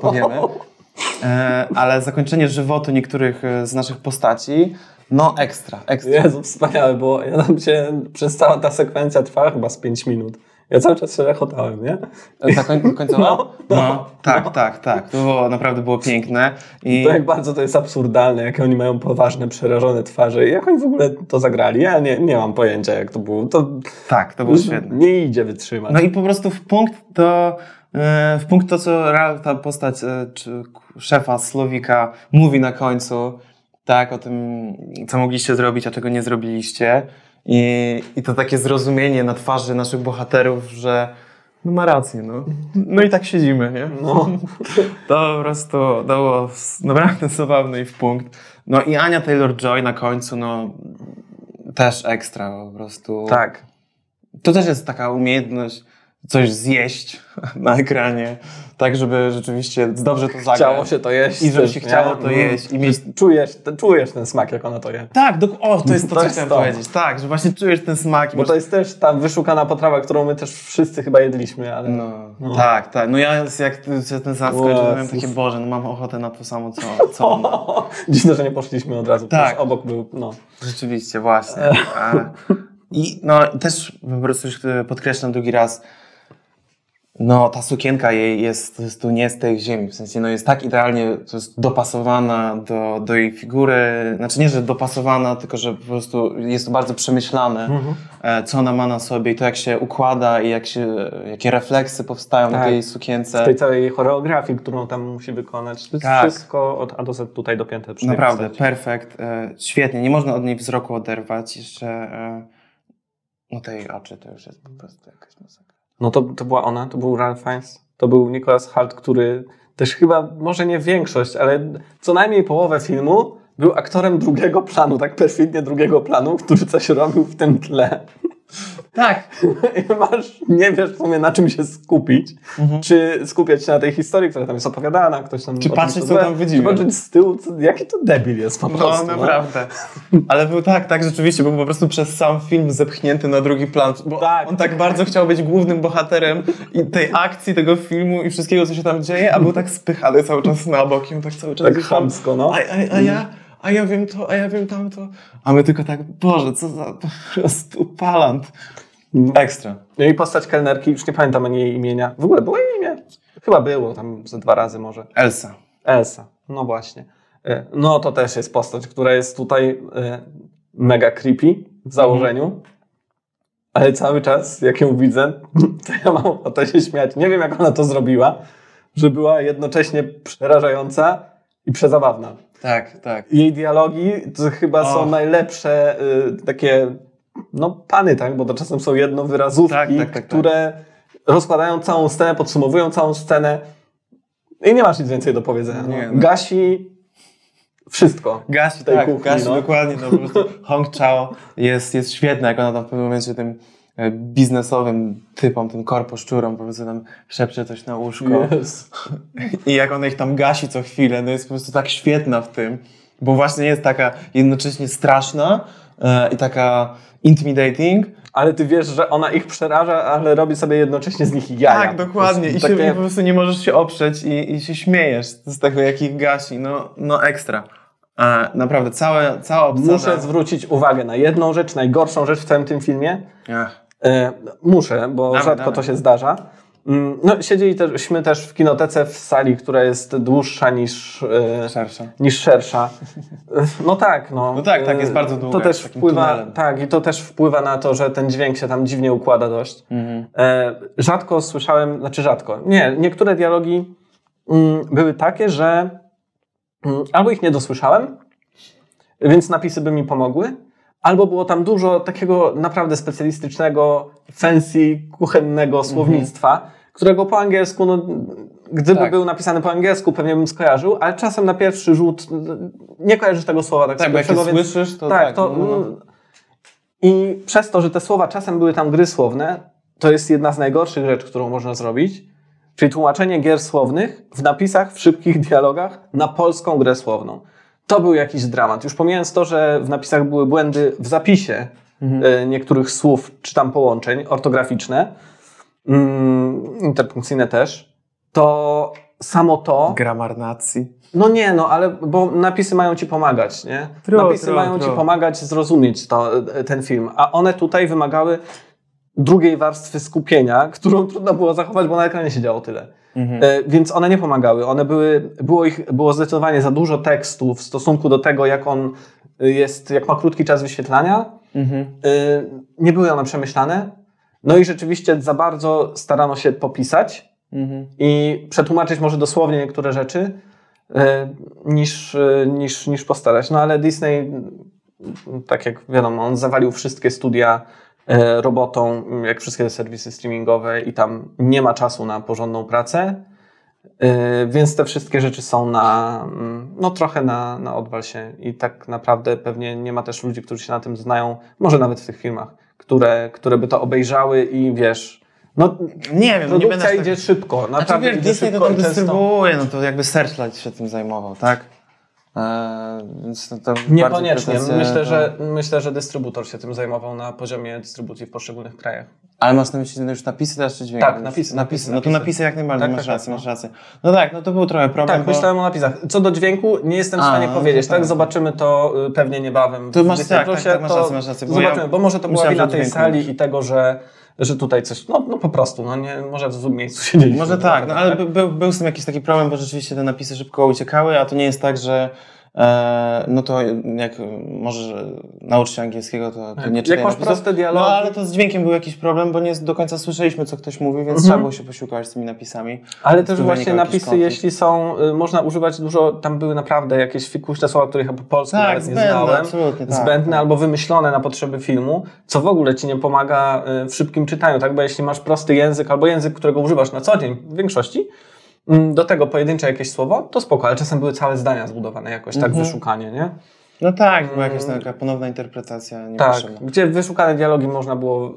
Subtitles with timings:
[0.00, 0.48] powiemy, e,
[1.74, 4.74] ale zakończenie żywotu niektórych e, z naszych postaci,
[5.10, 6.12] no ekstra, ekstra.
[6.12, 10.38] Jezu, wspaniałe, bo ja tam się, przez cała ta sekwencja trwała chyba z 5 minut.
[10.70, 11.98] Ja cały czas się rechotałem, nie?
[12.54, 13.36] Zakoń, końcowa?
[13.70, 16.52] No, no, tak, tak, tak, to było, naprawdę było piękne
[16.82, 20.68] i To jak bardzo to jest absurdalne, jakie oni mają poważne, przerażone twarze i jak
[20.68, 21.82] oni w ogóle to zagrali.
[21.82, 23.46] Ja nie, nie mam pojęcia, jak to było.
[23.46, 23.70] To
[24.08, 24.96] tak, to było świetne.
[24.96, 25.92] nie idzie wytrzymać.
[25.92, 27.54] No i po prostu w punkt to, e,
[28.38, 29.12] w punkt to, co
[29.44, 30.26] ta postać e,
[30.98, 33.38] szefa Słowika mówi na końcu,
[33.84, 34.72] tak, o tym,
[35.08, 37.06] co mogliście zrobić, a czego nie zrobiliście.
[37.46, 41.08] I, I to takie zrozumienie na twarzy naszych bohaterów, że
[41.64, 42.44] no ma rację, no.
[42.74, 43.90] No i tak siedzimy, nie?
[44.02, 44.28] No.
[45.08, 45.78] To po prostu
[46.48, 48.36] s- naprawdę zabawne i w punkt.
[48.66, 50.70] No i Ania Taylor-Joy na końcu, no
[51.74, 53.26] też ekstra po prostu.
[53.28, 53.66] Tak.
[54.42, 55.84] To też jest taka umiejętność
[56.28, 57.20] coś zjeść
[57.56, 58.36] na ekranie,
[58.76, 60.56] tak żeby rzeczywiście dobrze to zagrać.
[60.56, 61.42] Chciało się to jeść.
[61.42, 61.86] I żeby się nie?
[61.86, 62.38] chciało to Mm.
[62.40, 62.96] jeść i mieć...
[63.16, 65.06] Czujesz, te- czujesz ten smak, jak ona to je.
[65.12, 65.58] Tak, do...
[65.60, 66.56] o, to jest to, To co chciałem to.
[66.56, 66.88] powiedzieć.
[66.88, 68.36] Tak, że właśnie czujesz ten smak.
[68.36, 71.88] Bo to jest też ta wyszukana potrawa, którą my też wszyscy chyba jedliśmy, ale...
[71.88, 72.10] No,
[72.40, 72.54] No.
[72.56, 73.10] tak, tak.
[73.10, 73.74] No ja jak
[74.08, 77.42] się ten to miałem takie, Boże, no mam ochotę na to samo, co, co on.
[78.08, 79.28] Dziwne, że nie poszliśmy od razu.
[79.28, 79.60] Tak.
[79.60, 80.30] Obok był, no.
[80.62, 81.62] Rzeczywiście, właśnie.
[82.90, 84.48] I no też po prostu
[84.80, 85.82] e, podkreślam drugi raz,
[87.20, 90.46] no ta sukienka jej jest, jest tu nie z tej ziemi, w sensie no jest
[90.46, 93.74] tak idealnie, to jest dopasowana do, do jej figury,
[94.16, 97.80] znaczy nie, że dopasowana, tylko że po prostu jest to bardzo przemyślane,
[98.22, 101.50] e, co ona ma na sobie i to jak się układa i jak się, jakie
[101.50, 102.66] refleksy powstają na Tak.
[102.68, 103.44] tej W sukience.
[103.44, 105.90] tej całej choreografii, którą tam musi wykonać.
[105.90, 106.30] To jest Tak.
[106.30, 107.94] wszystko od A do Z tutaj dopięte.
[107.94, 112.46] przy tej Naprawdę, perfekt, e, świetnie, nie można od niej wzroku oderwać, jeszcze e,
[113.52, 115.74] no tej oczy to już jest po prostu jakaś masakra.
[116.00, 119.44] No to, to była ona, to był Ralph Fiennes, to był Nicholas Hoult, który
[119.76, 125.16] też chyba, może nie większość, ale co najmniej połowę filmu był aktorem drugiego planu, tak
[125.16, 128.06] perfidnie drugiego planu, który coś robił w tym tle.
[128.92, 129.28] Tak.
[130.00, 132.30] Masz, nie wiesz w sumie na czym się skupić.
[132.82, 135.58] Czy skupiać się na tej historii, która tam jest opowiadana, ktoś tam...
[135.58, 136.62] Czy patrzeć, co tam widzimy.
[136.62, 139.06] Czy patrzeć z tyłu, co, jaki to debil jest po No, prostu.
[139.06, 139.66] naprawdę.
[140.28, 143.94] Ale był tak, tak, rzeczywiście, był po prostu przez sam film zepchnięty na drugi plan.
[144.06, 144.48] Bo Tak.
[144.48, 146.42] on tak bardzo chciał być głównym bohaterem
[146.74, 150.24] i tej akcji, tego filmu i wszystkiego, co się tam dzieje, a był tak spychany
[150.24, 152.52] cały czas na bok i on tak cały czas Tak chamsko, no.
[152.54, 153.26] A, a, a ja,
[153.64, 155.08] a ja wiem to, a ja wiem tamto.
[155.44, 158.52] A my tylko tak, Boże, co za po prostu palant.
[159.34, 159.76] Ekstra.
[159.98, 162.14] No i postać kelnerki, już nie pamiętam ani jej imienia.
[162.18, 162.96] W ogóle było jej imię?
[163.42, 165.06] Chyba było, tam ze dwa razy może.
[165.14, 165.54] Elsa.
[165.84, 167.04] Elsa, no właśnie.
[167.44, 170.20] E, No to też jest postać, która jest tutaj e,
[170.74, 171.54] mega creepy
[171.86, 172.62] w założeniu.
[173.72, 175.32] Ale cały czas, jak ją widzę,
[175.86, 177.16] to ja mam ochotę się śmiać.
[177.16, 178.38] Nie wiem, jak ona to zrobiła,
[178.96, 181.33] że była jednocześnie przerażająca
[181.66, 182.36] i przezabawna.
[182.60, 183.32] Tak, tak.
[183.32, 184.88] Jej dialogi to chyba Och.
[184.88, 185.96] są najlepsze
[186.40, 186.94] y, takie,
[187.52, 188.36] no pany, tak?
[188.36, 190.26] Bo to czasem są jednowyrazówki, Tak, tak, tak, tak.
[190.26, 190.72] które
[191.26, 193.60] rozkładają całą scenę, podsumowują całą scenę
[194.64, 195.82] i nie masz nic więcej do powiedzenia.
[195.82, 196.12] Nie, no.
[196.12, 196.20] no.
[196.20, 196.90] Gasi
[197.90, 198.42] wszystko.
[198.48, 199.54] Gasi, tej tak, kuchni, Gasi, no.
[199.54, 199.96] dokładnie.
[200.02, 203.58] No, po prostu Hong Chao jest, jest świetna, jak ona tam w pewnym momencie tym
[204.10, 208.48] biznesowym typom, tym korposzczurom po prostu tam szepcze coś na łóżko.
[208.62, 208.90] Yes.
[209.66, 212.48] I jak ona ich tam gasi co chwilę, no jest po prostu tak świetna w
[212.48, 212.78] tym,
[213.20, 215.64] bo właśnie jest taka jednocześnie straszna
[216.02, 218.06] e, i taka intimidating.
[218.32, 221.80] Ale ty wiesz, że ona ich przeraża, ale robi sobie jednocześnie z nich jaja.
[221.80, 222.48] Tak, dokładnie.
[222.48, 225.58] I, prostu się, takie- po prostu nie możesz się oprzeć i, i się śmiejesz z
[225.58, 226.58] tego, jak ich gasi.
[226.58, 227.64] No, no ekstra.
[228.18, 229.92] E, naprawdę, całe, cała obsada...
[229.92, 233.22] Muszę zwrócić uwagę na jedną rzecz, najgorszą rzecz w całym tym filmie.
[233.48, 233.83] Ech.
[234.04, 234.32] E,
[234.62, 236.36] muszę, bo rzadko to się zdarza.
[236.86, 242.04] Mm, No, siedzieliśmy też w kinotece w sali, która jest dłuższa niż, e, Szersza.
[242.20, 242.90] niż szersza.
[243.86, 244.52] No tak, no.
[244.56, 246.52] No tak, tak, jest E, bardzo długa, To też jest wpływa, tunelem.
[246.52, 249.84] tak, i to też wpływa na to, że ten dźwięk się tam dziwnie układa dość.
[249.90, 250.26] Mhm.
[250.98, 253.94] Rzadko słyszałem, znaczy rzadko, nie, niektóre dialogi
[254.50, 255.90] mm, były takie, że
[256.86, 258.16] mm, albo ich nie dosłyszałem,
[259.20, 260.56] więc napisy by mi pomogły,
[261.04, 268.06] albo było tam dużo takiego naprawdę specjalistycznego, fancy, kuchennego słownictwa, którego po angielsku, no,
[268.72, 269.10] gdyby Tak.
[269.10, 272.26] był napisany po angielsku, pewnie bym skojarzył, ale czasem na pierwszy rzut
[272.98, 275.36] nie kojarzysz tego słowa tak, z Tak, pierwszego, więc- słyszysz, to tak, tak.
[275.36, 275.54] to.
[275.58, 275.76] no, no.
[275.76, 275.96] mm,
[277.02, 280.58] I przez to, że te słowa czasem były tam gry słowne, to jest jedna z
[280.58, 282.22] najgorszych rzeczy, którą można zrobić.
[282.76, 287.40] Czyli tłumaczenie gier słownych w napisach, w szybkich dialogach na polską grę słowną.
[287.86, 288.84] To był jakiś dramat.
[288.84, 291.66] Już pomijając to, że w napisach były błędy w zapisie
[292.02, 295.12] e, niektórych słów czy tam połączeń ortograficzne,
[295.88, 297.94] mm, interpunkcyjne też,
[298.32, 299.92] to samo to.
[299.96, 300.92] Gramar nacji.
[301.14, 303.88] No nie, no ale bo napisy mają ci pomagać, nie?
[304.02, 304.90] True, napisy true, mają true.
[304.90, 308.38] ci pomagać zrozumieć to, e, ten film, a one tutaj wymagały
[309.16, 312.86] drugiej warstwy skupienia, którą trudno było zachować, bo na ekranie się działo tyle.
[313.16, 314.66] E, Więc one nie pomagały.
[314.66, 318.92] One były, było ich, było zdecydowanie za dużo tekstu w stosunku do tego, jak on
[319.40, 321.32] jest, jak ma krótki czas wyświetlania.
[321.54, 321.86] Mhm.
[322.06, 323.90] Y, Nie były one przemyślane.
[324.42, 327.86] No i rzeczywiście za bardzo starano się popisać Mhm.
[327.98, 330.40] i przetłumaczyć może dosłownie niektóre rzeczy
[331.64, 333.50] niż, niż, niż postarać.
[333.50, 334.32] No ale Disney,
[335.46, 337.66] tak jak wiadomo, on zawalił wszystkie studia
[338.40, 343.24] robotą, y, jak wszystkie serwisy streamingowe i tam nie ma czasu na porządną pracę.
[343.84, 348.54] Y, Więc te wszystkie rzeczy są na, mm, no trochę na, na odwal się i
[348.54, 352.06] tak naprawdę pewnie nie ma też ludzi, którzy się na tym znają, może nawet w
[352.06, 355.24] tych filmach, które, które by to obejrzały i wiesz,
[355.56, 355.78] no
[356.12, 358.74] Nie wiem, no nie produkcja będę idzie szybko, Znaczy naprawdę wiesz, idzie Disney to tam
[358.74, 361.64] dystrybuuje, no to jakby Searchlight się tym zajmował, tak?
[362.36, 362.42] Eee,
[363.22, 364.44] więc to, to Niekoniecznie.
[364.54, 368.76] pretensje Myślę do- że, myślę, że dystrybutor się tym zajmował na poziomie dystrybucji w poszczególnych
[368.76, 369.06] krajach.
[369.40, 371.00] Ale masz na myśli już napisy teraz czy dźwięk?
[371.04, 371.56] Tak, napisy, napisy.
[371.56, 372.42] napisy, No to napisy.
[372.42, 373.68] jak najbardziej, Tak, masz tak, rację, tak, masz rację.
[374.02, 375.32] No tak, no to był trochę problem, Tak, bo...
[375.32, 375.92] myślałem o napisach.
[376.08, 377.98] Co do dźwięku, nie jestem w A, stanie no powiedzieć, tak?
[377.98, 378.06] tak.
[378.06, 379.92] Zobaczymy to y, pewnie niebawem.
[379.92, 382.28] To masz- tak, tak, tak, masz rację, masz rację, bo Zobaczymy, ja bo może to
[382.28, 383.98] była wina tej sali i tego, że,
[384.38, 387.40] że tutaj coś, no, no po prostu, no nie, może w złym miejscu siedzieliśmy.
[387.40, 390.02] Może tak, no ale by, był, był z tym jakiś taki problem, bo rzeczywiście te
[390.02, 392.10] napisy szybko uciekały, a to nie jest tak, że
[393.28, 393.58] no to
[393.96, 394.12] jak
[394.48, 394.94] możesz
[395.40, 396.70] nauczyć się angielskiego, to, to Tak.
[396.70, 397.26] nie Jak czytaj masz napisów.
[397.26, 400.44] proste dialogi- No ale to z dźwiękiem był jakiś problem, bo nie do końca słyszeliśmy,
[400.44, 401.22] co ktoś mówi, więc Mhm.
[401.24, 402.80] trzeba było się posiłkować z tymi napisami.
[403.02, 404.24] Ale też właśnie napisy, konflikt.
[404.24, 408.22] jeśli są, y, można używać dużo, tam były naprawdę jakieś fikuśne słowa, których ja po
[408.22, 409.40] polsku Tak, nawet nie zbędne, znałem.
[409.40, 409.96] absolutnie, tak.
[409.96, 414.26] zbędne albo wymyślone na potrzeby filmu, co w ogóle ci nie pomaga y, w szybkim
[414.26, 414.74] czytaniu, tak?
[414.74, 418.08] Bo jeśli masz prosty język albo język, którego używasz na co dzień w większości,
[418.94, 422.44] do tego pojedyncze jakieś słowo, to spoko, ale czasem były całe zdania zbudowane jakoś tak
[422.44, 422.64] Mhm.
[422.64, 423.30] wyszukanie, nie?
[423.80, 424.78] No tak, była jakaś Mm.
[424.78, 428.34] taka ponowna interpretacja Tak, gdzie wyszukane dialogi można było,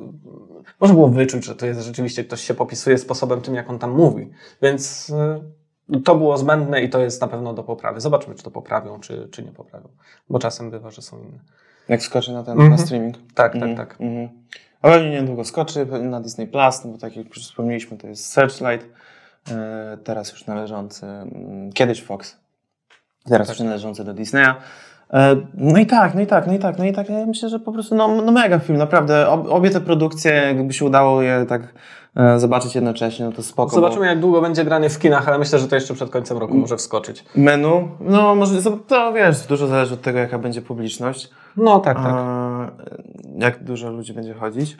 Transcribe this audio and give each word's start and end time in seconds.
można 0.80 0.94
było 0.96 1.08
wyczuć, 1.10 1.46
że 1.46 1.56
to 1.56 1.66
jest 1.66 1.82
rzeczywiście 1.82 2.24
ktoś 2.24 2.42
się 2.42 2.54
popisuje 2.54 2.98
sposobem 2.98 3.42
tym, 3.42 3.56
jak 3.56 3.70
on 3.70 3.80
tam 3.80 3.92
mówi. 3.92 4.30
Więc 4.62 5.10
y, 5.96 6.02
to 6.02 6.16
było 6.16 6.38
zbędne 6.38 6.82
i 6.82 6.90
to 6.90 7.00
jest 7.00 7.22
na 7.22 7.28
pewno 7.28 7.54
do 7.54 7.64
poprawy. 7.64 8.02
Zobaczmy, 8.02 8.36
czy 8.36 8.44
to 8.44 8.52
poprawią, 8.52 9.00
czy, 9.00 9.28
czy 9.32 9.44
nie 9.44 9.52
poprawią. 9.52 9.88
Bo 10.30 10.40
czasem 10.40 10.72
bywa, 10.72 10.92
że 10.92 11.02
są 11.02 11.20
inne. 11.20 11.40
Jak 11.90 12.02
skoczy 12.04 12.34
na 12.34 12.44
ten 12.44 12.54
Mhm. 12.54 12.72
na 12.72 12.78
streaming. 12.78 13.16
Tak, 13.34 13.56
Mhm, 13.56 13.76
tak, 13.76 13.90
tak. 13.90 14.02
mhm. 14.02 14.30
A 14.82 14.88
pewnie 14.88 15.10
niedługo 15.10 15.44
skoczy 15.46 15.86
na 15.86 16.22
Disney 16.22 16.48
Plus, 16.48 16.86
no 16.86 16.92
bo 16.92 16.98
tak 16.98 17.16
jak 17.18 17.28
już 17.28 17.38
wspomnieliśmy, 17.44 17.98
to 17.98 18.08
jest 18.08 18.26
Searchlight, 18.26 18.90
teraz 20.04 20.32
już 20.32 20.46
należący, 20.46 21.06
mm, 21.06 21.72
kiedyś 21.74 22.04
Fox, 22.04 22.38
teraz 23.30 23.48
Tak. 23.48 23.58
już 23.60 23.66
należący 23.66 24.04
do 24.04 24.14
Disneya. 24.14 24.54
E, 25.14 25.36
No 25.54 25.80
i 25.80 25.86
tak, 25.86 26.16
no 26.16 26.22
i 26.22 26.28
tak, 26.28 26.48
no 26.48 26.54
i 26.54 26.60
tak, 26.60 26.78
no 26.78 26.86
i 26.86 26.94
tak. 26.94 27.10
Ja 27.10 27.26
myślę, 27.26 27.50
że 27.50 27.60
po 27.60 27.72
prostu 27.72 27.96
no, 27.96 28.22
no 28.22 28.32
mega 28.32 28.60
film, 28.60 28.78
naprawdę. 28.78 29.30
Ob, 29.30 29.48
obie 29.52 29.70
te 29.70 29.82
produkcje, 29.82 30.32
jakby 30.34 30.74
się 30.74 30.86
udało 30.86 31.22
je 31.22 31.46
tak 31.50 31.62
e, 32.16 32.40
zobaczyć 32.40 32.76
jednocześnie, 32.76 33.26
no 33.26 33.32
to 33.32 33.44
spoko. 33.44 33.70
bo- 33.70 33.76
Zobaczymy, 33.76 34.06
jak 34.06 34.20
długo 34.20 34.42
będzie 34.42 34.64
grany 34.66 34.90
w 34.90 35.00
kinach, 35.00 35.28
ale 35.28 35.38
myślę, 35.40 35.60
że 35.60 35.68
to 35.68 35.76
jeszcze 35.76 35.94
przed 35.94 36.10
końcem 36.10 36.38
roku 36.38 36.54
może 36.58 36.78
wskoczyć. 36.78 37.26
Menu, 37.36 37.88
no 38.00 38.36
może, 38.36 38.62
to 38.88 39.14
wiesz, 39.14 39.42
dużo 39.48 39.68
zależy 39.68 39.94
od 39.94 40.02
tego, 40.02 40.20
jaka 40.20 40.40
będzie 40.40 40.62
publiczność. 40.62 41.30
No 41.58 41.80
tak, 41.80 41.98
tak. 41.98 42.06
A, 42.16 42.72
jak 43.38 43.64
dużo 43.64 43.92
ludzi 43.92 44.14
będzie 44.14 44.34
chodzić. 44.34 44.78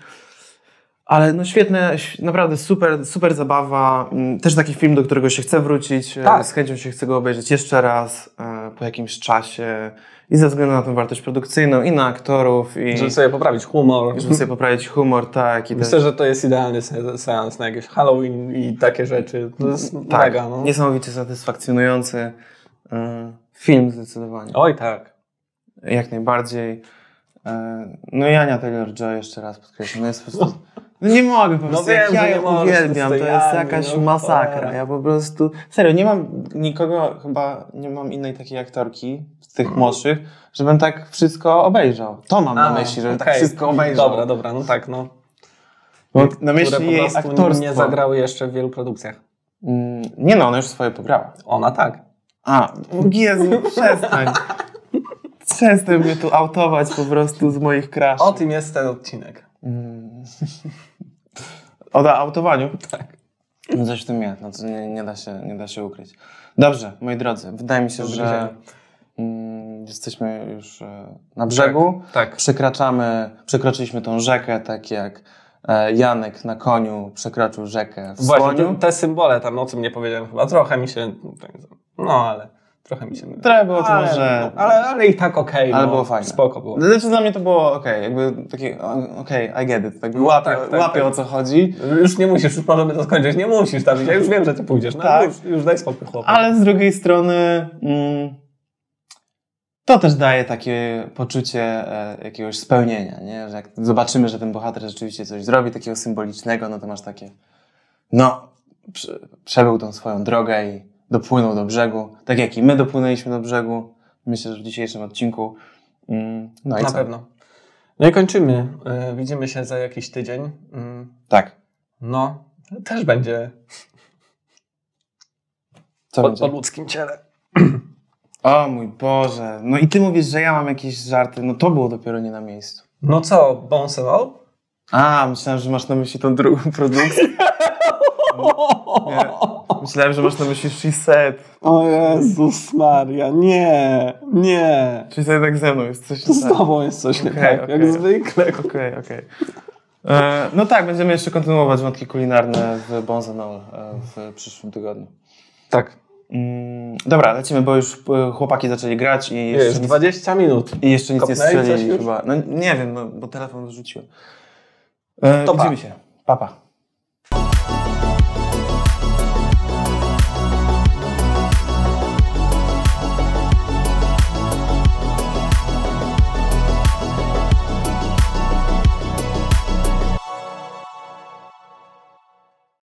Ale 1.08 1.34
no 1.34 1.46
świetne, 1.46 1.96
naprawdę 2.20 2.58
super, 2.58 3.06
super 3.06 3.34
zabawa. 3.34 4.10
Mm, 4.12 4.40
Też 4.40 4.56
taki 4.56 4.74
film, 4.74 4.96
do 4.96 5.04
którego 5.04 5.30
się 5.30 5.42
chce 5.42 5.60
wrócić. 5.60 6.18
e, 6.18 6.24
Tak. 6.24 6.46
Z 6.46 6.52
chęcią 6.52 6.76
się 6.76 6.92
chce 6.92 7.08
go 7.08 7.18
obejrzeć 7.18 7.52
jeszcze 7.52 7.82
raz 7.82 8.30
e, 8.40 8.72
po 8.78 8.86
jakimś 8.86 9.20
czasie. 9.20 9.92
I 10.30 10.38
ze 10.38 10.48
względu 10.48 10.74
na 10.74 10.82
tą 10.82 10.94
wartość 10.96 11.22
produkcyjną, 11.22 11.82
i 11.84 11.92
na 11.92 12.06
aktorów, 12.06 12.78
i 12.78 12.98
Żeby 12.98 13.12
sobie 13.12 13.30
poprawić 13.30 13.66
humor. 13.66 14.22
żeby 14.22 14.36
sobie 14.36 14.48
poprawić 14.48 14.88
humor, 14.88 15.32
tak. 15.32 15.72
I 15.72 15.76
też, 15.76 15.86
Myślę, 15.86 16.02
że 16.02 16.14
to 16.14 16.26
jest 16.26 16.46
idealny 16.46 16.82
se- 16.82 17.18
seans 17.18 17.60
na 17.60 17.68
jakieś 17.70 17.88
Halloween 17.88 18.56
i 18.56 18.78
takie 18.78 19.06
rzeczy. 19.06 19.52
To 19.60 19.68
jest 19.68 19.94
tak, 20.10 20.22
mega, 20.34 20.50
no. 20.50 20.64
niesamowicie 20.64 21.12
satysfakcjonujący 21.12 22.32
e, 22.92 23.32
film 23.54 23.92
zdecydowanie. 23.92 24.52
Oj, 24.56 24.76
tak. 24.76 25.14
Jak 25.84 26.12
najbardziej. 26.12 26.82
No 28.12 28.28
i 28.30 28.36
Ania 28.36 28.58
Taylor-Joy 28.58 29.16
jeszcze 29.16 29.42
raz 29.42 29.60
podkreślam. 29.60 30.02
No 30.02 30.08
jest 30.08 30.26
po 30.26 30.32
prostu... 30.32 30.58
No 31.02 31.10
nie 31.10 31.24
mogę 31.24 31.60
po 31.60 31.68
prostu. 31.68 31.86
wiem, 31.86 31.98
jak 31.98 32.14
ja 32.14 32.24
nie 32.24 32.30
ją 32.30 32.62
uwielbiam. 32.64 33.10
to 33.10 33.16
jest 33.16 33.54
jakaś 33.54 33.96
no 33.96 34.02
masakra. 34.02 34.54
cholera. 34.56 34.74
Ja 34.74 34.86
po 34.86 35.00
prostu... 35.00 35.52
Serio, 35.70 35.92
nie 35.92 36.06
mam 36.06 36.28
nikogo, 36.56 37.16
chyba 37.24 37.68
nie 37.74 37.90
mam 37.90 38.14
innej 38.14 38.34
takiej 38.34 38.58
aktorki 38.58 39.24
z 39.42 39.54
tych 39.54 39.76
młodszych, 39.76 40.18
żebym 40.54 40.78
tak 40.78 41.10
wszystko 41.10 41.64
obejrzał. 41.64 42.18
To 42.28 42.42
mam 42.42 42.56
na 42.56 42.68
A, 42.68 42.74
myśli, 42.74 43.02
żebym 43.02 43.18
tak 43.18 43.28
okej. 43.28 43.40
wszystko 43.40 43.70
obejrzał. 43.70 44.10
Dobra, 44.10 44.26
dobra, 44.26 44.54
no 44.54 44.64
tak, 44.64 44.88
no. 44.88 45.08
Bo 46.14 46.28
na 46.42 46.54
myśli 46.54 46.92
jej 46.92 47.06
aktorstwo. 47.16 47.62
nie 47.66 47.74
zagrały 47.74 48.18
jeszcze 48.18 48.48
w 48.48 48.52
wielu 48.54 48.70
produkcjach. 48.70 49.16
Mm, 49.64 50.02
Nie 50.18 50.36
no, 50.36 50.48
ona 50.48 50.58
już 50.58 50.66
swoje 50.68 50.92
pograła. 50.92 51.34
Ona 51.46 51.72
tak. 51.72 52.00
A, 52.44 52.74
Jezu, 53.12 53.62
przestań. 53.72 54.28
Przestań 55.56 55.98
mnie 55.98 56.16
tu 56.16 56.34
autować 56.36 56.94
po 56.96 57.04
prostu 57.06 57.52
z 57.52 57.58
moich 57.58 57.90
kraszy. 57.90 58.24
O 58.24 58.32
tym 58.34 58.52
jest 58.52 58.74
ten 58.74 58.88
odcinek. 58.88 59.47
Mm. 59.64 60.24
O 61.94 62.16
autowaniu? 62.16 62.70
Tak. 62.92 63.18
No 63.76 63.86
coś 63.86 64.04
w 64.04 64.06
tym 64.06 64.22
jest, 64.22 64.42
no 64.42 64.52
to 64.52 64.66
nie, 64.66 64.88
nie, 64.88 65.04
da 65.04 65.16
się, 65.16 65.42
nie 65.46 65.58
da 65.58 65.68
się 65.68 65.84
ukryć. 65.84 66.14
Dobrze, 66.58 66.92
moi 67.02 67.18
drodzy, 67.18 67.52
wydaje 67.52 67.84
mi 67.84 67.92
się, 67.92 68.06
że 68.06 68.56
mm, 69.18 69.86
jesteśmy 69.86 70.48
już 70.54 70.82
e, 70.82 71.08
na 71.36 71.48
brzegu. 71.48 72.02
Tak. 72.14 72.36
Przekraczamy, 72.36 73.30
przekroczyliśmy 73.46 74.02
tą 74.02 74.20
rzekę, 74.20 74.60
tak 74.60 74.92
jak 74.92 75.22
e, 75.68 75.94
Janek 75.94 76.46
na 76.46 76.56
koniu 76.56 77.12
przekroczył 77.16 77.68
rzekę 77.68 78.14
w 78.14 78.26
Właśnie, 78.26 78.46
słoniu. 78.46 78.74
te, 78.76 78.80
te 78.80 78.92
symbole 78.92 79.40
tam, 79.40 79.60
o 79.60 79.66
tym 79.66 79.82
nie 79.82 79.92
powiedziałem 79.92 80.28
chyba. 80.28 80.46
Trochę 80.46 80.78
mi 80.78 80.88
się... 80.88 81.14
No, 81.98 82.30
ale... 82.30 82.57
Trochę 82.88 83.06
mi 83.06 83.16
się... 83.16 83.28
Trochę 83.42 83.66
było 83.66 83.84
to 83.84 83.88
ale, 83.88 84.08
może- 84.08 84.52
no, 84.56 84.62
ale, 84.62 84.86
ale 84.86 85.08
i 85.08 85.16
tak 85.16 85.38
okej. 85.38 85.74
Ale 85.74 85.86
no, 85.86 85.92
było 85.92 86.06
fajne. 86.06 86.28
Spoko 86.28 86.62
było. 86.62 86.82
Znaczy 86.82 87.10
dla 87.10 87.22
mnie 87.22 87.32
to 87.32 87.40
było 87.40 87.74
okej, 87.74 88.04
jakby 88.04 88.34
taki 88.52 88.66
okej, 89.18 89.52
I 89.64 89.66
get 89.66 89.86
it, 89.86 90.04
jakby 90.04 90.22
łapię, 90.22 90.46
tak, 90.46 90.70
tak, 90.70 90.80
łapię 90.80 91.00
tak. 91.00 91.10
o 91.10 91.12
co 91.12 91.24
chodzi. 91.24 91.76
Już 92.02 92.18
nie 92.18 92.28
musisz, 92.28 92.58
już 92.58 92.68
możemy 92.68 92.94
to 92.94 93.04
skończyć. 93.04 93.38
Nie 93.38 93.48
musisz 93.48 93.84
tam. 93.84 94.06
Ja 94.08 94.14
już 94.14 94.30
wiem, 94.30 94.46
że 94.46 94.54
ty 94.54 94.64
pójdziesz. 94.64 94.96
No 94.96 95.04
Tak. 95.04 95.26
już, 95.26 95.44
już 95.44 95.64
daj 95.64 95.78
spokój 95.78 96.08
chłopak. 96.08 96.36
Ale 96.38 96.56
z 96.56 96.60
drugiej 96.62 96.94
strony 96.94 97.70
mm, 97.84 98.36
to 99.86 100.00
też 100.00 100.16
daje 100.16 100.46
takie 100.46 101.10
poczucie 101.16 101.62
e, 101.62 102.18
jakiegoś 102.24 102.60
spełnienia, 102.60 103.20
nie? 103.22 103.50
Że 103.50 103.56
jak 103.56 103.70
zobaczymy, 103.78 104.30
że 104.30 104.40
ten 104.40 104.52
bohater 104.52 104.84
rzeczywiście 104.84 105.26
coś 105.26 105.44
zrobi 105.44 105.72
takiego 105.72 105.96
symbolicznego, 105.96 106.70
no 106.70 106.80
to 106.80 106.88
masz 106.88 107.02
takie 107.02 107.32
no, 108.12 108.50
prze, 108.94 109.20
przebył 109.46 109.78
tą 109.78 109.92
swoją 109.92 110.24
drogę 110.24 110.66
i 110.66 110.97
dopłynął 111.12 111.56
do 111.56 111.66
brzegu, 111.66 112.16
tak 112.26 112.40
jak 112.40 112.58
i 112.58 112.64
my 112.64 112.76
dopłynęliśmy 112.76 113.32
do 113.32 113.40
brzegu, 113.40 113.94
myślę, 114.26 114.54
że 114.56 114.60
w 114.60 114.64
dzisiejszym 114.66 115.02
odcinku. 115.02 115.56
Mm, 116.10 116.50
no 116.66 116.80
i 116.80 116.84
Na 116.84 116.90
co? 116.90 116.94
pewno. 116.96 117.26
No 118.00 118.08
i 118.08 118.12
kończymy. 118.12 118.68
Y, 119.12 119.16
Widzimy 119.16 119.48
się 119.48 119.66
za 119.66 119.78
jakiś 119.78 120.12
tydzień. 120.12 120.52
Mm, 120.74 121.14
Tak. 121.28 121.52
No, 122.02 122.44
też 122.86 123.06
będzie 123.06 123.52
Co 126.08 126.22
po, 126.22 126.28
będzie? 126.28 126.40
po 126.40 126.48
ludzkim 126.48 126.88
ciele. 126.88 127.20
O 128.44 128.68
mój 128.68 128.88
Boże, 128.88 129.60
no 129.64 129.78
i 129.78 129.88
ty 129.88 130.00
mówisz, 130.02 130.26
że 130.26 130.42
ja 130.42 130.52
mam 130.54 130.68
jakieś 130.68 130.98
żarty, 130.98 131.44
no 131.44 131.54
to 131.56 131.72
było 131.72 131.90
dopiero 131.90 132.20
nie 132.20 132.32
na 132.32 132.42
miejscu. 132.42 132.84
No 133.02 133.22
co, 133.22 133.56
Bonsenol? 133.56 134.32
A, 134.92 135.28
myślałem, 135.30 135.62
że 135.62 135.70
masz 135.70 135.88
na 135.88 135.96
myśli 135.96 136.20
tą 136.20 136.36
drugą 136.36 136.72
produkcję. 136.72 137.28
Nie. 139.08 139.30
Myślałem, 139.82 140.14
że 140.14 140.22
masz 140.22 140.40
na 140.40 140.46
myśli 140.46 140.70
She 140.70 140.92
Said. 140.92 141.36
O 141.62 141.84
Jezus 141.88 142.74
Maria, 142.74 143.30
nie, 143.30 144.14
nie. 144.34 145.06
She 145.16 145.24
Said 145.24 145.42
tak 145.42 145.58
ze 145.58 145.74
mną 145.74 145.84
jest 145.84 146.08
coś 146.08 146.24
To 146.24 146.30
nie 146.30 146.36
z 146.36 146.42
tak. 146.42 146.52
tobą 146.58 146.82
jest 146.82 147.02
coś 147.02 147.24
nie 147.24 147.32
Okej, 147.32 147.44
tak, 147.44 147.64
okej. 147.64 147.80
jak 147.80 147.92
zwykle. 147.92 148.46
Okej, 148.66 148.96
okej. 148.98 149.22
E, 150.06 150.48
No 150.54 150.66
tak, 150.66 150.86
będziemy 150.86 151.12
jeszcze 151.12 151.32
kontynuować 151.32 151.82
wątki 151.82 152.08
kulinarne 152.08 152.80
w 152.90 153.04
Bonzenol 153.06 153.56
e, 153.56 153.62
w 154.16 154.34
przyszłym 154.36 154.72
tygodniu. 154.72 155.08
Tak, 155.70 155.98
Mm, 156.32 156.98
Dobra, 157.06 157.34
lecimy, 157.34 157.62
bo 157.62 157.76
już 157.76 157.94
e, 157.94 158.32
chłopaki 158.32 158.70
zaczęli 158.70 158.98
grać 158.98 159.32
i 159.32 159.36
jeszcze, 159.52 159.66
jest 159.66 159.78
nic, 159.80 159.88
20 159.88 160.36
minut. 160.36 160.72
i 160.84 160.92
jeszcze 160.92 161.14
nic 161.14 161.22
nie 161.24 161.28
Kopnęli 161.36 161.52
coś 161.56 161.64
strzelili 161.66 161.88
już? 161.90 161.98
chyba. 161.98 162.22
No 162.26 162.34
nie 162.48 162.76
wiem, 162.76 162.94
no, 162.94 163.06
bo 163.06 163.28
telefon 163.28 163.68
wrzuciłem. 163.68 164.08
E, 165.22 165.46
To 165.46 165.54
pa. 165.56 165.64
widzimy 165.64 165.78
się. 165.78 165.92
Papa. 166.26 166.48
Pa. 166.48 166.54